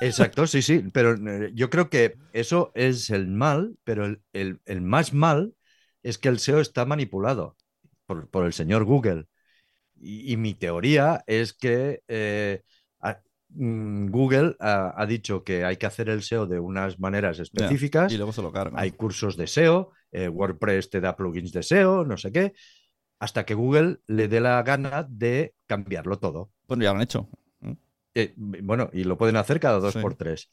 [0.00, 4.60] Exacto, sí, sí, pero eh, yo creo que eso es el mal, pero el, el-
[4.64, 5.54] el más mal
[6.02, 7.56] es que el SEO está manipulado
[8.06, 9.26] por, por el señor Google.
[10.00, 12.62] Y, y mi teoría es que eh,
[13.00, 13.20] a-
[13.50, 18.10] mm, Google ha, ha dicho que hay que hacer el SEO de unas maneras específicas.
[18.12, 18.78] Y luego se lo cargan.
[18.80, 22.52] Hay cursos de SEO, eh, WordPress te da plugins de SEO, no sé qué,
[23.18, 26.52] hasta que Google le dé la gana de cambiarlo todo.
[26.66, 27.28] Bueno, ya lo han hecho.
[28.14, 30.00] Eh, bueno, y lo pueden hacer cada dos Sí.
[30.00, 30.50] por tres.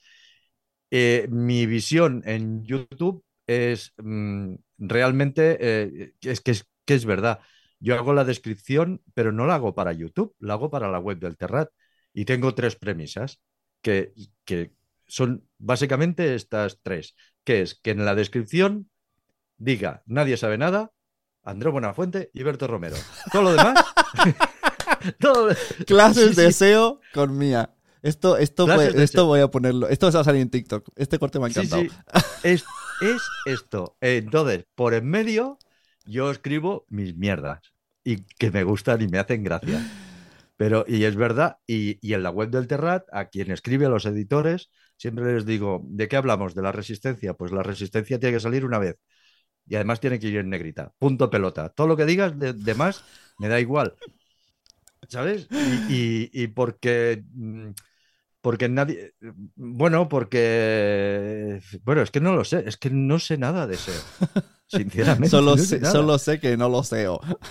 [0.91, 7.39] Eh, mi visión en YouTube es mm, realmente eh, es que, es que es verdad.
[7.79, 11.19] Yo hago la descripción, pero no la hago para YouTube, la hago para la web
[11.19, 11.69] del Terrat.
[12.13, 13.41] Y tengo tres premisas
[13.81, 14.13] que,
[14.45, 14.71] que
[15.07, 18.89] son básicamente estas tres, que es que en la descripción
[19.57, 20.91] diga nadie sabe nada,
[21.43, 22.95] Andrés Buenafuente y Berto Romero.
[23.31, 23.75] Todo lo demás.
[25.19, 25.49] todo,
[25.85, 26.53] Clases Sí, de sí.
[26.53, 27.75] SEO con mía.
[28.01, 29.25] Esto, esto, esto SEO.
[29.25, 29.87] voy a ponerlo.
[29.89, 30.89] Esto va a salir en TikTok.
[30.95, 31.83] Este corte me ha encantado.
[31.83, 31.89] sí.
[32.43, 32.65] Es,
[32.99, 33.97] es esto.
[34.01, 35.57] Entonces, por en medio,
[36.05, 37.61] yo escribo mis mierdas
[38.03, 39.87] y que me gustan y me hacen gracia.
[40.57, 43.89] Pero, y es verdad, y, y en la web del Terrat, a quien escribe, a
[43.89, 46.55] los editores, siempre les digo, ¿de qué hablamos?
[46.55, 47.33] ¿De la resistencia?
[47.33, 48.95] Pues la resistencia tiene que salir una vez
[49.67, 50.93] Y además tiene que ir en negrita.
[50.99, 51.69] Punto pelota.
[51.69, 53.05] Todo lo que digas de, de más
[53.37, 53.97] me da igual.
[55.07, 55.49] ¿Sabes?
[55.57, 57.23] Y, y- y porque.
[57.33, 57.69] mm,
[58.41, 59.15] Porque nadie.
[59.55, 61.61] Bueno, porque.
[61.83, 62.63] Bueno, es que no lo sé.
[62.67, 64.11] Es que no sé nada de SEO.
[64.67, 65.29] Sinceramente.
[65.29, 67.07] Solo, no sé, solo sé que no lo sé.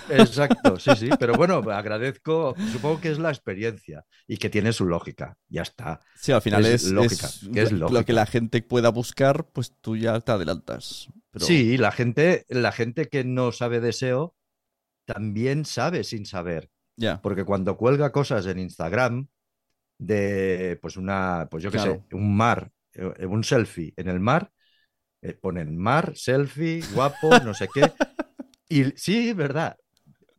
[0.07, 1.13] Exacto, sí, sí.
[1.15, 2.59] Pero bueno, agradezco.
[2.65, 5.37] Supongo que es la experiencia y que tiene su lógica.
[5.49, 6.01] Ya está.
[6.13, 8.05] Sí, al final Es es, lógica, es que es lo lógica.
[8.05, 11.09] que la gente pueda buscar, pues tú ya te adelantas.
[11.35, 14.35] Pero- Sí, la gente, la gente que no sabe de SEO
[15.05, 16.69] también sabe sin saber.
[16.97, 17.21] Ya.
[17.21, 19.27] Porque cuando cuelga cosas en Instagram
[19.99, 22.05] de, pues una, pues yo qué Claro.
[22.09, 24.49] sé, un mar, eh, un selfie en el mar,
[25.21, 27.81] eh, ponen mar, selfie, guapo, no sé qué.
[28.67, 29.77] Y sí, verdad.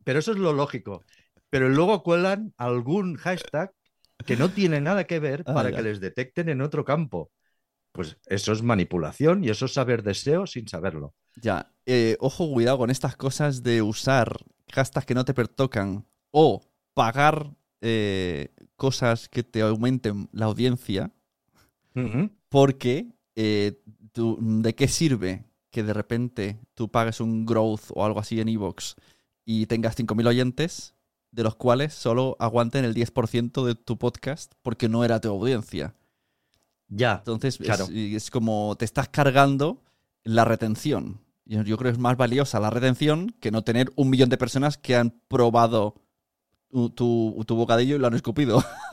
[0.03, 1.05] Pero eso es lo lógico.
[1.49, 3.71] Pero luego cuelan algún hashtag
[4.25, 5.77] que no tiene nada que ver Ah, para ya.
[5.77, 7.31] que les detecten en otro campo.
[7.97, 11.13] Pues eso es manipulación y eso es saber de SEO sin saberlo.
[11.41, 11.73] Ya.
[11.85, 14.37] Eh, ojo, cuidado con estas cosas de usar
[14.71, 16.61] hashtags que no te pertocan o
[16.93, 21.11] pagar eh, cosas que te aumenten la audiencia,
[22.49, 28.19] porque eh, tú- ¿de qué sirve que de repente tú pagues un growth o algo
[28.19, 28.95] así en Evox
[29.45, 30.93] y tengas 5.000 oyentes,
[31.31, 35.93] de los cuales solo aguanten el 10% de tu podcast porque no era tu audiencia?
[36.89, 37.15] Ya.
[37.19, 37.87] Entonces, Claro.
[37.91, 39.83] es, como te estás cargando
[40.23, 41.21] la retención.
[41.45, 44.37] Yo, yo creo que es más valiosa la retención que no tener un millón de
[44.37, 45.95] personas que han probado
[46.71, 48.63] tu, tu- tu bocadillo y lo han escupido.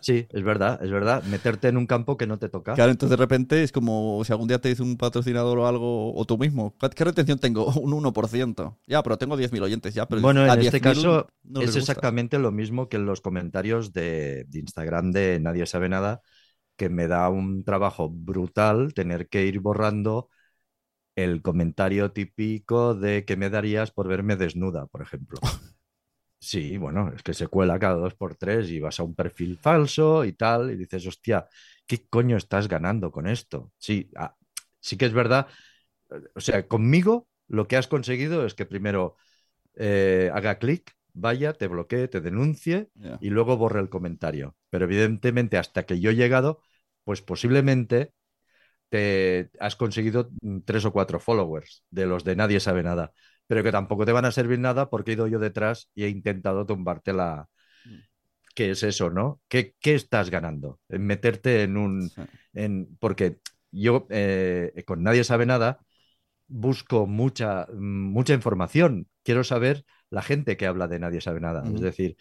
[0.00, 1.22] Sí, es verdad, es verdad.
[1.24, 2.72] Meterte en un campo que no te toca.
[2.74, 6.14] Claro, entonces de repente es como si algún día te dice un patrocinador o algo,
[6.14, 6.74] o tú mismo.
[6.96, 7.66] ¿Qué retención tengo?
[7.76, 8.78] Un 1%.
[8.86, 10.06] Ya, pero tengo 10.000 oyentes ya.
[10.08, 13.92] Pero Bueno, en este 10.000 caso no es exactamente lo mismo que en los comentarios
[13.92, 16.22] de, de Instagram de Nadie sabe nada,
[16.82, 20.28] que me da un trabajo brutal tener que ir borrando
[21.16, 25.38] el comentario típico de que me darías por verme desnuda, por ejemplo.
[26.38, 29.58] Sí, bueno, es que se cuela cada dos por tres y vas a un perfil
[29.58, 31.46] falso y tal, y dices, hostia,
[31.86, 33.72] ¿qué coño estás ganando con esto?
[33.78, 34.34] Sí, ah,
[34.80, 35.46] sí que es verdad.
[36.10, 39.16] eh, O sea, conmigo lo que has conseguido es que primero
[39.76, 42.90] eh, haga clic, vaya, te bloquee, te denuncie
[43.20, 44.56] y luego borre el comentario.
[44.70, 46.62] Pero evidentemente, hasta que yo he llegado,
[47.04, 48.12] pues posiblemente
[48.88, 53.12] te has conseguido mm, tres o cuatro followers de los de nadie sabe nada,
[53.46, 56.08] pero que tampoco te van a servir nada porque he ido yo detrás y he
[56.08, 57.48] intentado tumbarte la...
[58.54, 59.40] ¿Qué es eso, no?
[59.48, 60.78] ¿Qué, qué estás ganando?
[60.90, 62.10] En meterte en un...
[62.10, 62.20] Sí.
[62.52, 62.98] En...
[63.00, 63.38] Porque
[63.70, 65.80] yo eh, con nadie sabe nada
[66.52, 69.08] busco mucha, mucha información.
[69.22, 71.62] Quiero saber la gente que habla de nadie sabe nada.
[71.64, 72.16] Es decir,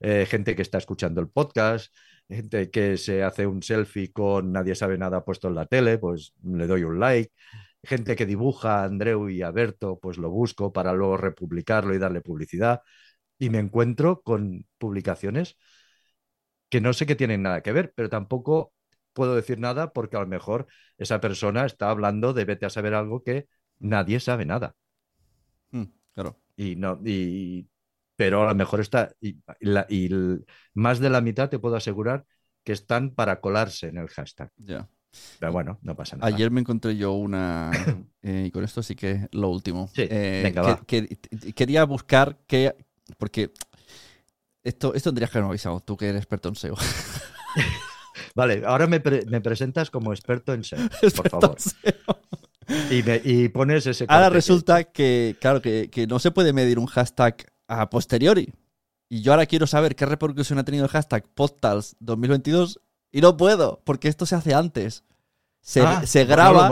[0.00, 1.94] eh, gente que está escuchando el podcast,
[2.28, 6.34] gente que se hace un selfie con nadie sabe nada puesto en la tele, pues
[6.42, 7.32] le doy un like.
[7.82, 11.98] Gente que dibuja a Andreu y a Berto, pues lo busco para luego republicarlo y
[11.98, 12.80] darle publicidad.
[13.38, 15.58] Y me encuentro con publicaciones
[16.68, 18.72] que no sé que tienen nada que ver, pero tampoco
[19.12, 20.66] puedo decir nada porque a lo mejor
[20.98, 23.46] esa persona está hablando de vete a saber algo que
[23.78, 24.74] nadie sabe nada.
[25.70, 25.84] Mm,
[26.14, 26.40] claro.
[26.56, 27.68] Y no, y,
[28.16, 29.30] pero a lo mejor está, y,
[29.60, 32.24] y la- y el- más de la mitad te puedo asegurar
[32.64, 34.50] que están para colarse en el hashtag.
[34.56, 34.88] Ya.
[35.38, 36.26] Pero bueno, no pasa nada.
[36.34, 37.70] Ayer me encontré yo una.
[38.22, 39.88] eh, y con esto sí que lo último.
[39.94, 41.08] Sí, Eh, venga, que- va.
[41.08, 42.74] que- quería buscar que.
[43.18, 43.50] Porque.
[44.64, 46.74] Esto, esto tendrías que haberme avisado, tú que eres experto en SEO.
[48.34, 50.78] Vale, ahora me, pre- me presentas como experto en SEO,
[51.16, 51.56] por favor.
[51.60, 51.92] SEO.
[52.90, 56.78] Y, me- y pones ese Ahora resulta que, claro, que, que no se puede medir
[56.78, 57.36] un hashtag
[57.68, 58.52] a posteriori.
[59.08, 62.80] Y yo ahora quiero saber qué repercusión ha tenido el hashtag Postals 2022
[63.12, 65.04] y no puedo, porque esto se hace antes.
[65.60, 66.70] Se, Ah, se graba.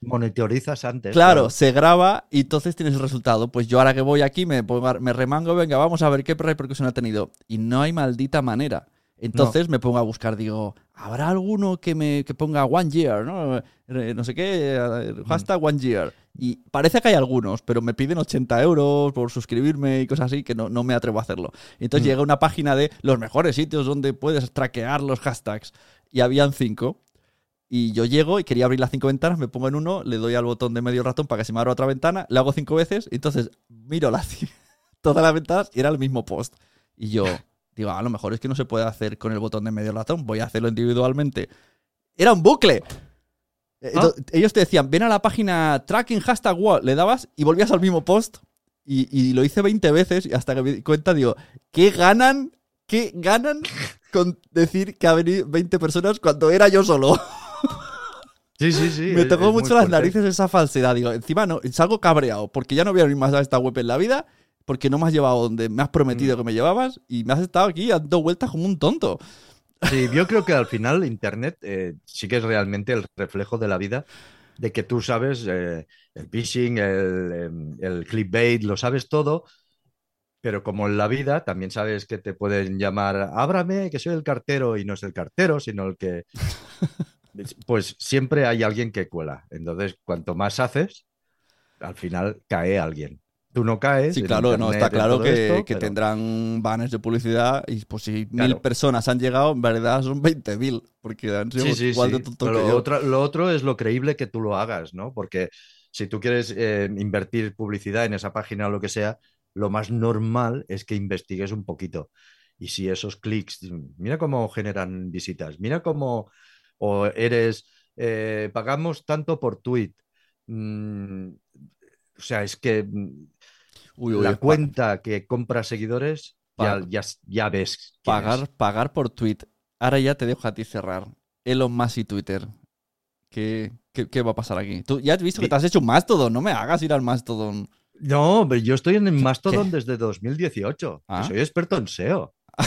[0.00, 1.12] monitorizas antes.
[1.12, 3.48] Claro, se graba y entonces tienes el resultado.
[3.52, 6.88] Pues yo ahora que voy aquí me, me remango, venga, vamos a ver qué repercusión
[6.88, 7.30] ha tenido.
[7.46, 8.86] Y no hay maldita manera.
[9.26, 13.24] Entonces me pongo a buscar, digo, ¿habrá alguno que me que ponga one year?
[13.24, 16.12] No, Eh, no sé qué, eh, hashtag one year.
[16.34, 20.42] Y parece que hay algunos, pero me piden 80 euros por suscribirme y cosas así,
[20.42, 21.52] que no, no me atrevo a hacerlo.
[21.78, 22.08] Entonces Mm.
[22.08, 25.72] llega una página de los mejores sitios donde puedes traquear los hashtags.
[26.10, 27.00] Y habían cinco.
[27.68, 30.34] Y yo llego y quería abrir las cinco ventanas, me pongo en uno, le doy
[30.34, 32.74] al botón de medio ratón para que se me abra otra ventana, le hago cinco
[32.74, 34.28] veces, entonces miro las,
[35.00, 36.54] todas las ventanas y era el mismo post.
[36.96, 37.24] Y yo
[37.74, 39.92] digo, a lo mejor es que no se puede hacer con el botón de medio
[39.92, 41.48] ratón, voy a hacerlo individualmente.
[42.16, 42.82] Era un bucle.
[43.80, 44.10] Eh, Ah.
[44.32, 47.80] Ellos te decían, ven a la página tracking hashtag wall, le dabas y volvías al
[47.80, 48.38] mismo post.
[48.84, 51.36] Y, y lo hice 20 veces y hasta que me di cuenta, digo,
[51.70, 52.52] ¿qué ganan?
[52.86, 53.60] ¿Qué ganan
[54.12, 57.18] con decir que ha venido 20 personas cuando era yo solo?
[58.58, 59.02] Sí, sí, sí.
[59.14, 59.90] Me tocó mucho las fuerte.
[59.90, 60.94] narices esa falsedad.
[60.94, 63.76] Digo, encima no, salgo cabreado porque ya no voy a abrir más a esta web
[63.78, 64.26] en la vida
[64.64, 65.90] porque no me has llevado donde me has Mm.
[65.90, 69.18] prometido que me llevabas y me has estado aquí dando vueltas como un tonto.
[69.80, 73.68] Sí, yo creo que al final Internet eh, sí que es realmente el reflejo de
[73.68, 74.06] la vida,
[74.58, 79.44] de que tú sabes eh, el phishing, el, em, el clickbait, lo sabes todo,
[80.40, 84.24] pero como en la vida también sabes que te pueden llamar, ábrame, que soy el
[84.24, 86.24] cartero, y no es el cartero, sino el que...
[87.66, 89.46] Pues siempre hay alguien que cuela.
[89.50, 91.06] Entonces, cuanto más haces,
[91.80, 93.21] al final cae alguien.
[93.52, 94.14] Tú no caes.
[94.14, 98.04] Sí, claro, no, está claro que, esto, que pero- tendrán banners de publicidad y pues
[98.04, 102.10] si mil personas han llegado, en verdad son 20.000 porque han sido Sí, sí, igual
[102.10, 102.16] sí.
[102.16, 102.76] de tontos Pero que yo.
[102.78, 105.12] otro, lo otro es lo creíble que tú lo hagas, ¿no?
[105.12, 105.50] Porque
[105.90, 109.18] si tú quieres eh, invertir publicidad en esa página o lo que sea,
[109.54, 112.10] lo más normal es que investigues un poquito.
[112.58, 113.58] Y si esos clics,
[113.98, 116.30] mira cómo generan visitas, mira cómo
[116.78, 117.66] o eres,
[117.96, 119.92] eh, pagamos tanto por tweet.
[120.46, 121.28] Mm,
[122.18, 123.26] o sea, es que mm,
[123.96, 127.72] Uy, uy, la cuenta que compra seguidores, ya, Pa- ya, ya ves.
[127.72, 127.98] es.
[128.04, 129.38] pagar, pagar por tweet.
[129.78, 131.06] Ahora ya te dejo a ti cerrar.
[131.44, 132.48] Elon Musk y Twitter.
[133.30, 134.82] ¿Qué, qué, qué va a pasar aquí?
[134.82, 136.32] Tú ya has visto que te has hecho un Mastodon.
[136.32, 137.68] No me hagas ir al Mastodon.
[138.00, 139.76] No, pero yo estoy en el ¿Qué- Mastodon qué?
[139.76, 140.98] desde 2018.
[140.98, 141.24] que Ah.
[141.24, 142.34] Soy experto en SEO.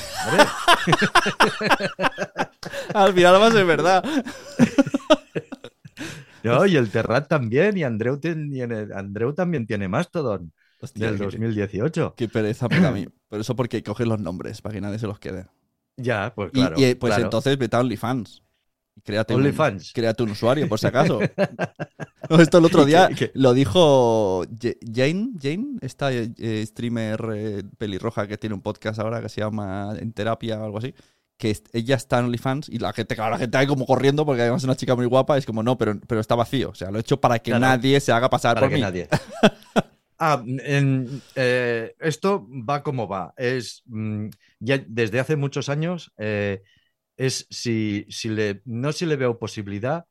[2.93, 4.03] Al final va a ser verdad.
[6.43, 10.53] no, y el Terrat también, y Andreu, tiene- Andreu también tiene Mastodon
[10.85, 12.13] Hostia, del qué- 2018.
[12.17, 13.07] Qué pereza me da a mí.
[13.29, 15.45] Pero eso porque coges los nombres para que nadie se los quede.
[15.97, 16.75] Ya, pues claro.
[16.77, 17.23] y, pues claro.
[17.23, 18.41] entonces vete a OnlyFans.
[19.03, 19.91] Créate un- OnlyFans.
[19.93, 21.19] créate un usuario, por si acaso.
[22.39, 23.31] Esto el otro día ¿Qué- qué?
[23.35, 29.29] lo dijo Jane, Jane, esta eh, streamer eh, pelirroja que tiene un podcast ahora que
[29.29, 30.93] se llama En Terapia o algo así.
[31.37, 34.41] Que ella está en OnlyFans y la gente, claro, la gente ahí como corriendo porque
[34.43, 35.37] además es una chica muy guapa.
[35.37, 36.69] Es como, no, pero, pero está vacío.
[36.69, 37.59] O sea, lo he hecho para que Claro.
[37.59, 38.81] nadie se haga pasar para por que mí.
[38.81, 39.09] nadie.
[40.17, 43.33] Ah, en- eh, esto va como va.
[43.37, 44.29] Es mm,
[44.59, 46.11] ya desde hace muchos años.
[46.17, 46.61] eh,
[47.17, 50.05] es si, si le, no si le veo posibilidad,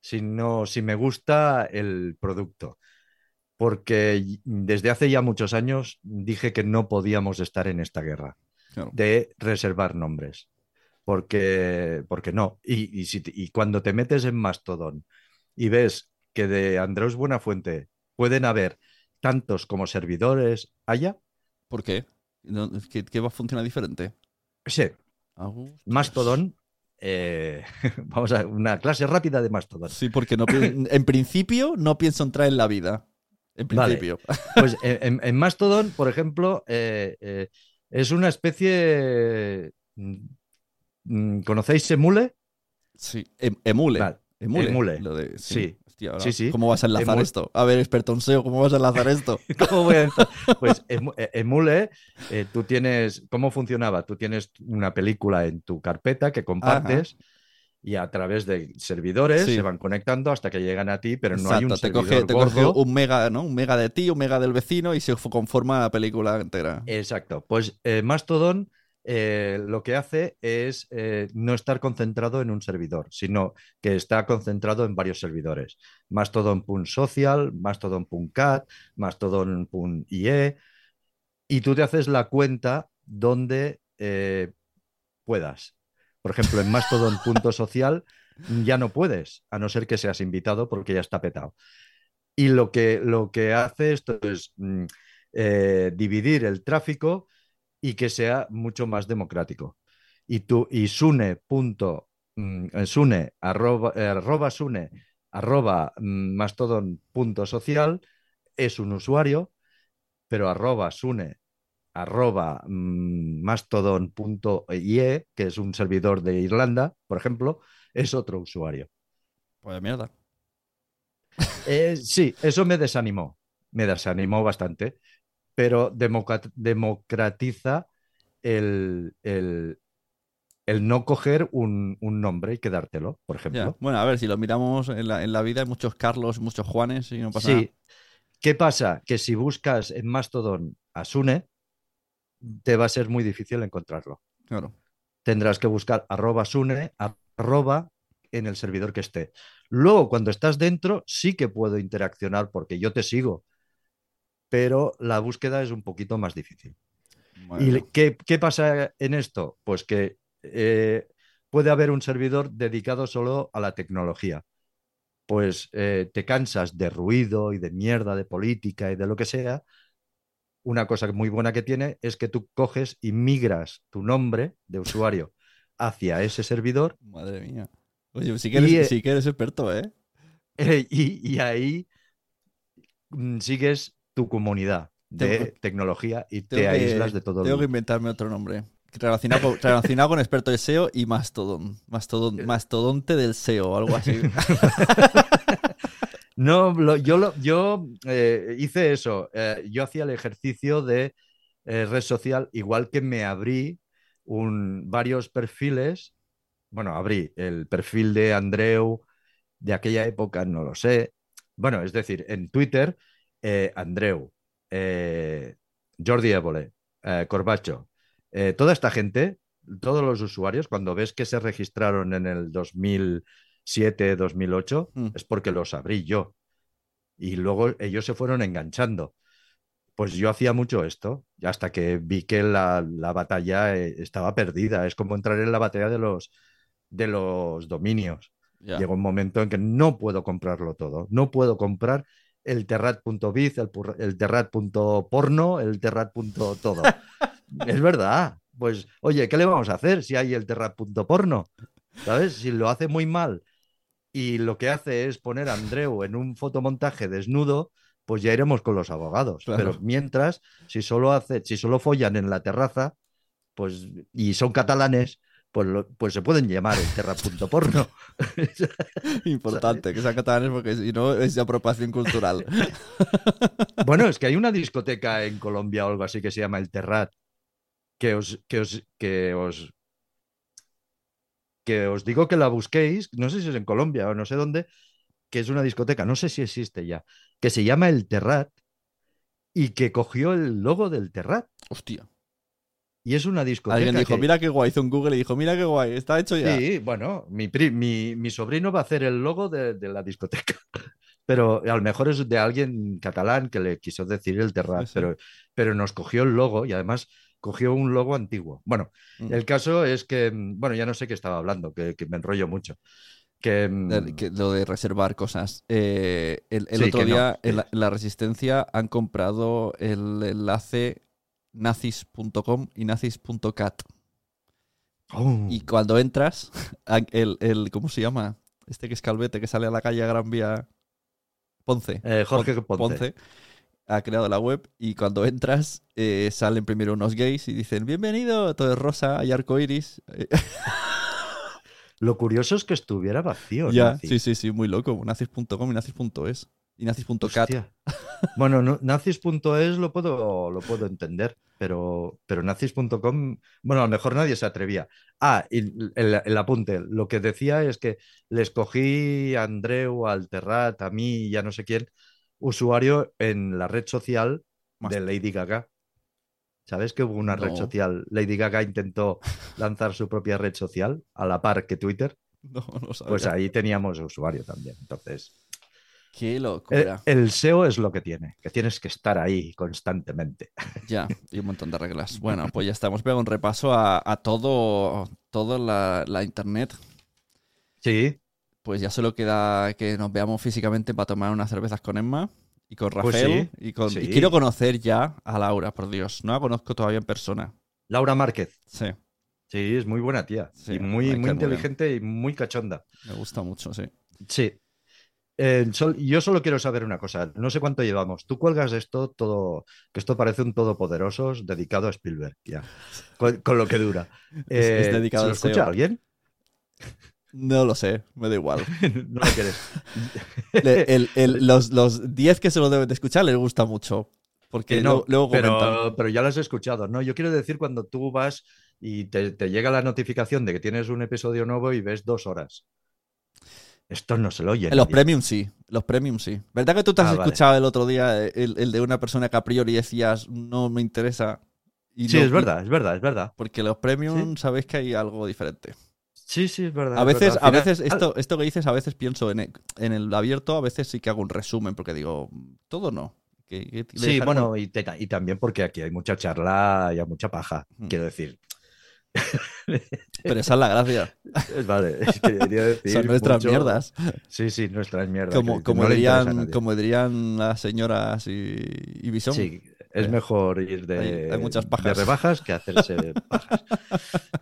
[0.00, 2.78] sino si me gusta el producto.
[3.56, 8.36] Porque desde hace ya muchos años dije que no podíamos estar en esta guerra
[8.74, 8.90] Claro.
[8.94, 10.48] de reservar nombres.
[11.04, 12.60] Porque, porque no.
[12.64, 15.04] Y, y si te- y cuando te metes en Mastodon
[15.56, 18.78] y ves que de Andreus Buenafuente pueden haber
[19.24, 21.16] tantos como servidores haya,
[21.68, 22.04] ¿Por qué?
[22.90, 24.12] ¿Qué, qué va a funcionar diferente?
[24.66, 24.82] sí,
[25.36, 25.80] hostias.
[25.86, 26.54] Mastodon,
[27.00, 27.64] eh,
[28.04, 29.88] vamos a una clase rápida de Mastodon.
[29.88, 33.06] Sí, porque no en principio no pienso entrar en la vida.
[33.56, 33.96] En Vale.
[33.96, 34.18] principio.
[34.60, 37.48] Pues en, en- Mastodon, por ejemplo, eh, eh,
[37.88, 39.72] es una especie.
[39.96, 40.16] mm,
[41.04, 42.36] mm, ¿Conocéis Emule?
[42.94, 44.00] Sí, em- emule.
[44.00, 44.68] Vale, Emule.
[44.68, 45.00] emule.
[45.00, 45.78] Lo de- Sí.
[45.94, 46.50] Hostia, ahora, Sí, sí.
[46.50, 47.50] ¿Cómo vas a enlazar esto?
[47.54, 49.38] A ver, experto en SEO, ¿cómo vas a enlazar esto?
[49.70, 50.28] ¿Cómo voy a empezar?
[50.58, 50.98] Pues eh,
[51.34, 51.90] Emule,
[52.30, 54.02] eh, tú tienes, ¿cómo funcionaba?
[54.04, 57.16] Tú tienes una película en tu carpeta que compartes
[57.80, 59.54] y a través de servidores Sí.
[59.54, 62.24] se van conectando hasta que llegan a ti, pero no hay un te servidor coge,
[62.24, 63.42] te coge un mega, ¿no?
[63.42, 66.82] Un mega de ti, un mega del vecino y se conforma la película entera.
[66.86, 67.44] Exacto.
[67.46, 68.68] Pues eh, Mastodon
[69.06, 73.52] eh, lo que hace es eh, no estar concentrado en un servidor, sino
[73.82, 75.76] que está concentrado en varios servidores.
[76.08, 78.66] Mastodon.social, Mastodon.cat,
[78.96, 80.56] Mastodon.ie,
[81.48, 84.52] y tú te haces la cuenta donde eh,
[85.24, 85.76] puedas.
[86.22, 88.04] Por ejemplo, en Mastodon.social
[88.64, 91.54] ya no puedes, a no ser que seas invitado porque ya está petado.
[92.34, 94.86] Y lo que, lo que hace esto es mm,
[95.94, 97.28] dividir el tráfico
[97.84, 99.76] y que sea mucho más democrático.
[100.26, 104.88] Y tú, y Sune, punto, mm, eh, Sune, arroba, eh, arroba Sune,
[105.30, 108.00] arroba mm, mastodon punto social,
[108.56, 109.52] es un usuario,
[110.28, 111.40] pero arroba Sune,
[111.92, 117.60] arroba mm, mastodon punto ie, que es un servidor de Irlanda, por ejemplo,
[117.92, 118.88] es otro usuario.
[119.60, 120.10] Pues mierda.
[121.66, 123.38] Eh, sí, eso me desanimó,
[123.72, 124.98] me desanimó bastante,
[125.54, 127.86] pero democratiza
[128.42, 129.78] el, el-
[130.66, 133.40] el no coger un, un nombre y quedártelo, por Ya.
[133.40, 133.76] ejemplo.
[133.80, 136.66] Bueno, a ver, si lo miramos en la, en la vida, hay muchos Carlos, muchos
[136.66, 137.54] Juanes y no pasa Sí.
[137.54, 137.68] nada.
[138.40, 139.02] ¿Qué pasa?
[139.06, 141.46] Que si buscas en Mastodon a Sune,
[142.62, 144.20] te va a ser muy difícil encontrarlo.
[144.46, 144.72] Claro.
[145.22, 147.88] Tendrás que buscar arroba Sune, arroba
[148.32, 149.32] en el servidor que esté.
[149.70, 153.44] Luego, cuando estás dentro, sí que puedo interaccionar porque yo te sigo,
[154.54, 156.76] pero la búsqueda es un poquito más difícil.
[157.48, 157.76] Bueno.
[157.76, 159.58] ¿Y qué, qué pasa en esto?
[159.64, 161.08] Pues que eh,
[161.50, 164.44] puede haber un servidor dedicado solo a la tecnología
[165.26, 169.24] pues eh, te cansas de ruido y de mierda, de política y de lo que
[169.24, 169.62] sea,
[170.62, 174.80] una cosa muy buena que tiene es que tú coges y migras tu nombre de
[174.80, 175.32] usuario
[175.78, 177.68] hacia ese servidor Madre mía.
[178.12, 179.90] Oye, sí que eres, Y, eres experto, ¿eh?
[180.58, 181.88] eh, y, y ahí
[183.08, 187.64] mm, sigues tu comunidad de Tengo- tecnología y te que- aíslas de todo Tengo que
[187.64, 187.68] el...
[187.70, 188.64] inventarme otro nombre.
[188.92, 191.76] Relacionado con, relacionado con experto de SEO y mastodon.
[191.88, 192.46] Mastodon Eh.
[192.46, 194.20] mastodonte del SEO o algo así.
[196.36, 199.30] No, lo- yo, lo- yo eh, hice eso.
[199.32, 201.14] eh, yo hacía el ejercicio de
[201.64, 203.78] eh, red social, igual que me abrí
[204.24, 206.12] un, varios perfiles.
[206.70, 209.00] Bueno, abrí el perfil de Andreu
[209.60, 211.12] de aquella época, no lo sé.
[211.56, 212.96] Bueno, es decir, en Twitter,
[213.44, 214.32] eh, Andreu,
[214.70, 215.56] eh,
[216.04, 216.72] Jordi Évole,
[217.02, 217.88] eh, Corbacho,
[218.32, 219.38] eh, toda esta gente,
[219.80, 225.08] todos los usuarios, cuando ves que se registraron en el 2007, 2008, Mm.
[225.14, 226.34] es porque los abrí yo.
[227.18, 229.14] Y luego ellos se fueron enganchando.
[229.94, 234.86] Pues yo hacía mucho esto, hasta que vi que la, la batalla estaba perdida.
[234.86, 236.30] Es como entrar en la batalla de los,
[236.90, 238.32] de los dominios.
[238.58, 238.78] Ya.
[238.78, 241.06] Llegó un momento en que no puedo comprarlo todo.
[241.10, 242.04] No puedo comprar
[242.44, 246.82] el terrat.biz, el, el terrat.porno, el terrat.todo.
[247.66, 248.38] es verdad.
[248.58, 251.46] Pues, oye, ¿qué le vamos a hacer si hay el terrat.porno?
[252.04, 252.34] ¿Sabes?
[252.34, 253.42] Si lo hace muy mal
[254.12, 257.72] y lo que hace es poner a Andreu en un fotomontaje desnudo,
[258.04, 259.44] pues ya iremos con los abogados.
[259.44, 259.64] Claro.
[259.64, 262.94] Pero mientras, si solo hace, si solo follan en la terraza,
[263.54, 265.20] pues, y son catalanes,
[265.54, 267.88] pues, lo- pues se pueden llamar el terra.porno.
[269.24, 272.44] Importante que sean catalanes porque si no es apropiación cultural.
[273.86, 276.70] Bueno, es que hay una discoteca en Colombia o algo así que se llama El
[276.70, 277.12] Terrat,
[277.98, 279.70] que os, que os, que os,
[281.66, 284.34] que os digo que la busquéis, no sé si es en Colombia o no sé
[284.36, 284.66] dónde,
[285.30, 287.04] que es una discoteca, no sé si existe ya,
[287.40, 288.50] que se llama El Terrat
[289.52, 291.46] y que cogió el logo del Terrat.
[291.70, 292.08] Hostia.
[293.04, 293.76] Y es una discoteca.
[293.76, 294.70] Alguien dijo, que- mira qué guay.
[294.70, 295.92] Hizo un Google y dijo, mira qué guay.
[295.92, 296.56] Está hecho ya.
[296.56, 300.02] Sí, bueno, mi, pri- mi, mi sobrino va a hacer el logo de, de la
[300.02, 300.54] discoteca.
[301.26, 305.16] Pero a lo mejor es de alguien catalán que le quiso decir el Terrat, pero,
[305.54, 307.08] pero nos cogió el logo y además
[307.40, 308.60] cogió un logo antiguo.
[308.66, 309.32] Bueno, Mm.
[309.32, 312.18] el caso es que, mm, bueno, ya no sé qué estaba hablando, que, que me
[312.18, 312.74] enrollo mucho.
[313.40, 315.64] Que, mm, que- lo de reservar cosas.
[315.68, 317.48] Eh, el el Sí, otro no, día sí.
[317.50, 321.02] en, la, en la Resistencia han comprado el enlace
[321.54, 323.82] nazis.com y nazis.cat.
[325.14, 326.50] oh, Y cuando entras,
[327.12, 328.36] el, el- ¿cómo se llama?
[328.66, 330.68] Este que es Calvete, que sale a la calle a Gran Vía.
[331.64, 332.00] Ponce.
[332.04, 333.14] eh, Jorge Pon- Ponce.
[333.86, 338.54] ha creado la web y cuando entras eh, salen primero unos gays y dicen bienvenido,
[338.54, 340.02] todo es rosa, hay arco iris.
[342.00, 343.70] Lo curioso es que estuviera vacío.
[343.70, 344.08] ya, Nazi.
[344.08, 345.00] sí, sí, sí, muy loco.
[345.04, 346.48] Nazis.com y nazis.es.
[346.76, 347.50] Y nazis.cat.
[348.36, 354.14] Bueno, no- nazis.es lo puedo, lo puedo entender, pero, pero nazis.com, bueno, a lo mejor
[354.14, 354.88] nadie se atrevía.
[355.20, 355.58] Ah, y
[355.94, 357.98] el, el apunte, lo que decía es que
[358.28, 361.86] les cogí a Andreu, al Terrat, a mí y a no sé quién,
[362.38, 364.42] usuario en la red social
[364.80, 365.68] Más- de Lady Gaga.
[366.66, 368.04] ¿Sabes que hubo una red social?
[368.10, 369.20] Lady Gaga intentó
[369.58, 372.16] lanzar su propia red social a la par que Twitter.
[372.44, 373.08] No, no sabía.
[373.08, 374.76] Pues ahí teníamos usuario también.
[374.78, 375.34] Entonces,
[376.16, 377.02] Qué el, locura.
[377.06, 380.52] el SEO es lo que tiene, que tienes que estar ahí constantemente.
[380.88, 382.18] Ya, y un montón de reglas.
[382.20, 383.02] Bueno, pues ya estamos.
[383.02, 386.74] Pega un repaso a, a todo, todo la, la internet.
[387.80, 388.18] Sí,
[388.62, 392.30] Pues ya solo queda que nos veamos físicamente para tomar unas cervezas con Emma
[392.68, 393.50] y con Pues Rafael.
[393.58, 394.00] sí, y, con, sí.
[394.00, 396.24] y quiero conocer ya a Laura, por Dios.
[396.24, 397.54] No la conozco todavía en persona.
[397.88, 398.58] Laura Márquez.
[398.66, 398.86] Sí,
[399.46, 400.50] Sí, es muy buena tía.
[400.54, 402.84] Sí, y muy, muy inteligente y muy cachonda.
[403.04, 403.84] me gusta mucho, sí.
[404.28, 404.52] Sí.
[405.36, 407.32] Eh, sol- yo solo quiero saber una cosa.
[407.36, 408.24] No sé cuánto llevamos.
[408.26, 412.62] Tú cuelgas esto todo, que esto parece un todopoderosos dedicado a Spielberg, ya.
[413.18, 414.08] Con, con lo que dura.
[414.48, 416.00] Es- es Eh, dedicado ¿se lo escucha alguien?
[417.32, 418.64] No lo sé, me da igual.
[419.08, 419.56] no lo quieres.
[420.62, 424.10] Le- el- el- los, los 10 que se lo deben de escuchar les gusta mucho.
[424.48, 426.86] Porque no, luego, pero, pero ya lo has escuchado.
[426.88, 428.44] No, yo quiero decir cuando tú vas
[428.80, 432.26] y te, te llega la notificación de que tienes un episodio nuevo y ves dos
[432.26, 432.64] horas.
[433.94, 434.68] Esto no se lo oye.
[434.68, 436.40] En los premium sí, los premium sí.
[436.52, 437.22] ¿Verdad que tú te has Ah, vale.
[437.30, 440.80] escuchado el otro día el, el de una persona que a priori decías no me
[440.82, 441.40] interesa?
[441.94, 443.32] Y Sí, no- es verdad, es verdad, es verdad.
[443.36, 445.74] Porque los premium sabéis que hay algo diferente.
[446.12, 446.98] Sí, sí, es verdad.
[446.98, 447.40] A es veces, verdad.
[447.48, 450.60] a veces esto, esto que dices, a veces pienso en el, en el abierto, a
[450.60, 452.30] veces sí que hago un resumen, porque digo,
[452.68, 453.14] todo no.
[453.46, 456.98] Que- que le Sí, bueno, y, te- y también porque aquí hay mucha charla y
[456.98, 457.66] hay mucha paja.
[457.76, 457.88] Hmm.
[457.88, 458.38] Quiero decir,
[460.22, 461.14] Pero esa es la gracia.
[461.66, 463.94] Vale, quería decir Son nuestras mucho- mierdas.
[464.28, 465.34] Sí, sí, nuestras mierdas.
[465.34, 466.50] Como, no dirían, nadie.
[466.50, 468.56] como dirían las señoras y,
[469.02, 469.34] y Bison.
[469.34, 469.62] Sí,
[469.92, 471.96] es Eh, mejor ir de, hay- hay muchas de pajas.
[471.96, 472.96] rebajas que hacerse
[473.28, 473.64] pajas.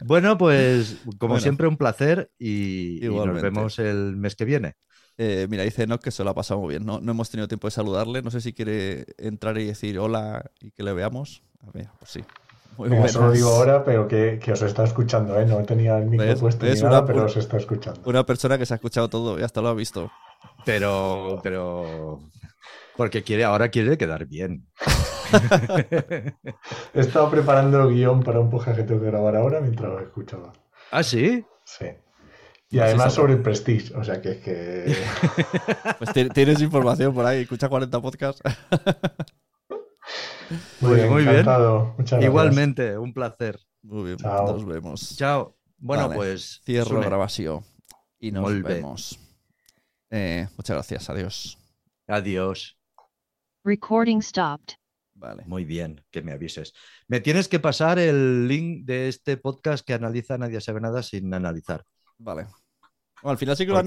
[0.04, 1.40] Bueno, pues como Bueno.
[1.42, 4.76] siempre, un placer y, y nos vemos el mes que viene.
[5.18, 6.86] Eh, mira, dice Enoch que se lo ha pasado muy bien.
[6.86, 8.22] No, no hemos tenido tiempo de saludarle.
[8.22, 11.42] No sé si quiere entrar y decir hola y que le veamos.
[11.60, 12.20] A ver, pues sí.
[12.76, 13.12] Muy Venga, buenas.
[13.12, 15.44] solo digo ahora, pero que, que os está escuchando, ¿eh?
[15.46, 16.40] No tenía el micro ¿Ves?
[16.40, 18.00] puesto ni nada, Una- pero os está escuchando.
[18.06, 20.10] Una persona que se ha escuchado todo y hasta lo ha visto.
[20.64, 22.20] Pero, pero.
[22.96, 24.66] Porque quiere, ahora quiere quedar bien.
[26.94, 30.00] He estado preparando el guion para un podcast que tengo que grabar ahora mientras lo
[30.00, 30.52] escuchaba.
[30.90, 31.44] ¿Ah, sí?
[31.64, 31.86] Sí.
[32.70, 34.96] Y además sobre el Prestige, o sea que es que...
[35.98, 37.42] Pues ti- tienes información por ahí.
[37.42, 38.40] Escucha 40 podcasts.
[40.80, 41.34] Pues bien, muy bien.
[41.36, 41.94] encantado.
[41.98, 42.24] Muchas gracias.
[42.24, 43.58] Igualmente, un placer.
[43.82, 44.52] Muy bien, Chao.
[44.52, 45.16] nos vemos.
[45.16, 45.56] Chao.
[45.78, 46.60] Bueno, Vale, pues.
[46.64, 47.64] Cierro Sune, grabación.
[48.18, 48.62] Y nos bé.
[48.62, 49.18] vemos.
[50.10, 51.08] Eh, muchas gracias.
[51.10, 51.58] Adiós.
[52.06, 52.78] Adiós.
[53.64, 54.74] Recording stopped.
[55.14, 55.44] Vale.
[55.46, 56.72] Muy bien, que me avises.
[57.08, 61.32] Me tienes que pasar el link de este podcast que analiza Nadie sabe nada sin
[61.32, 61.84] analizar.
[62.18, 62.42] Vale.
[63.22, 63.86] Bueno, al final sí que lo han-